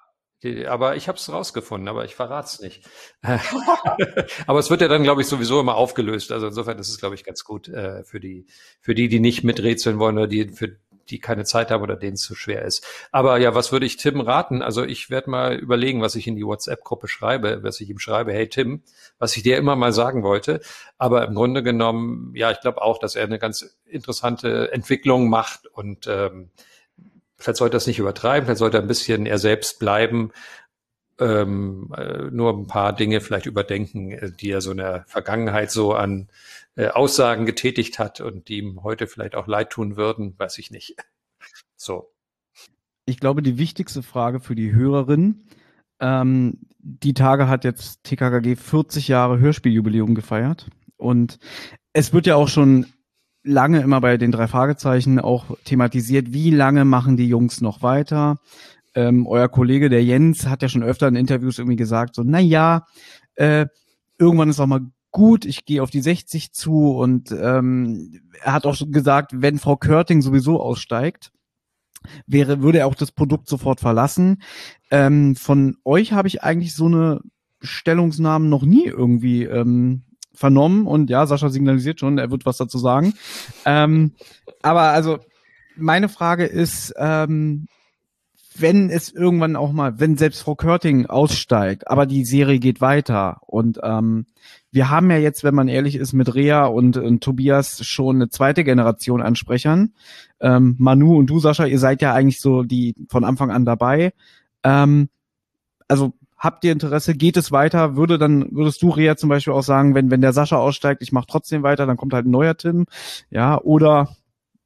[0.68, 2.84] aber ich habe es rausgefunden, aber ich verrate es nicht.
[4.46, 6.32] aber es wird ja dann, glaube ich, sowieso immer aufgelöst.
[6.32, 8.46] Also insofern ist es, glaube ich, ganz gut äh, für die,
[8.80, 10.76] für die, die nicht miträtseln wollen oder die, für
[11.08, 12.86] die keine Zeit haben oder denen es zu schwer ist.
[13.10, 14.62] Aber ja, was würde ich Tim raten?
[14.62, 18.32] Also ich werde mal überlegen, was ich in die WhatsApp-Gruppe schreibe, was ich ihm schreibe.
[18.32, 18.82] Hey Tim,
[19.18, 20.60] was ich dir immer mal sagen wollte.
[20.98, 25.66] Aber im Grunde genommen, ja, ich glaube auch, dass er eine ganz interessante Entwicklung macht
[25.66, 26.50] und ähm,
[27.42, 30.30] Vielleicht sollte er es nicht übertreiben, vielleicht sollte er ein bisschen er selbst bleiben,
[31.18, 35.70] ähm, äh, nur ein paar Dinge vielleicht überdenken, äh, die er so in der Vergangenheit
[35.70, 36.28] so an
[36.76, 40.70] äh, Aussagen getätigt hat und die ihm heute vielleicht auch leid tun würden, weiß ich
[40.70, 40.96] nicht.
[41.76, 42.12] So.
[43.06, 45.48] Ich glaube, die wichtigste Frage für die Hörerin,
[45.98, 51.40] ähm, die Tage hat jetzt TKKG 40 Jahre Hörspieljubiläum gefeiert und
[51.92, 52.86] es wird ja auch schon
[53.44, 58.38] lange immer bei den drei Fragezeichen auch thematisiert, wie lange machen die Jungs noch weiter?
[58.94, 62.38] Ähm, euer Kollege, der Jens, hat ja schon öfter in Interviews irgendwie gesagt, so, na
[62.40, 62.86] ja,
[63.34, 63.66] äh,
[64.18, 68.66] irgendwann ist auch mal gut, ich gehe auf die 60 zu und ähm, er hat
[68.66, 71.32] auch schon gesagt, wenn Frau Körting sowieso aussteigt,
[72.26, 74.42] wäre, würde er auch das Produkt sofort verlassen.
[74.90, 77.20] Ähm, von euch habe ich eigentlich so eine
[77.60, 80.02] Stellungsnahmen noch nie irgendwie ähm,
[80.34, 83.14] vernommen und ja, Sascha signalisiert schon, er wird was dazu sagen.
[83.64, 84.12] Ähm,
[84.62, 85.18] aber also
[85.76, 87.66] meine Frage ist, ähm,
[88.54, 93.38] wenn es irgendwann auch mal, wenn selbst Frau Körting aussteigt, aber die Serie geht weiter
[93.46, 94.26] und ähm,
[94.70, 98.30] wir haben ja jetzt, wenn man ehrlich ist, mit Rea und, und Tobias schon eine
[98.30, 99.92] zweite Generation Ansprechern.
[100.40, 104.14] Ähm, Manu und du, Sascha, ihr seid ja eigentlich so die von Anfang an dabei.
[104.64, 105.10] Ähm,
[105.88, 107.94] also habt ihr Interesse, geht es weiter?
[107.94, 111.12] Würde dann, würdest du, Rea, zum Beispiel auch sagen, wenn, wenn der Sascha aussteigt, ich
[111.12, 112.86] mache trotzdem weiter, dann kommt halt ein neuer Tim.
[113.30, 114.16] Ja, oder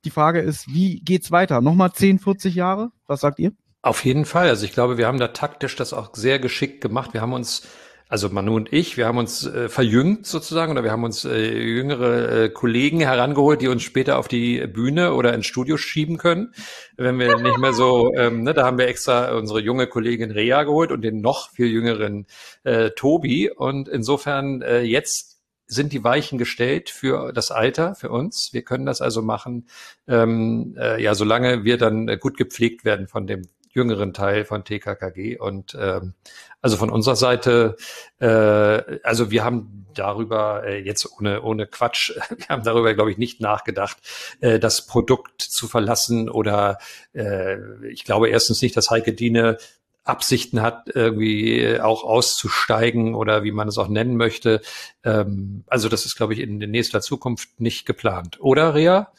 [0.07, 1.61] die Frage ist, wie geht's weiter?
[1.61, 2.93] Nochmal 10, 40 Jahre?
[3.07, 3.53] Was sagt ihr?
[3.83, 4.49] Auf jeden Fall.
[4.49, 7.12] Also ich glaube, wir haben da taktisch das auch sehr geschickt gemacht.
[7.12, 7.68] Wir haben uns
[8.09, 11.59] also Manu und ich, wir haben uns äh, verjüngt sozusagen oder wir haben uns äh,
[11.59, 16.52] jüngere äh, Kollegen herangeholt, die uns später auf die Bühne oder ins Studio schieben können,
[16.96, 20.62] wenn wir nicht mehr so, ähm, ne, da haben wir extra unsere junge Kollegin Rea
[20.62, 22.26] geholt und den noch viel jüngeren
[22.62, 25.36] äh, Tobi und insofern äh, jetzt
[25.66, 28.50] sind die Weichen gestellt für das Alter, für uns.
[28.52, 29.66] Wir können das also machen,
[30.07, 34.64] ähm, äh, ja, solange wir dann äh, gut gepflegt werden von dem jüngeren Teil von
[34.64, 35.39] TKKG.
[35.39, 36.14] Und ähm,
[36.61, 37.77] also von unserer Seite,
[38.18, 43.18] äh, also wir haben darüber äh, jetzt ohne, ohne Quatsch, wir haben darüber, glaube ich,
[43.18, 43.99] nicht nachgedacht,
[44.41, 46.79] äh, das Produkt zu verlassen oder
[47.14, 47.57] äh,
[47.88, 49.59] ich glaube erstens nicht, dass Heike Diene
[50.05, 54.61] Absichten hat, irgendwie auch auszusteigen oder wie man es auch nennen möchte.
[55.05, 58.38] Ähm, also das ist, glaube ich, in, in nächster Zukunft nicht geplant.
[58.41, 59.13] Oder, Rea?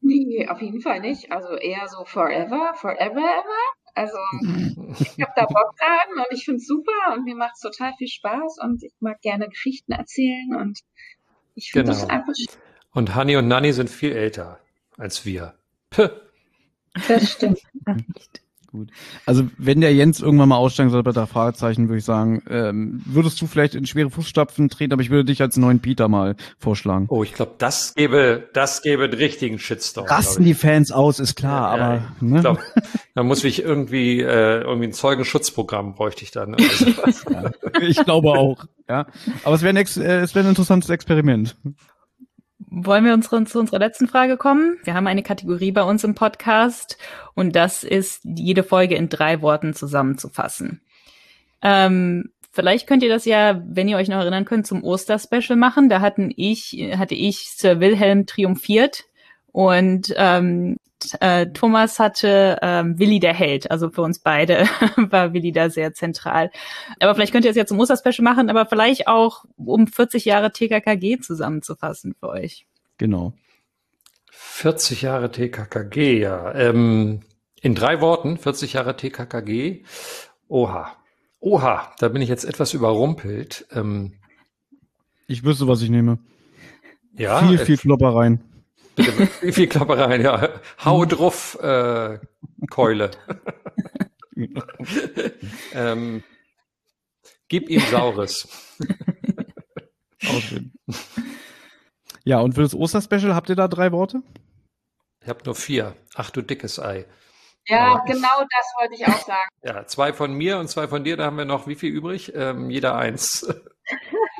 [0.00, 1.32] Nee, auf jeden Fall nicht.
[1.32, 3.85] Also eher so forever, forever, ever.
[3.96, 4.16] Also
[5.00, 7.92] ich habe da Bock dran und ich finde es super und mir macht es total
[7.96, 10.80] viel Spaß und ich mag gerne Geschichten erzählen und
[11.54, 12.00] ich finde Genau.
[12.02, 12.32] das einfach
[12.92, 14.60] Und Hanni und Nanni sind viel älter
[14.98, 15.54] als wir.
[15.90, 16.08] Puh.
[17.08, 17.62] das stimmt.
[18.76, 18.90] Gut.
[19.24, 23.00] Also wenn der Jens irgendwann mal aussteigen soll bei der Fragezeichen, würde ich sagen, ähm,
[23.06, 26.36] würdest du vielleicht in schwere Fußstapfen treten, aber ich würde dich als neuen Peter mal
[26.58, 27.06] vorschlagen.
[27.08, 30.06] Oh, ich glaube, das gäbe, das gäbe einen richtigen Shitstorm.
[30.06, 30.48] Rasten ich.
[30.48, 32.40] die Fans aus, ist klar, Ja, aber Ich ne?
[32.40, 32.60] glaube,
[33.14, 36.54] da muss ich irgendwie, äh, irgendwie ein Zeugenschutzprogramm bräuchte ich dann.
[36.54, 37.24] oder sowas.
[37.80, 38.64] ich glaube auch.
[38.88, 39.06] Ja,
[39.42, 41.56] aber es wäre ein, äh, es wäre ein interessantes Experiment.
[42.78, 44.76] Wollen wir uns zu unserer letzten Frage kommen?
[44.84, 46.98] Wir haben eine Kategorie bei uns im Podcast
[47.32, 50.82] und das ist, jede Folge in drei Worten zusammenzufassen.
[51.62, 55.88] Ähm, vielleicht könnt ihr das ja, wenn ihr euch noch erinnern könnt, zum Osterspecial machen.
[55.88, 59.04] Da hatten ich, hatte ich Sir Wilhelm triumphiert
[59.52, 60.76] und ähm,
[61.20, 63.70] äh, Thomas hatte ähm, Willi der Held.
[63.70, 64.66] Also für uns beide
[64.96, 66.50] war Willi da sehr zentral.
[67.00, 70.52] Aber vielleicht könnt ihr es ja zum Osterspecial machen, aber vielleicht auch um 40 Jahre
[70.52, 72.66] TKKG zusammenzufassen für euch.
[72.98, 73.34] Genau.
[74.30, 76.54] 40 Jahre TKKG, ja.
[76.54, 77.20] Ähm,
[77.60, 79.84] in drei Worten, 40 Jahre TKKG.
[80.48, 80.96] Oha.
[81.40, 83.66] Oha, da bin ich jetzt etwas überrumpelt.
[83.72, 84.14] Ähm,
[85.26, 86.18] Ich wüsste, was ich nehme.
[87.16, 88.40] ja, viel, äh, viel Kloppereien.
[88.96, 90.48] Bitte, viel, viel Klappereien, ja.
[90.84, 92.18] Hau drauf, äh,
[92.70, 93.10] Keule.
[95.72, 96.22] ähm,
[97.48, 98.48] gib ihm Saures.
[100.26, 100.72] Auch schön.
[102.24, 104.22] Ja, und für das Osterspecial habt ihr da drei Worte?
[105.22, 105.94] Ich habe nur vier.
[106.14, 107.06] Ach du dickes Ei.
[107.68, 109.48] Ja, Aber- genau das wollte ich auch sagen.
[109.62, 111.16] Ja, zwei von mir und zwei von dir.
[111.16, 112.32] Da haben wir noch wie viel übrig?
[112.34, 113.46] Ähm, jeder eins.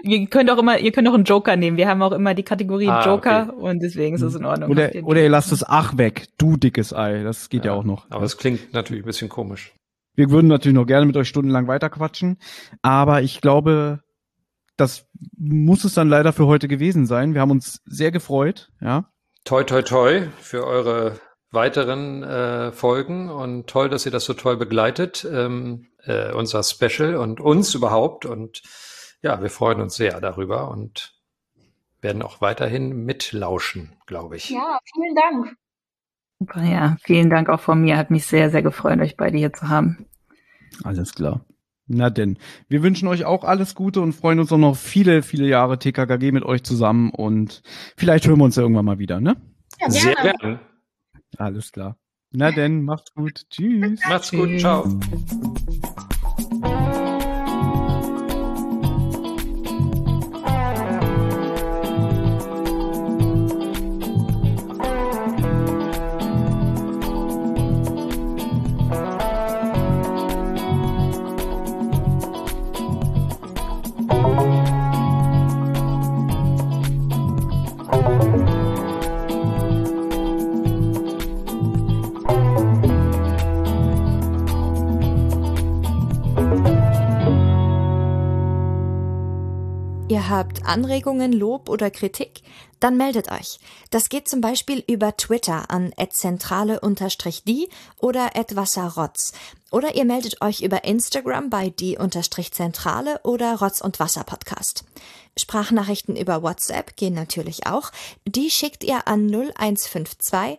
[0.02, 1.76] Ihr könnt auch immer, ihr könnt auch einen Joker nehmen.
[1.76, 4.70] Wir haben auch immer die Kategorie Ah, Joker und deswegen ist es in Ordnung.
[4.70, 7.22] Oder, oder ihr lasst es Ach weg, du dickes Ei.
[7.22, 8.10] Das geht ja, auch noch.
[8.10, 9.74] Aber es klingt natürlich ein bisschen komisch.
[10.14, 12.38] Wir würden natürlich noch gerne mit euch stundenlang weiterquatschen,
[12.82, 14.00] aber ich glaube,
[14.76, 15.06] das
[15.36, 17.34] muss es dann leider für heute gewesen sein.
[17.34, 19.10] Wir haben uns sehr gefreut, ja.
[19.44, 21.20] Toi, toi, toi für eure
[21.52, 27.16] weiteren äh, Folgen und toll, dass ihr das so toll begleitet, ähm, äh, unser Special
[27.16, 28.26] und uns überhaupt.
[28.26, 28.62] Und
[29.22, 31.14] ja, wir freuen uns sehr darüber und
[32.00, 34.50] werden auch weiterhin mitlauschen, glaube ich.
[34.50, 35.56] Ja, vielen Dank.
[36.38, 37.96] Super, ja, vielen Dank auch von mir.
[37.96, 40.06] Hat mich sehr, sehr gefreut, euch beide hier zu haben.
[40.84, 41.44] Alles klar.
[41.88, 42.38] Na denn,
[42.68, 46.32] wir wünschen euch auch alles Gute und freuen uns auch noch viele, viele Jahre TKKG
[46.32, 47.62] mit euch zusammen und
[47.96, 49.36] vielleicht hören wir uns ja irgendwann mal wieder, ne?
[49.80, 50.32] Ja, Sehr gerne.
[50.38, 50.60] gern.
[51.38, 51.96] Alles klar.
[52.32, 53.48] Na denn, macht's gut.
[53.50, 54.00] Tschüss.
[54.08, 54.58] Macht's gut.
[54.58, 54.84] Ciao.
[90.28, 92.42] Habt Anregungen, Lob oder Kritik?
[92.80, 93.60] Dann meldet euch.
[93.90, 97.68] Das geht zum Beispiel über Twitter an @zentrale_die
[98.00, 99.32] oder @wasserrotz.
[99.70, 104.84] Oder ihr meldet euch über Instagram bei die_zentrale oder Rotz und Wasser Podcast.
[105.38, 107.92] Sprachnachrichten über WhatsApp gehen natürlich auch.
[108.26, 110.58] Die schickt ihr an 0152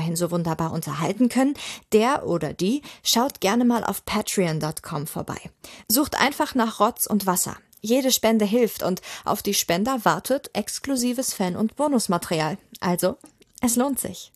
[0.01, 1.53] weiterhin so wunderbar unterhalten können,
[1.93, 5.37] der oder die schaut gerne mal auf patreon.com vorbei.
[5.87, 7.55] Sucht einfach nach Rotz und Wasser.
[7.81, 12.57] Jede Spende hilft und auf die Spender wartet exklusives Fan- und Bonusmaterial.
[12.79, 13.17] Also,
[13.61, 14.31] es lohnt sich.